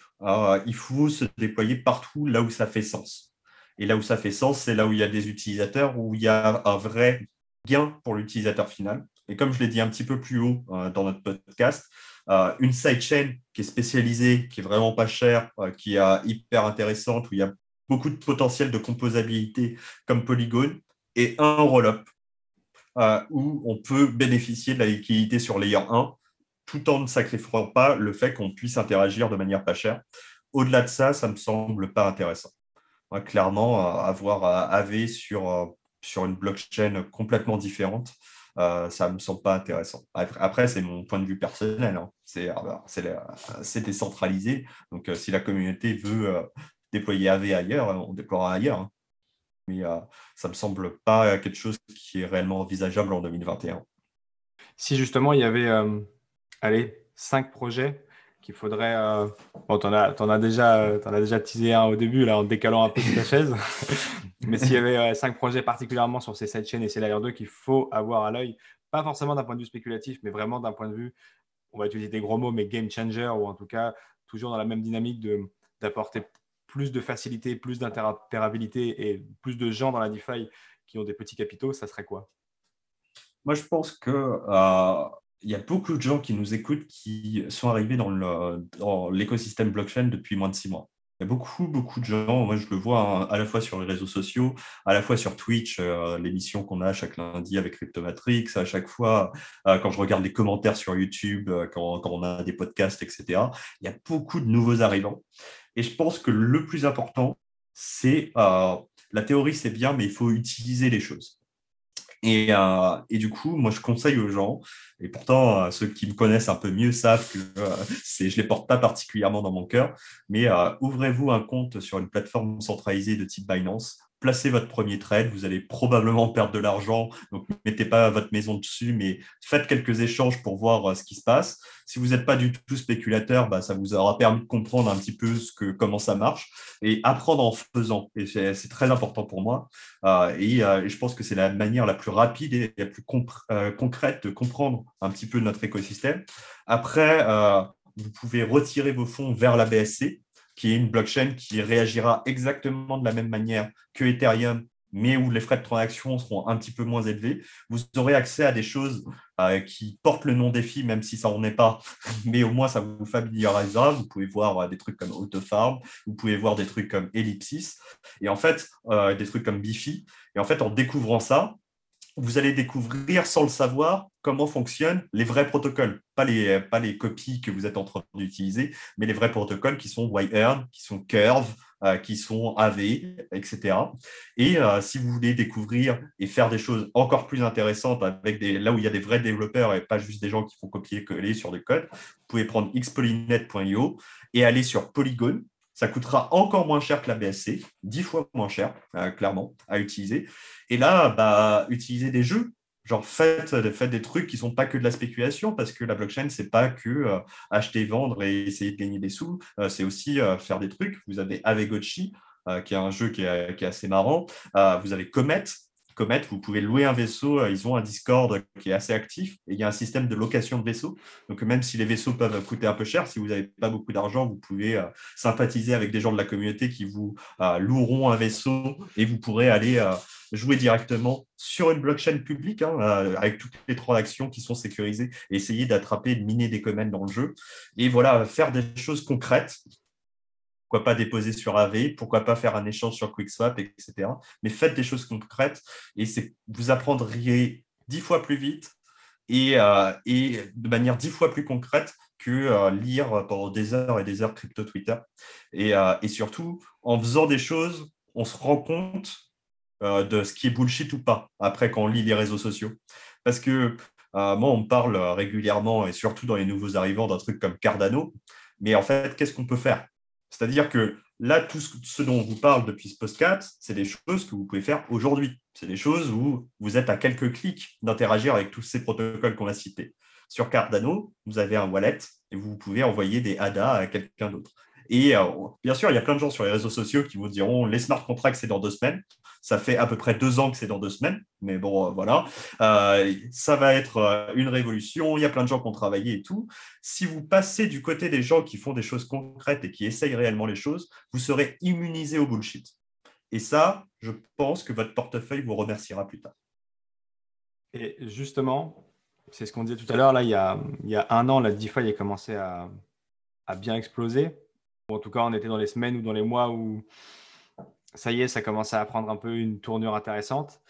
faut 0.74 1.10
se 1.10 1.26
déployer 1.38 1.76
partout 1.76 2.26
là 2.26 2.42
où 2.42 2.50
ça 2.50 2.68
fait 2.68 2.82
sens. 2.82 3.34
Et 3.78 3.86
là 3.86 3.96
où 3.96 4.02
ça 4.02 4.18
fait 4.18 4.32
sens, 4.32 4.60
c'est 4.60 4.76
là 4.76 4.86
où 4.86 4.92
il 4.92 5.00
y 5.00 5.04
a 5.04 5.08
des 5.08 5.30
utilisateurs, 5.30 5.98
où 5.98 6.15
il 6.15 6.22
y 6.22 6.28
a 6.28 6.62
un 6.65 6.78
vrai 6.78 7.30
gain 7.65 7.98
pour 8.04 8.15
l'utilisateur 8.15 8.68
final. 8.68 9.06
Et 9.30 9.36
comme 9.36 9.54
je 9.54 9.60
l'ai 9.60 9.68
dit 9.68 9.80
un 9.80 9.88
petit 9.88 10.04
peu 10.04 10.20
plus 10.20 10.39
haut 10.39 10.65
dans 10.68 11.04
notre 11.04 11.22
podcast, 11.22 11.86
euh, 12.30 12.54
une 12.60 12.74
sidechain 12.74 13.34
qui 13.54 13.62
est 13.62 13.63
spécialisée, 13.63 14.48
qui 14.50 14.60
est 14.60 14.63
vraiment 14.63 14.94
pas 14.94 15.08
chère, 15.08 15.50
euh, 15.60 15.72
qui 15.72 15.96
est 15.96 16.22
hyper 16.26 16.65
intéressante, 16.65 17.28
où 17.30 17.34
il 17.34 17.39
y 17.39 17.42
a 17.42 17.52
beaucoup 17.88 18.10
de 18.10 18.15
potentiel 18.15 18.70
de 18.70 18.78
composabilité 18.78 19.78
comme 20.06 20.26
Polygon, 20.26 20.80
et 21.15 21.36
un 21.39 21.56
roll-up 21.56 22.08
euh, 23.00 23.22
où 23.32 23.63
on 23.65 23.78
peut 23.78 24.08
bénéficier 24.08 24.76
de 24.76 24.80
la 24.80 24.86
liquidité 24.86 25.39
sur 25.39 25.58
layer 25.58 25.78
1 25.89 26.13
tout 26.68 26.88
en 26.92 27.00
ne 27.00 27.08
sacrifiant 27.08 27.65
pas 27.65 27.96
le 27.96 28.13
fait 28.13 28.36
qu'on 28.36 28.52
puisse 28.54 28.78
interagir 28.78 29.28
de 29.28 29.36
manière 29.36 29.63
pas 29.63 29.74
chère. 29.74 30.04
Au-delà 30.54 30.84
de 30.84 30.88
ça, 30.88 31.13
ça 31.13 31.26
ne 31.26 31.32
me 31.32 31.38
semble 31.38 31.94
pas 31.94 32.08
intéressant. 32.08 32.52
clairement, 33.26 34.00
avoir 34.00 34.72
AV 34.72 35.08
sur, 35.08 35.74
sur 36.04 36.26
une 36.26 36.36
blockchain 36.36 37.06
complètement 37.12 37.58
différente, 37.58 38.13
euh, 38.60 38.89
ça 38.89 39.08
ne 39.08 39.13
me 39.13 39.19
semble 39.19 39.41
pas 39.41 39.56
intéressant. 39.56 40.04
Après, 40.13 40.67
c'est 40.67 40.82
mon 40.82 41.06
point 41.06 41.19
de 41.19 41.26
vue 41.26 41.39
personnel. 41.39 41.95
Hein. 41.95 42.12
Ah, 42.56 42.84
c'est 43.62 43.82
décentralisé. 43.82 44.65
Donc, 44.91 45.08
euh, 45.08 45.15
si 45.15 45.32
la 45.32 45.39
communauté 45.39 45.93
veut 45.93 46.36
euh, 46.36 46.43
déployer 46.91 47.30
AV 47.30 47.54
ailleurs, 47.54 48.10
on 48.10 48.13
déploiera 48.13 48.54
ailleurs. 48.54 48.80
Hein. 48.80 48.91
Mais 49.67 49.84
ça 50.34 50.48
ne 50.48 50.50
me 50.50 50.56
semble 50.56 50.98
pas 51.06 51.38
quelque 51.38 51.56
chose 51.56 51.78
qui 51.95 52.22
est 52.22 52.26
réellement 52.26 52.60
envisageable 52.60 53.13
en 53.13 53.22
2021. 53.22 53.86
Si 54.76 54.95
justement 54.95 55.32
il 55.32 55.41
y 55.41 55.43
avait 55.43 55.69
allez, 56.62 57.06
cinq 57.15 57.52
projets 57.52 58.04
qu'il 58.41 58.56
faudrait. 58.56 58.95
Bon, 59.67 59.78
tu 59.78 59.88
en, 59.88 59.93
en, 59.93 60.30
as 60.30 60.39
déjà, 60.39 60.97
en 61.06 61.13
as 61.13 61.19
déjà 61.19 61.39
teasé 61.39 61.73
un 61.73 61.86
au 61.86 61.95
début, 61.95 62.25
là, 62.25 62.38
en 62.38 62.43
décalant 62.43 62.84
un 62.84 62.89
peu 62.89 63.02
ta 63.15 63.23
chaise. 63.23 63.54
Mais 64.41 64.58
s'il 64.58 64.73
y 64.73 64.78
avait 64.78 64.97
euh, 64.97 65.13
cinq 65.13 65.38
projets 65.38 65.62
particulièrement 65.62 66.19
sur 66.19 66.36
ces 66.36 66.47
sept 66.47 66.67
chaînes 66.67 66.84
et 66.84 66.89
ces 66.89 66.99
layer 66.99 67.19
2 67.21 67.32
qu'il 67.32 67.47
faut 67.47 67.89
avoir 67.91 68.23
à 68.23 68.32
l'œil, 68.32 68.58
pas 68.89 69.04
forcément 69.04 69.36
d'un 69.36 69.43
point 69.43 69.56
de 69.56 69.60
vue 69.60 69.65
spéculatif, 69.65 70.19
mais 70.23 70.32
vraiment 70.32 70.60
d'un 70.60 70.71
point 70.71 70.88
de 70.88 70.95
vue, 70.95 71.13
on 71.71 71.80
va 71.80 71.86
utiliser 71.86 72.10
des 72.10 72.21
gros 72.21 72.38
mots, 72.38 72.52
mais 72.52 72.65
game 72.65 72.89
changer, 72.89 73.28
ou 73.28 73.45
en 73.45 73.54
tout 73.54 73.65
cas 73.65 73.93
toujours 74.28 74.52
dans 74.52 74.58
la 74.58 74.65
même 74.65 74.82
dynamique 74.82 75.25
d'apporter 75.82 76.23
plus 76.67 76.91
de 76.91 77.02
facilité, 77.02 77.56
plus 77.56 77.80
d'interopérabilité 77.80 79.10
et 79.10 79.25
plus 79.41 79.58
de 79.58 79.71
gens 79.71 79.91
dans 79.91 79.99
la 79.99 80.10
DeFi 80.10 80.49
qui 80.88 80.97
ont 80.97 81.04
des 81.04 81.13
petits 81.13 81.36
capitaux, 81.36 81.73
ça 81.73 81.88
serait 81.88 82.06
quoi? 82.06 82.30
Moi, 83.45 83.56
je 83.56 83.63
pense 83.63 83.91
que 83.93 84.12
euh, 84.12 85.10
il 85.41 85.49
y 85.49 85.56
a 85.56 85.60
beaucoup 85.60 85.95
de 85.95 86.02
gens 86.02 86.19
qui 86.19 86.34
nous 86.34 86.54
écoutent 86.54 86.86
qui 86.88 87.45
sont 87.49 87.69
arrivés 87.69 87.97
dans 87.97 89.10
l'écosystème 89.12 89.71
blockchain 89.71 90.06
depuis 90.06 90.36
moins 90.36 90.49
de 90.49 90.56
six 90.56 90.69
mois. 90.69 90.89
Il 91.19 91.25
y 91.25 91.25
a 91.25 91.28
beaucoup, 91.28 91.67
beaucoup 91.67 91.99
de 91.99 92.06
gens, 92.06 92.45
moi 92.45 92.56
je 92.56 92.65
le 92.69 92.78
vois 92.78 93.02
hein, 93.02 93.28
à 93.30 93.38
la 93.38 93.45
fois 93.45 93.60
sur 93.60 93.82
les 93.82 93.86
réseaux 93.86 94.08
sociaux, 94.08 94.56
à 94.86 94.93
la 94.93 95.02
fois 95.02 95.17
sur 95.17 95.36
Twitch, 95.36 95.78
euh, 95.82 96.17
l'émission 96.17 96.63
qu'on 96.63 96.80
a 96.80 96.93
chaque 96.93 97.17
lundi 97.17 97.58
avec 97.58 97.73
Cryptomatrix, 97.73 98.45
à 98.56 98.63
chaque 98.63 98.88
fois 98.88 99.34
euh, 99.67 99.80
quand 99.80 99.91
je 99.91 99.99
regarde 99.99 100.23
les 100.23 100.32
commentaires 100.32 100.78
sur 100.78 100.95
YouTube, 100.95 101.49
euh, 101.49 101.67
quand, 101.67 101.99
quand, 101.99 102.10
on 102.10 102.23
a 102.23 102.43
des 102.43 102.54
podcasts, 102.54 103.04
etc. 103.04 103.41
Il 103.82 103.86
y 103.86 103.88
a 103.89 103.95
beaucoup 104.08 104.39
de 104.39 104.45
nouveaux 104.45 104.82
arrivants. 104.82 105.21
Et 105.75 105.84
je 105.84 105.93
pense 105.93 106.19
que 106.19 106.32
le 106.32 106.65
plus 106.65 106.86
important, 106.86 107.38
c'est 107.73 108.32
la 108.36 109.21
théorie, 109.25 109.54
c'est 109.54 109.69
bien, 109.71 109.91
mais 109.91 110.06
il 110.06 110.12
faut 110.12 110.32
utiliser 110.32 110.89
les 110.89 111.02
choses. 111.02 111.38
Euh, 112.25 113.01
et, 113.10 113.17
du 113.17 113.29
coup, 113.29 113.55
moi, 113.55 113.71
je 113.71 113.79
conseille 113.79 114.17
aux 114.17 114.27
gens, 114.27 114.60
et 114.99 115.08
pourtant, 115.08 115.63
euh, 115.63 115.71
ceux 115.71 115.88
qui 115.88 116.08
me 116.08 116.13
connaissent 116.13 116.49
un 116.49 116.55
peu 116.55 116.71
mieux 116.71 116.91
savent 116.91 117.29
que 117.32 117.39
euh, 117.60 117.75
je 118.19 118.25
ne 118.25 118.29
les 118.41 118.43
porte 118.43 118.67
pas 118.67 118.77
particulièrement 118.77 119.41
dans 119.41 119.51
mon 119.51 119.65
cœur, 119.65 119.95
mais 120.27 120.47
ouvrez-vous 120.82 121.32
un 121.32 121.41
compte 121.41 121.79
sur 121.79 121.99
une 121.99 122.10
plateforme 122.10 122.60
centralisée 122.62 123.15
de 123.15 123.25
type 123.25 123.47
Binance 123.47 123.99
placez 124.19 124.49
votre 124.49 124.67
premier 124.67 124.99
trade, 124.99 125.29
vous 125.32 125.45
allez 125.45 125.60
probablement 125.62 126.29
perdre 126.29 126.51
de 126.51 126.60
l'argent, 126.60 127.10
donc 127.32 127.47
mettez 127.65 127.86
pas 127.86 128.10
votre 128.10 128.29
maison 128.32 128.55
dessus, 128.55 128.93
mais 128.93 129.20
faites 129.43 129.67
quelques 129.67 130.01
échanges 130.01 130.41
pour 130.43 130.57
voir 130.57 130.89
euh, 130.89 130.95
ce 130.95 131.03
qui 131.03 131.15
se 131.15 131.24
passe. 131.24 131.59
Si 131.86 131.99
vous 131.99 132.07
n'êtes 132.07 132.26
pas 132.26 132.36
du 132.36 132.51
tout 132.51 132.78
spéculateur, 132.78 133.49
bah, 133.49 133.61
ça 133.61 133.74
vous 133.74 133.93
aura 133.93 134.17
permis 134.17 134.41
de 134.41 134.45
comprendre 134.45 134.91
un 134.91 134.95
petit 134.95 135.15
peu 135.15 135.36
ce 135.36 135.51
que, 135.51 135.72
comment 135.72 135.99
ça 135.99 136.15
marche 136.15 136.51
et 136.82 136.99
apprendre 137.03 137.43
en 137.43 137.51
faisant. 137.51 138.11
Et 138.15 138.26
c'est 138.28 138.70
très 138.70 138.91
important 138.91 139.24
pour 139.24 139.41
moi. 139.41 139.70
Euh, 140.05 140.30
euh, 140.30 140.84
et, 140.84 140.89
je 140.89 140.97
pense 140.97 141.15
que 141.15 141.24
c'est 141.24 141.36
la 141.36 141.49
manière 141.49 141.86
la 141.86 141.93
plus 141.93 142.11
rapide 142.11 142.53
et 142.53 142.74
la 142.78 142.86
plus 142.86 143.03
concrète 143.03 144.24
de 144.24 144.30
comprendre 144.30 144.86
un 145.01 145.09
petit 145.09 145.26
peu 145.26 145.39
notre 145.39 145.63
écosystème. 145.63 146.24
Après, 146.67 147.26
vous 147.95 148.11
pouvez 148.11 148.43
retirer 148.43 148.91
vos 148.91 149.05
fonds 149.05 149.34
vers 149.34 149.57
la 149.57 149.65
BSC 149.65 150.22
qui 150.60 150.74
est 150.74 150.76
une 150.76 150.89
blockchain 150.89 151.36
qui 151.38 151.62
réagira 151.62 152.22
exactement 152.26 152.97
de 152.97 153.05
la 153.05 153.14
même 153.14 153.30
manière 153.30 153.72
que 153.93 154.03
Ethereum 154.03 154.66
mais 154.91 155.18
où 155.18 155.30
les 155.30 155.39
frais 155.39 155.57
de 155.57 155.64
transaction 155.64 156.18
seront 156.18 156.47
un 156.47 156.57
petit 156.57 156.72
peu 156.72 156.84
moins 156.84 157.03
élevés. 157.03 157.43
Vous 157.70 157.80
aurez 157.95 158.16
accès 158.16 158.43
à 158.43 158.51
des 158.51 158.64
choses 158.64 159.05
euh, 159.39 159.60
qui 159.60 159.99
portent 160.01 160.26
le 160.26 160.34
nom 160.34 160.49
défi, 160.49 160.84
même 160.84 161.03
si 161.03 161.16
ça 161.16 161.30
n'en 161.30 161.43
est 161.43 161.51
pas, 161.51 161.80
mais 162.26 162.43
au 162.43 162.51
moins 162.51 162.68
ça 162.68 162.80
vous 162.80 163.05
familiarisera. 163.05 163.91
Vous 163.91 164.07
pouvez 164.07 164.26
voir 164.26 164.57
euh, 164.57 164.68
des 164.68 164.78
trucs 164.78 164.97
comme 164.97 165.12
Autofarm, 165.12 165.80
vous 166.07 166.16
pouvez 166.16 166.38
voir 166.38 166.55
des 166.55 166.66
trucs 166.66 166.89
comme 166.89 167.10
Ellipsis, 167.14 167.78
et 168.22 168.30
en 168.30 168.36
fait, 168.36 168.68
euh, 168.89 169.16
des 169.16 169.26
trucs 169.26 169.43
comme 169.43 169.62
Bifi. 169.62 170.05
Et 170.36 170.39
en 170.39 170.43
fait, 170.43 170.62
en 170.62 170.70
découvrant 170.70 171.20
ça, 171.20 171.55
vous 172.22 172.38
allez 172.38 172.53
découvrir 172.53 173.26
sans 173.26 173.43
le 173.43 173.49
savoir 173.49 174.07
comment 174.22 174.47
fonctionnent 174.47 175.07
les 175.13 175.24
vrais 175.24 175.47
protocoles, 175.47 176.01
pas 176.15 176.26
les, 176.26 176.59
pas 176.59 176.80
les 176.80 176.97
copies 176.97 177.41
que 177.41 177.51
vous 177.51 177.65
êtes 177.65 177.78
en 177.78 177.86
train 177.86 178.03
d'utiliser, 178.13 178.76
mais 178.97 179.05
les 179.05 179.13
vrais 179.13 179.32
protocoles 179.32 179.78
qui 179.78 179.89
sont 179.89 180.07
Wired, 180.07 180.65
qui 180.72 180.84
sont 180.84 180.99
Curve, 180.99 181.53
euh, 181.82 181.97
qui 181.97 182.17
sont 182.17 182.55
AV, 182.57 182.80
etc. 183.34 183.78
Et 184.36 184.57
euh, 184.57 184.82
si 184.82 184.97
vous 184.97 185.09
voulez 185.13 185.34
découvrir 185.34 186.01
et 186.20 186.28
faire 186.28 186.49
des 186.49 186.57
choses 186.57 186.91
encore 186.93 187.26
plus 187.26 187.41
intéressantes 187.41 188.03
avec 188.03 188.38
des, 188.39 188.59
là 188.59 188.74
où 188.74 188.78
il 188.78 188.84
y 188.84 188.88
a 188.88 188.89
des 188.91 188.99
vrais 188.99 189.22
développeurs 189.22 189.74
et 189.74 189.80
pas 189.80 189.97
juste 189.97 190.22
des 190.22 190.30
gens 190.30 190.43
qui 190.43 190.57
font 190.59 190.67
copier-coller 190.67 191.34
sur 191.34 191.51
des 191.51 191.63
codes, 191.63 191.88
vous 191.91 192.26
pouvez 192.28 192.43
prendre 192.43 192.70
xpolynet.io 192.78 193.97
et 194.34 194.43
aller 194.43 194.63
sur 194.63 194.91
Polygon. 194.91 195.41
Ça 195.80 195.88
coûtera 195.88 196.27
encore 196.34 196.67
moins 196.67 196.82
cher 196.82 197.01
que 197.01 197.07
la 197.07 197.15
BSC, 197.15 197.63
dix 197.84 198.03
fois 198.03 198.30
moins 198.34 198.49
cher, 198.49 198.73
euh, 198.97 199.11
clairement, 199.11 199.55
à 199.69 199.80
utiliser. 199.80 200.27
Et 200.69 200.75
là, 200.75 201.07
bah, 201.07 201.67
utiliser 201.69 202.11
des 202.11 202.21
jeux 202.21 202.51
genre 202.84 203.05
faites, 203.05 203.55
des 203.55 204.01
trucs 204.01 204.27
qui 204.27 204.36
sont 204.36 204.51
pas 204.51 204.65
que 204.65 204.77
de 204.77 204.84
la 204.84 204.91
spéculation 204.91 205.53
parce 205.53 205.71
que 205.71 205.86
la 205.86 205.95
blockchain 205.95 206.27
c'est 206.27 206.49
pas 206.49 206.67
que 206.67 206.89
euh, 206.89 207.19
acheter 207.49 207.86
vendre 207.86 208.23
et 208.23 208.41
essayer 208.41 208.71
de 208.71 208.77
gagner 208.77 208.99
des 208.99 209.07
sous. 209.07 209.39
Euh, 209.57 209.69
c'est 209.69 209.86
aussi 209.86 210.19
euh, 210.19 210.38
faire 210.38 210.59
des 210.59 210.67
trucs. 210.67 210.99
Vous 211.07 211.19
avez 211.19 211.39
Avegochi 211.45 212.11
qui 212.65 212.73
est 212.73 212.77
un 212.77 212.89
jeu 212.89 213.09
qui 213.09 213.21
est 213.21 213.63
assez 213.63 213.88
marrant. 213.88 214.25
Vous 214.55 214.91
avez 214.91 215.07
Comet 215.11 215.43
Vous 216.30 216.39
pouvez 216.39 216.62
louer 216.62 216.86
un 216.86 216.93
vaisseau, 216.93 217.45
ils 217.47 217.68
ont 217.68 217.76
un 217.76 217.82
Discord 217.82 218.43
qui 218.60 218.70
est 218.70 218.74
assez 218.74 218.93
actif 218.93 219.34
et 219.47 219.54
il 219.54 219.60
y 219.60 219.64
a 219.64 219.68
un 219.68 219.72
système 219.72 220.08
de 220.08 220.16
location 220.16 220.60
de 220.60 220.64
vaisseaux. 220.64 220.97
Donc 221.28 221.41
même 221.43 221.62
si 221.62 221.78
les 221.78 221.86
vaisseaux 221.86 222.14
peuvent 222.14 222.43
coûter 222.45 222.68
un 222.68 222.74
peu 222.74 222.86
cher, 222.86 223.08
si 223.08 223.20
vous 223.20 223.28
n'avez 223.28 223.52
pas 223.60 223.70
beaucoup 223.70 223.91
d'argent, 223.91 224.28
vous 224.28 224.38
pouvez 224.38 224.82
sympathiser 225.16 225.74
avec 225.74 225.91
des 225.91 226.00
gens 226.00 226.12
de 226.12 226.18
la 226.18 226.26
communauté 226.26 226.70
qui 226.70 226.86
vous 226.86 227.16
loueront 227.60 228.10
un 228.10 228.16
vaisseau 228.16 228.78
et 228.97 229.06
vous 229.06 229.20
pourrez 229.20 229.50
aller 229.50 229.80
jouer 230.32 230.56
directement 230.56 231.28
sur 231.38 231.72
une 231.72 231.80
blockchain 231.80 232.20
publique, 232.20 232.62
hein, 232.62 232.78
euh, 232.80 233.16
avec 233.18 233.38
toutes 233.38 233.54
les 233.68 233.76
transactions 233.76 234.30
qui 234.30 234.41
sont 234.41 234.56
sécurisées, 234.56 235.10
et 235.30 235.38
essayer 235.38 235.66
d'attraper, 235.66 236.16
de 236.16 236.24
miner 236.24 236.50
des 236.50 236.62
commandes 236.62 236.91
dans 236.91 237.06
le 237.06 237.12
jeu. 237.12 237.34
Et 237.78 237.89
voilà, 237.89 238.26
faire 238.26 238.52
des 238.52 238.64
choses 238.76 239.04
concrètes. 239.04 239.58
Pourquoi 240.70 240.84
pas 240.84 240.95
déposer 240.95 241.34
sur 241.34 241.57
AV, 241.57 241.95
pourquoi 241.95 242.26
pas 242.26 242.36
faire 242.36 242.55
un 242.55 242.65
échange 242.65 242.95
sur 242.95 243.11
QuickSwap, 243.11 243.57
etc. 243.59 244.07
Mais 244.43 244.49
faites 244.49 244.76
des 244.76 244.84
choses 244.84 245.05
concrètes 245.05 245.61
et 245.95 246.05
vous 246.47 246.72
apprendriez 246.72 247.63
dix 247.88 248.01
fois 248.01 248.22
plus 248.22 248.38
vite 248.38 248.72
et, 249.28 249.59
euh, 249.59 249.91
et, 250.05 250.39
de 250.55 250.70
manière 250.70 250.97
dix 250.97 251.09
fois 251.09 251.32
plus 251.32 251.45
concrète 251.45 251.93
que 252.20 252.32
euh, 252.32 252.70
lire 252.70 253.26
pendant 253.28 253.49
des 253.49 253.74
heures 253.74 253.99
et 253.99 254.03
des 254.03 254.22
heures 254.22 254.36
crypto 254.36 254.63
Twitter. 254.63 254.95
Et, 255.53 255.74
et, 256.01 256.07
surtout, 256.07 256.61
en 256.84 256.99
faisant 256.99 257.26
des 257.26 257.39
choses, 257.39 257.91
on 258.13 258.26
se 258.26 258.38
rend 258.38 258.57
compte 258.57 259.30
euh, 259.82 260.03
de 260.03 260.24
ce 260.26 260.34
qui 260.34 260.47
est 260.47 260.49
bullshit 260.49 260.91
ou 260.91 261.01
pas, 261.01 261.30
après 261.39 261.72
quand 261.72 261.84
on 261.84 261.88
lit 261.88 262.03
les 262.03 262.13
réseaux 262.13 262.38
sociaux. 262.38 262.72
Parce 263.24 263.39
que 263.39 263.78
euh, 264.15 264.36
moi, 264.36 264.49
on 264.49 264.63
me 264.63 264.67
parle 264.67 264.97
régulièrement, 264.97 265.88
et 265.88 265.93
surtout 265.93 266.26
dans 266.26 266.36
les 266.36 266.45
nouveaux 266.45 266.76
arrivants, 266.76 267.07
d'un 267.07 267.17
truc 267.17 267.39
comme 267.39 267.57
Cardano. 267.57 268.13
Mais 268.59 268.76
en 268.76 268.82
fait, 268.82 269.15
qu'est-ce 269.15 269.34
qu'on 269.34 269.45
peut 269.45 269.55
faire? 269.55 269.88
C'est-à-dire 270.30 270.69
que 270.69 270.97
là, 271.19 271.41
tout 271.41 271.59
ce, 271.59 272.01
dont 272.03 272.19
on 272.19 272.23
vous 272.23 272.36
parle 272.36 272.65
depuis 272.65 272.89
ce 272.89 272.97
podcast, 272.97 273.57
c'est 273.59 273.73
des 273.73 273.86
choses 273.86 274.25
que 274.25 274.32
vous 274.32 274.45
pouvez 274.45 274.61
faire 274.61 274.86
aujourd'hui. 274.89 275.39
C'est 275.53 275.67
des 275.67 275.77
choses 275.77 276.11
où 276.11 276.47
vous 276.59 276.77
êtes 276.77 276.89
à 276.89 276.97
quelques 276.97 277.34
clics 277.34 277.77
d'interagir 277.82 278.36
avec 278.36 278.51
tous 278.51 278.61
ces 278.61 278.84
protocoles 278.84 279.36
qu'on 279.36 279.47
a 279.47 279.53
cités. 279.53 279.95
Sur 280.30 280.49
Cardano, 280.49 281.13
vous 281.25 281.39
avez 281.39 281.55
un 281.55 281.67
wallet 281.69 281.97
et 282.32 282.36
vous 282.36 282.57
pouvez 282.57 282.84
envoyer 282.84 283.19
des 283.19 283.38
ADA 283.38 283.71
à 283.73 283.88
quelqu'un 283.88 284.30
d'autre. 284.30 284.51
Et 284.89 285.15
euh, 285.15 285.25
bien 285.63 285.75
sûr, 285.75 285.91
il 285.91 285.95
y 285.95 285.97
a 285.97 286.01
plein 286.01 286.15
de 286.15 286.19
gens 286.19 286.30
sur 286.32 286.43
les 286.43 286.51
réseaux 286.51 286.69
sociaux 286.69 287.03
qui 287.03 287.17
vous 287.17 287.30
diront 287.30 287.65
les 287.65 287.80
smart 287.80 288.05
contracts, 288.05 288.38
c'est 288.38 288.47
dans 288.47 288.59
deux 288.59 288.71
semaines. 288.71 289.03
Ça 289.42 289.58
fait 289.58 289.78
à 289.78 289.88
peu 289.88 289.98
près 289.98 290.16
deux 290.16 290.40
ans 290.40 290.52
que 290.52 290.58
c'est 290.58 290.68
dans 290.68 290.80
deux 290.80 290.90
semaines, 290.90 291.24
mais 291.42 291.58
bon, 291.58 291.88
euh, 291.88 291.92
voilà. 291.92 292.26
Euh, 292.62 293.14
ça 293.32 293.56
va 293.56 293.74
être 293.74 294.32
une 294.36 294.50
révolution. 294.50 295.18
Il 295.18 295.22
y 295.22 295.26
a 295.26 295.30
plein 295.30 295.44
de 295.44 295.48
gens 295.48 295.62
qui 295.62 295.68
ont 295.68 295.72
travaillé 295.72 296.16
et 296.16 296.22
tout. 296.22 296.48
Si 296.82 297.06
vous 297.06 297.24
passez 297.24 297.68
du 297.68 297.82
côté 297.82 298.10
des 298.10 298.22
gens 298.22 298.44
qui 298.44 298.58
font 298.58 298.74
des 298.74 298.82
choses 298.82 299.06
concrètes 299.06 299.64
et 299.64 299.72
qui 299.72 299.86
essayent 299.86 300.16
réellement 300.16 300.46
les 300.46 300.56
choses, 300.56 300.90
vous 301.14 301.20
serez 301.20 301.58
immunisé 301.62 302.18
au 302.18 302.28
bullshit. 302.28 302.68
Et 303.32 303.40
ça, 303.40 303.86
je 304.00 304.12
pense 304.36 304.64
que 304.64 304.74
votre 304.74 304.94
portefeuille 304.94 305.44
vous 305.44 305.56
remerciera 305.56 306.06
plus 306.06 306.20
tard. 306.20 306.34
Et 307.74 307.96
justement, 308.02 308.84
c'est 309.32 309.46
ce 309.46 309.54
qu'on 309.54 309.64
disait 309.64 309.78
tout 309.78 309.92
à 309.94 309.96
l'heure, 309.96 310.12
là, 310.12 310.24
il 310.24 310.30
y, 310.30 310.34
a, 310.34 311.08
un 311.10 311.30
an, 311.30 311.40
la 311.40 311.52
DeFi 311.52 311.80
a 311.80 311.94
commencé 311.94 312.36
à, 312.36 312.70
à 313.46 313.56
bien 313.56 313.76
exploser 313.76 314.36
en 314.94 315.00
tout 315.00 315.12
cas, 315.12 315.22
on 315.22 315.34
était 315.34 315.48
dans 315.48 315.58
les 315.58 315.68
semaines 315.68 315.98
ou 315.98 316.02
dans 316.02 316.14
les 316.14 316.22
mois 316.22 316.50
où 316.50 316.84
ça 317.96 318.12
y 318.12 318.22
est, 318.22 318.28
ça 318.28 318.42
commençait 318.42 318.76
à 318.76 318.86
prendre 318.86 319.10
un 319.10 319.16
peu 319.16 319.36
une 319.36 319.60
tournure 319.60 319.96
intéressante. 319.96 320.62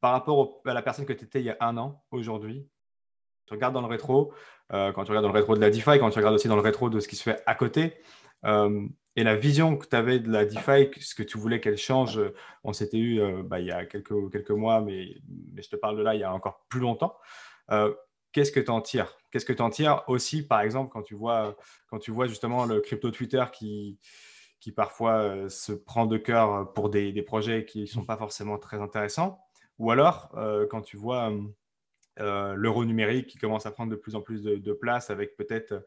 Par 0.00 0.12
rapport 0.12 0.60
à 0.64 0.74
la 0.74 0.82
personne 0.82 1.06
que 1.06 1.12
tu 1.12 1.24
étais 1.24 1.40
il 1.40 1.46
y 1.46 1.50
a 1.50 1.56
un 1.60 1.76
an, 1.76 2.02
aujourd'hui, 2.10 2.68
tu 3.46 3.54
regardes 3.54 3.74
dans 3.74 3.80
le 3.80 3.86
rétro, 3.86 4.32
euh, 4.72 4.92
quand 4.92 5.04
tu 5.04 5.10
regardes 5.10 5.24
dans 5.24 5.32
le 5.32 5.38
rétro 5.38 5.54
de 5.54 5.60
la 5.60 5.70
DeFi, 5.70 5.98
quand 5.98 6.10
tu 6.10 6.18
regardes 6.18 6.34
aussi 6.34 6.48
dans 6.48 6.56
le 6.56 6.62
rétro 6.62 6.90
de 6.90 7.00
ce 7.00 7.08
qui 7.08 7.16
se 7.16 7.22
fait 7.22 7.42
à 7.46 7.54
côté, 7.54 7.94
euh, 8.44 8.86
et 9.14 9.24
la 9.24 9.36
vision 9.36 9.76
que 9.76 9.86
tu 9.86 9.96
avais 9.96 10.18
de 10.18 10.30
la 10.30 10.44
DeFi, 10.44 10.90
ce 11.00 11.14
que 11.14 11.22
tu 11.22 11.38
voulais 11.38 11.60
qu'elle 11.60 11.78
change, 11.78 12.20
on 12.64 12.72
s'était 12.72 12.98
eu 12.98 13.20
euh, 13.20 13.42
bah, 13.42 13.60
il 13.60 13.66
y 13.66 13.72
a 13.72 13.86
quelques, 13.86 14.50
mois, 14.50 14.80
mais, 14.80 15.16
mais, 15.52 15.62
je 15.62 15.70
te 15.70 15.76
parle 15.76 15.96
de 15.96 16.02
là 16.02 16.14
il 16.14 16.20
y 16.20 16.24
a 16.24 16.32
encore 16.32 16.66
plus 16.68 16.80
longtemps 16.80 17.16
qu'est-ce 18.36 18.52
que 18.52 18.60
tu 18.60 18.70
en 18.70 18.82
tires? 18.82 19.16
Qu'est-ce 19.30 19.46
que 19.46 19.54
tu 19.54 19.62
en 19.62 19.70
tires 19.70 20.02
aussi, 20.08 20.46
par 20.46 20.60
exemple, 20.60 20.90
quand 20.92 21.02
tu 21.02 21.14
vois, 21.14 21.56
quand 21.88 21.98
tu 21.98 22.10
vois 22.10 22.26
justement 22.26 22.66
le 22.66 22.82
crypto 22.82 23.10
Twitter 23.10 23.42
qui, 23.50 23.98
qui 24.60 24.72
parfois 24.72 25.18
euh, 25.18 25.48
se 25.48 25.72
prend 25.72 26.06
de 26.06 26.16
cœur 26.16 26.72
pour 26.72 26.90
des, 26.90 27.22
projets 27.22 27.64
qui 27.64 27.82
ne 27.82 27.86
sont 27.86 28.04
pas 28.04 28.16
forcément 28.16 28.58
très 28.58 28.80
intéressants 28.80 29.40
Ou 29.78 29.90
alors, 29.90 30.30
euh, 30.36 30.66
quand 30.70 30.82
tu 30.82 30.96
vois 30.96 31.32
euh, 32.18 32.54
l'euro 32.54 32.84
numérique 32.84 33.26
qui 33.26 33.38
commence 33.38 33.66
à 33.66 33.70
prendre 33.70 33.90
de 33.90 33.96
plus 33.96 34.14
en 34.14 34.22
plus 34.22 34.42
de, 34.42 34.72
place 34.72 35.10
avec 35.10 35.36
peut-être 35.36 35.84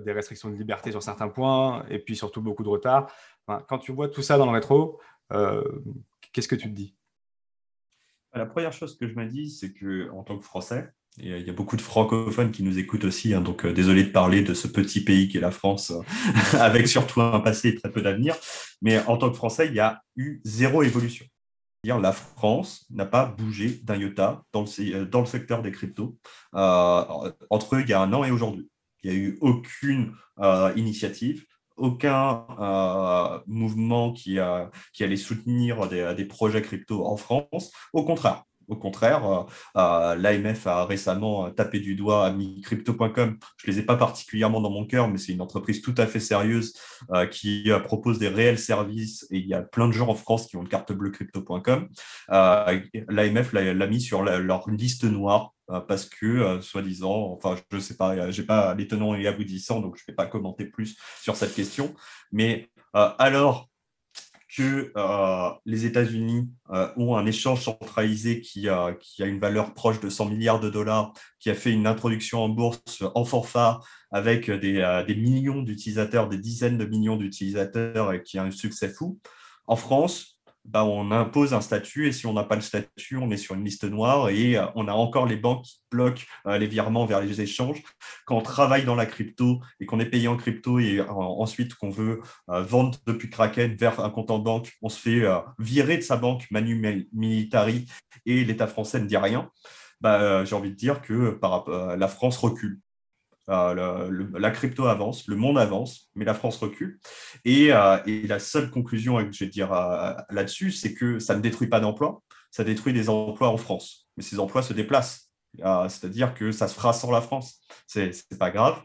des 0.00 0.12
restrictions 0.12 0.48
de 0.48 0.54
liberté 0.54 0.92
sur 0.92 1.02
certains 1.02 1.28
points 1.28 1.84
et 1.88 1.98
puis 1.98 2.14
surtout 2.14 2.40
beaucoup 2.40 2.62
de 2.62 2.68
retard. 2.68 3.10
quand 3.68 3.78
tu 3.78 3.90
vois 3.90 4.08
tout 4.08 4.22
ça 4.22 4.38
dans 4.38 4.46
le 4.46 4.52
rétro, 4.52 5.00
qu'est-ce 6.32 6.48
que 6.48 6.54
tu 6.54 6.68
te 6.68 6.74
dis? 6.74 6.94
La 8.32 8.46
première 8.46 8.72
chose 8.72 8.96
que 8.96 9.08
je 9.08 9.14
me 9.14 9.26
dis, 9.26 9.50
c'est 9.50 9.72
que 9.72 10.08
en 10.10 10.22
tant 10.22 10.38
que 10.38 10.44
Français, 10.44 10.92
il 11.18 11.46
y 11.46 11.50
a 11.50 11.52
beaucoup 11.52 11.76
de 11.76 11.82
francophones 11.82 12.52
qui 12.52 12.62
nous 12.62 12.78
écoutent 12.78 13.04
aussi, 13.04 13.34
hein, 13.34 13.42
donc 13.42 13.66
euh, 13.66 13.72
désolé 13.72 14.04
de 14.04 14.10
parler 14.10 14.42
de 14.42 14.54
ce 14.54 14.66
petit 14.66 15.04
pays 15.04 15.28
qui 15.28 15.36
est 15.36 15.40
la 15.40 15.50
France, 15.50 15.90
euh, 15.90 16.58
avec 16.58 16.88
surtout 16.88 17.20
un 17.20 17.40
passé 17.40 17.68
et 17.68 17.74
très 17.74 17.90
peu 17.90 18.00
d'avenir. 18.00 18.34
Mais 18.80 18.98
en 19.06 19.18
tant 19.18 19.28
que 19.30 19.36
Français, 19.36 19.66
il 19.66 19.74
y 19.74 19.80
a 19.80 20.00
eu 20.16 20.40
zéro 20.44 20.82
évolution. 20.82 21.26
La 21.84 22.12
France 22.12 22.86
n'a 22.90 23.06
pas 23.06 23.26
bougé 23.26 23.80
d'un 23.82 23.96
iota 23.96 24.44
dans 24.52 24.62
le, 24.62 24.94
euh, 24.94 25.24
secteur 25.24 25.62
des 25.62 25.72
cryptos 25.72 26.16
entre 26.52 27.80
il 27.80 27.88
y 27.88 27.92
a 27.92 28.00
un 28.00 28.12
an 28.12 28.22
et 28.22 28.30
aujourd'hui. 28.30 28.70
Il 29.02 29.10
n'y 29.10 29.16
a 29.16 29.18
eu 29.18 29.38
aucune 29.40 30.14
initiative, 30.76 31.44
aucun 31.76 32.46
mouvement 33.48 34.12
qui, 34.12 34.38
qui 34.92 35.02
allait 35.02 35.16
soutenir 35.16 35.88
des, 35.88 36.14
des 36.16 36.24
projets 36.24 36.62
crypto 36.62 37.04
en 37.04 37.16
France. 37.16 37.72
Au 37.92 38.04
contraire, 38.04 38.44
au 38.68 38.76
contraire, 38.76 39.24
euh, 39.26 39.42
euh, 39.76 40.14
l'AMF 40.16 40.66
a 40.66 40.84
récemment 40.84 41.50
tapé 41.50 41.80
du 41.80 41.94
doigt 41.94 42.26
AmiCrypto.com. 42.26 43.38
Je 43.56 43.70
ne 43.70 43.72
les 43.72 43.80
ai 43.80 43.82
pas 43.82 43.96
particulièrement 43.96 44.60
dans 44.60 44.70
mon 44.70 44.86
cœur, 44.86 45.08
mais 45.08 45.18
c'est 45.18 45.32
une 45.32 45.40
entreprise 45.40 45.82
tout 45.82 45.94
à 45.98 46.06
fait 46.06 46.20
sérieuse 46.20 46.74
euh, 47.12 47.26
qui 47.26 47.70
propose 47.84 48.18
des 48.18 48.28
réels 48.28 48.58
services 48.58 49.26
et 49.30 49.38
il 49.38 49.46
y 49.46 49.54
a 49.54 49.62
plein 49.62 49.88
de 49.88 49.92
gens 49.92 50.08
en 50.08 50.14
France 50.14 50.46
qui 50.46 50.56
ont 50.56 50.62
une 50.62 50.68
carte 50.68 50.92
bleue 50.92 51.10
Crypto.com. 51.10 51.88
L'AMF 52.28 53.52
l'a 53.52 53.86
mis 53.86 54.00
sur 54.00 54.22
leur 54.22 54.70
liste 54.70 55.04
noire 55.04 55.52
parce 55.88 56.06
que, 56.06 56.60
soi-disant, 56.60 57.32
enfin, 57.32 57.56
je 57.70 57.76
ne 57.76 57.80
sais 57.80 57.96
pas, 57.96 58.30
je 58.30 58.40
n'ai 58.40 58.46
pas 58.46 58.74
les 58.74 58.86
tenants 58.86 59.14
et 59.14 59.26
aboutissants, 59.26 59.80
donc 59.80 59.96
je 59.96 60.02
ne 60.02 60.12
vais 60.12 60.16
pas 60.16 60.26
commenter 60.26 60.66
plus 60.66 60.96
sur 61.22 61.36
cette 61.36 61.54
question. 61.54 61.94
Mais 62.30 62.70
alors 62.92 63.71
que 64.54 64.92
euh, 64.96 65.50
les 65.64 65.86
États-Unis 65.86 66.50
euh, 66.70 66.88
ont 66.96 67.16
un 67.16 67.24
échange 67.26 67.64
centralisé 67.64 68.40
qui, 68.40 68.68
a 68.68 68.96
une 69.18 69.40
valeur 69.40 69.72
proche 69.72 70.00
de 70.00 70.10
100 70.10 70.26
milliards 70.26 70.60
de 70.60 70.68
dollars, 70.68 71.12
qui 71.38 71.50
a 71.50 71.54
fait 71.54 71.72
une 71.72 71.86
introduction 71.86 72.42
en 72.42 72.48
bourse 72.48 73.02
en 73.14 73.24
fanfare 73.24 73.86
avec 74.10 74.50
des, 74.50 74.78
euh, 74.78 75.04
des 75.04 75.14
millions 75.14 75.62
d'utilisateurs, 75.62 76.28
des 76.28 76.38
dizaines 76.38 76.76
de 76.76 76.84
millions 76.84 77.16
d'utilisateurs 77.16 78.12
et 78.12 78.22
qui 78.22 78.38
a 78.38 78.44
un 78.44 78.50
succès 78.50 78.88
fou. 78.88 79.18
En 79.66 79.76
France, 79.76 80.31
bah, 80.64 80.84
on 80.84 81.10
impose 81.10 81.54
un 81.54 81.60
statut 81.60 82.06
et 82.06 82.12
si 82.12 82.26
on 82.26 82.32
n'a 82.32 82.44
pas 82.44 82.54
le 82.54 82.60
statut, 82.60 83.16
on 83.16 83.30
est 83.30 83.36
sur 83.36 83.54
une 83.54 83.64
liste 83.64 83.84
noire 83.84 84.28
et 84.28 84.56
euh, 84.56 84.66
on 84.74 84.88
a 84.88 84.92
encore 84.92 85.26
les 85.26 85.36
banques 85.36 85.64
qui 85.64 85.80
bloquent 85.90 86.22
euh, 86.46 86.58
les 86.58 86.66
virements 86.66 87.04
vers 87.04 87.20
les 87.20 87.40
échanges. 87.40 87.82
Quand 88.26 88.36
on 88.36 88.42
travaille 88.42 88.84
dans 88.84 88.94
la 88.94 89.06
crypto 89.06 89.60
et 89.80 89.86
qu'on 89.86 90.00
est 90.00 90.06
payé 90.06 90.28
en 90.28 90.36
crypto 90.36 90.78
et 90.78 91.00
ensuite 91.00 91.74
qu'on 91.74 91.90
veut 91.90 92.20
vendre 92.46 92.98
depuis 93.06 93.28
Kraken 93.28 93.74
vers 93.74 94.00
un 94.00 94.10
compte 94.10 94.30
en 94.30 94.38
banque, 94.38 94.72
on 94.82 94.88
se 94.88 94.98
fait 94.98 95.22
virer 95.58 95.96
de 95.96 96.02
sa 96.02 96.16
banque 96.16 96.46
Manu 96.50 97.06
Militari 97.12 97.86
et 98.26 98.44
l'État 98.44 98.66
français 98.66 99.00
ne 99.00 99.06
dit 99.06 99.16
rien. 99.16 99.50
Bah, 100.00 100.44
j'ai 100.44 100.54
envie 100.54 100.70
de 100.70 100.76
dire 100.76 101.02
que 101.02 101.38
la 101.96 102.08
France 102.08 102.38
recule. 102.38 102.80
Euh, 103.48 104.28
la 104.38 104.50
crypto 104.50 104.86
avance, 104.86 105.26
le 105.26 105.36
monde 105.36 105.58
avance, 105.58 106.10
mais 106.14 106.24
la 106.24 106.34
France 106.34 106.56
recule. 106.58 107.00
Et, 107.44 107.72
euh, 107.72 107.98
la 108.06 108.38
seule 108.38 108.70
conclusion 108.70 109.16
que 109.24 109.32
je 109.32 109.44
vais 109.44 109.50
dire 109.50 109.72
euh, 109.72 110.12
là-dessus, 110.30 110.70
c'est 110.70 110.94
que 110.94 111.18
ça 111.18 111.34
ne 111.34 111.40
détruit 111.40 111.68
pas 111.68 111.80
d'emplois, 111.80 112.22
ça 112.50 112.64
détruit 112.64 112.92
des 112.92 113.08
emplois 113.08 113.48
en 113.48 113.56
France. 113.56 114.08
Mais 114.16 114.22
ces 114.22 114.38
emplois 114.38 114.62
se 114.62 114.72
déplacent. 114.72 115.28
C'est-à-dire 115.54 116.32
que 116.32 116.50
ça 116.50 116.66
se 116.66 116.74
fera 116.74 116.94
sans 116.94 117.10
la 117.10 117.20
France. 117.20 117.60
C'est 117.86 118.38
pas 118.38 118.50
grave. 118.50 118.80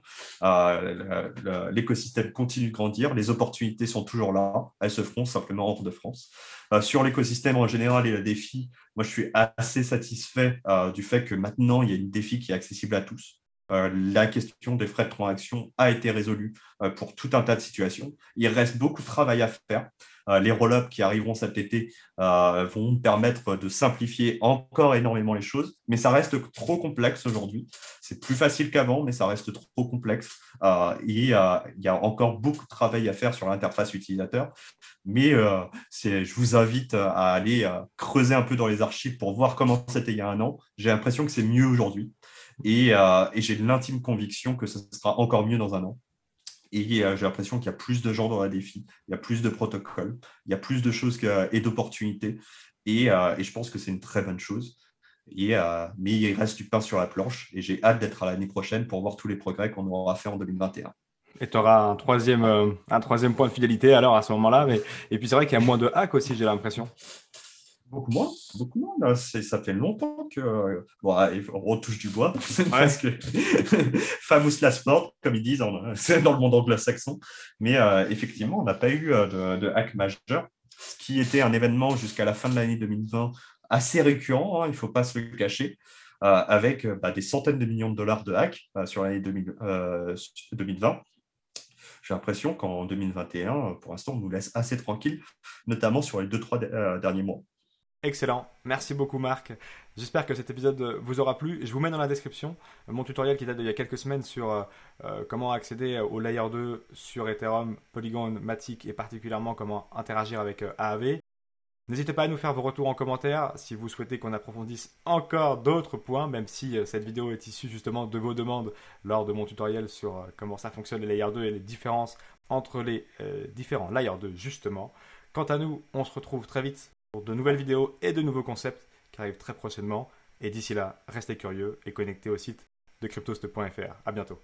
l'écosystème 1.71 2.33
continue 2.33 2.67
de 2.67 2.73
grandir. 2.73 3.13
Les 3.13 3.29
opportunités 3.29 3.87
sont 3.87 4.03
toujours 4.03 4.33
là. 4.33 4.65
Elles 4.81 4.91
se 4.91 5.01
feront 5.01 5.23
simplement 5.23 5.65
hors 5.65 5.83
de 5.83 5.91
France. 5.91 6.29
sur 6.81 7.05
l'écosystème 7.05 7.55
en 7.55 7.67
général 7.67 8.05
et 8.05 8.11
le 8.11 8.21
défi, 8.21 8.69
moi, 8.97 9.05
je 9.05 9.09
suis 9.09 9.31
assez 9.33 9.81
satisfait 9.81 10.59
du 10.93 11.03
fait 11.03 11.23
que 11.23 11.35
maintenant, 11.35 11.83
il 11.83 11.89
y 11.89 11.93
a 11.93 11.95
une 11.95 12.09
défi 12.09 12.37
qui 12.37 12.51
est 12.51 12.55
accessible 12.55 12.95
à 12.95 13.01
tous. 13.01 13.39
Euh, 13.71 13.89
la 13.93 14.27
question 14.27 14.75
des 14.75 14.87
frais 14.87 15.05
de 15.05 15.09
transaction 15.09 15.71
a 15.77 15.91
été 15.91 16.11
résolue 16.11 16.53
euh, 16.81 16.89
pour 16.89 17.15
tout 17.15 17.29
un 17.33 17.41
tas 17.41 17.55
de 17.55 17.61
situations. 17.61 18.13
Il 18.35 18.47
reste 18.47 18.77
beaucoup 18.77 19.01
de 19.01 19.07
travail 19.07 19.41
à 19.41 19.47
faire. 19.47 19.89
Euh, 20.29 20.39
les 20.39 20.51
roll-ups 20.51 20.89
qui 20.89 21.01
arriveront 21.01 21.35
cet 21.35 21.57
été 21.57 21.93
vont 22.17 22.97
permettre 22.97 23.55
de 23.55 23.69
simplifier 23.69 24.37
encore 24.41 24.95
énormément 24.95 25.33
les 25.33 25.41
choses, 25.41 25.77
mais 25.87 25.95
ça 25.95 26.09
reste 26.09 26.51
trop 26.51 26.77
complexe 26.77 27.25
aujourd'hui. 27.25 27.67
C'est 28.01 28.19
plus 28.19 28.35
facile 28.35 28.71
qu'avant, 28.71 29.03
mais 29.03 29.13
ça 29.13 29.25
reste 29.25 29.53
trop 29.53 29.87
complexe. 29.87 30.37
et 31.07 31.13
il 31.13 31.27
y 31.27 31.33
a 31.33 32.03
encore 32.03 32.39
beaucoup 32.39 32.63
de 32.63 32.69
travail 32.69 33.07
à 33.07 33.13
faire 33.13 33.33
sur 33.33 33.47
l'interface 33.47 33.93
utilisateur. 33.93 34.51
Mais 35.05 35.29
je 35.29 36.33
vous 36.33 36.55
invite 36.57 36.93
à 36.93 37.31
aller 37.31 37.71
creuser 37.95 38.35
un 38.35 38.41
peu 38.41 38.57
dans 38.57 38.67
les 38.67 38.81
archives 38.81 39.17
pour 39.17 39.33
voir 39.33 39.55
comment 39.55 39.85
c'était 39.87 40.11
il 40.11 40.17
y 40.17 40.21
a 40.21 40.27
un 40.27 40.41
an. 40.41 40.57
J'ai 40.77 40.89
l'impression 40.89 41.25
que 41.25 41.31
c'est 41.31 41.43
mieux 41.43 41.67
aujourd'hui. 41.67 42.11
Euh, 42.65 43.29
et, 43.33 43.41
j'ai 43.41 43.55
l'intime 43.55 44.01
conviction 44.01 44.55
que 44.55 44.65
ce 44.65 44.79
sera 44.91 45.19
encore 45.19 45.45
mieux 45.45 45.57
dans 45.57 45.75
un 45.75 45.83
an. 45.83 45.97
Et 46.71 47.03
euh, 47.03 47.15
j'ai 47.15 47.25
l'impression 47.25 47.59
qu'il 47.59 47.67
y 47.67 47.69
a 47.69 47.73
plus 47.73 48.01
de 48.01 48.11
gens 48.11 48.27
dans 48.27 48.41
la 48.41 48.49
défi, 48.49 48.85
il 49.07 49.11
y 49.11 49.13
a 49.13 49.17
plus 49.17 49.41
de 49.41 49.49
protocoles, 49.49 50.17
il 50.45 50.51
y 50.51 50.53
a 50.53 50.57
plus 50.57 50.81
de 50.81 50.91
choses 50.91 51.19
et 51.51 51.61
d'opportunités. 51.61 52.39
Et, 52.85 53.09
euh, 53.09 53.37
et, 53.37 53.43
je 53.43 53.51
pense 53.51 53.69
que 53.69 53.79
c'est 53.79 53.91
une 53.91 53.99
très 53.99 54.21
bonne 54.21 54.39
chose. 54.39 54.77
Mais 55.27 56.13
il 56.13 56.33
reste 56.33 56.57
du 56.57 56.69
pain 56.69 56.81
sur 56.81 56.97
la 56.97 57.07
planche 57.07 57.49
et 57.53 57.61
j'ai 57.61 57.83
hâte 57.83 57.99
d'être 57.99 58.23
à 58.23 58.25
l'année 58.25 58.47
prochaine 58.47 58.87
pour 58.87 59.01
voir 59.01 59.17
tous 59.17 59.27
les 59.27 59.35
progrès 59.35 59.71
qu'on 59.71 59.85
aura 59.87 60.15
fait 60.15 60.29
en 60.29 60.37
2021. 60.37 60.93
Et 61.39 61.47
tu 61.49 61.57
auras 61.57 61.81
un 61.81 61.95
troisième, 61.95 62.41
point 63.35 63.47
de 63.47 63.53
fidélité 63.53 63.93
alors 63.93 64.15
à 64.15 64.21
ce 64.21 64.31
moment-là. 64.33 64.67
Et 65.11 65.19
puis 65.19 65.27
c'est 65.27 65.35
vrai 65.35 65.45
qu'il 65.45 65.59
y 65.59 65.61
a 65.61 65.65
moins 65.65 65.77
de 65.77 65.91
hacks 65.93 66.13
aussi, 66.13 66.35
j'ai 66.35 66.45
l'impression. 66.45 66.89
Beaucoup 67.89 68.11
moins, 68.11 68.29
beaucoup 68.55 68.79
moins. 68.79 69.15
ça 69.15 69.63
fait 69.63 69.71
longtemps 69.71 70.27
que. 70.29 70.85
Bon, 71.01 71.15
on 71.53 71.59
retouche 71.61 71.99
du 71.99 72.09
bois, 72.09 72.33
parce 72.69 72.97
que 72.97 73.07
famous 74.21 74.59
last 74.61 74.85
word, 74.85 75.13
comme 75.21 75.35
ils 75.35 75.43
disent 75.43 75.63
c'est 75.95 76.21
dans 76.23 76.33
le 76.33 76.39
monde 76.39 76.53
anglo-saxon. 76.53 77.17
Mais 77.61 77.77
euh, 77.77 78.09
effectivement, 78.09 78.59
on 78.59 78.63
n'a 78.63 78.73
pas 78.73 78.89
eu 78.89 79.13
euh, 79.13 79.57
de, 79.57 79.69
hack 79.69 79.95
majeur, 79.95 80.49
ce 80.77 80.97
qui 80.97 81.21
était 81.21 81.41
un 81.41 81.53
événement 81.53 81.95
jusqu'à 81.95 82.25
la 82.25 82.33
fin 82.33 82.49
de 82.49 82.55
l'année 82.55 82.75
2020 82.75 83.31
assez 83.69 84.01
récurrent, 84.01 84.63
hein, 84.63 84.67
il 84.67 84.71
ne 84.71 84.75
faut 84.75 84.89
pas 84.89 85.05
se 85.05 85.19
le 85.19 85.35
cacher, 85.37 85.77
euh, 86.23 86.43
avec 86.47 86.85
bah, 87.01 87.11
des 87.11 87.21
centaines 87.21 87.59
de 87.59 87.65
millions 87.65 87.89
de 87.89 87.95
dollars 87.95 88.25
de 88.25 88.33
hack 88.33 88.69
sur 88.85 89.03
l'année 89.03 89.21
2020 89.21 91.01
j'ai 92.03 92.13
l'impression 92.13 92.53
qu'en 92.53 92.85
2021, 92.85 93.79
pour 93.81 93.91
l'instant, 93.91 94.13
on 94.13 94.19
nous 94.19 94.29
laisse 94.29 94.49
assez 94.55 94.77
tranquille, 94.77 95.21
notamment 95.65 96.01
sur 96.01 96.21
les 96.21 96.27
deux, 96.27 96.39
trois 96.39 96.57
derniers 96.57 97.23
mois. 97.23 97.41
Excellent, 98.07 98.47
merci 98.63 98.93
beaucoup 98.93 99.19
Marc. 99.19 99.51
J'espère 99.97 100.25
que 100.25 100.33
cet 100.33 100.49
épisode 100.49 100.81
vous 101.01 101.19
aura 101.19 101.37
plu. 101.37 101.59
Je 101.67 101.73
vous 101.73 101.81
mets 101.81 101.91
dans 101.91 101.97
la 101.97 102.07
description 102.07 102.55
mon 102.87 103.03
tutoriel 103.03 103.35
qui 103.35 103.45
date 103.45 103.57
d'il 103.57 103.65
y 103.65 103.69
a 103.69 103.73
quelques 103.73 103.97
semaines 103.97 104.23
sur 104.23 104.49
euh, 104.49 104.63
euh, 105.03 105.25
comment 105.27 105.51
accéder 105.51 105.99
au 105.99 106.21
Layer 106.21 106.49
2 106.49 106.85
sur 106.93 107.27
Ethereum, 107.27 107.75
Polygon, 107.91 108.31
Matic 108.41 108.85
et 108.85 108.93
particulièrement 108.93 109.55
comment 109.55 109.89
interagir 109.93 110.39
avec 110.39 110.61
euh, 110.61 110.71
AAV. 110.77 111.19
N'hésitez 111.89 112.13
pas 112.13 112.23
à 112.23 112.27
nous 112.29 112.37
faire 112.37 112.53
vos 112.53 112.61
retours 112.61 112.87
en 112.87 112.93
commentaire 112.93 113.51
si 113.57 113.75
vous 113.75 113.89
souhaitez 113.89 114.19
qu'on 114.19 114.31
approfondisse 114.31 114.97
encore 115.03 115.57
d'autres 115.57 115.97
points, 115.97 116.27
même 116.27 116.47
si 116.47 116.77
cette 116.85 117.03
vidéo 117.03 117.31
est 117.31 117.45
issue 117.47 117.67
justement 117.67 118.05
de 118.07 118.17
vos 118.17 118.33
demandes 118.33 118.71
lors 119.03 119.25
de 119.25 119.33
mon 119.33 119.43
tutoriel 119.43 119.89
sur 119.89 120.27
comment 120.37 120.55
ça 120.55 120.71
fonctionne 120.71 121.01
les 121.01 121.07
Layer 121.07 121.27
2 121.33 121.43
et 121.43 121.51
les 121.51 121.59
différences 121.59 122.17
entre 122.47 122.81
les 122.81 123.05
différents 123.53 123.91
Layer 123.91 124.15
2 124.17 124.33
justement. 124.33 124.93
Quant 125.33 125.43
à 125.43 125.57
nous, 125.57 125.81
on 125.93 126.05
se 126.05 126.13
retrouve 126.13 126.47
très 126.47 126.61
vite 126.61 126.91
pour 127.11 127.23
de 127.23 127.33
nouvelles 127.33 127.55
vidéos 127.55 127.97
et 128.01 128.13
de 128.13 128.21
nouveaux 128.21 128.43
concepts 128.43 128.87
qui 129.11 129.21
arrivent 129.21 129.37
très 129.37 129.53
prochainement. 129.53 130.09
Et 130.41 130.49
d'ici 130.49 130.73
là, 130.73 131.03
restez 131.07 131.37
curieux 131.37 131.79
et 131.85 131.93
connectez 131.93 132.29
au 132.29 132.37
site 132.37 132.67
de 133.01 133.07
cryptost.fr. 133.07 133.93
À 134.05 134.11
bientôt. 134.11 134.39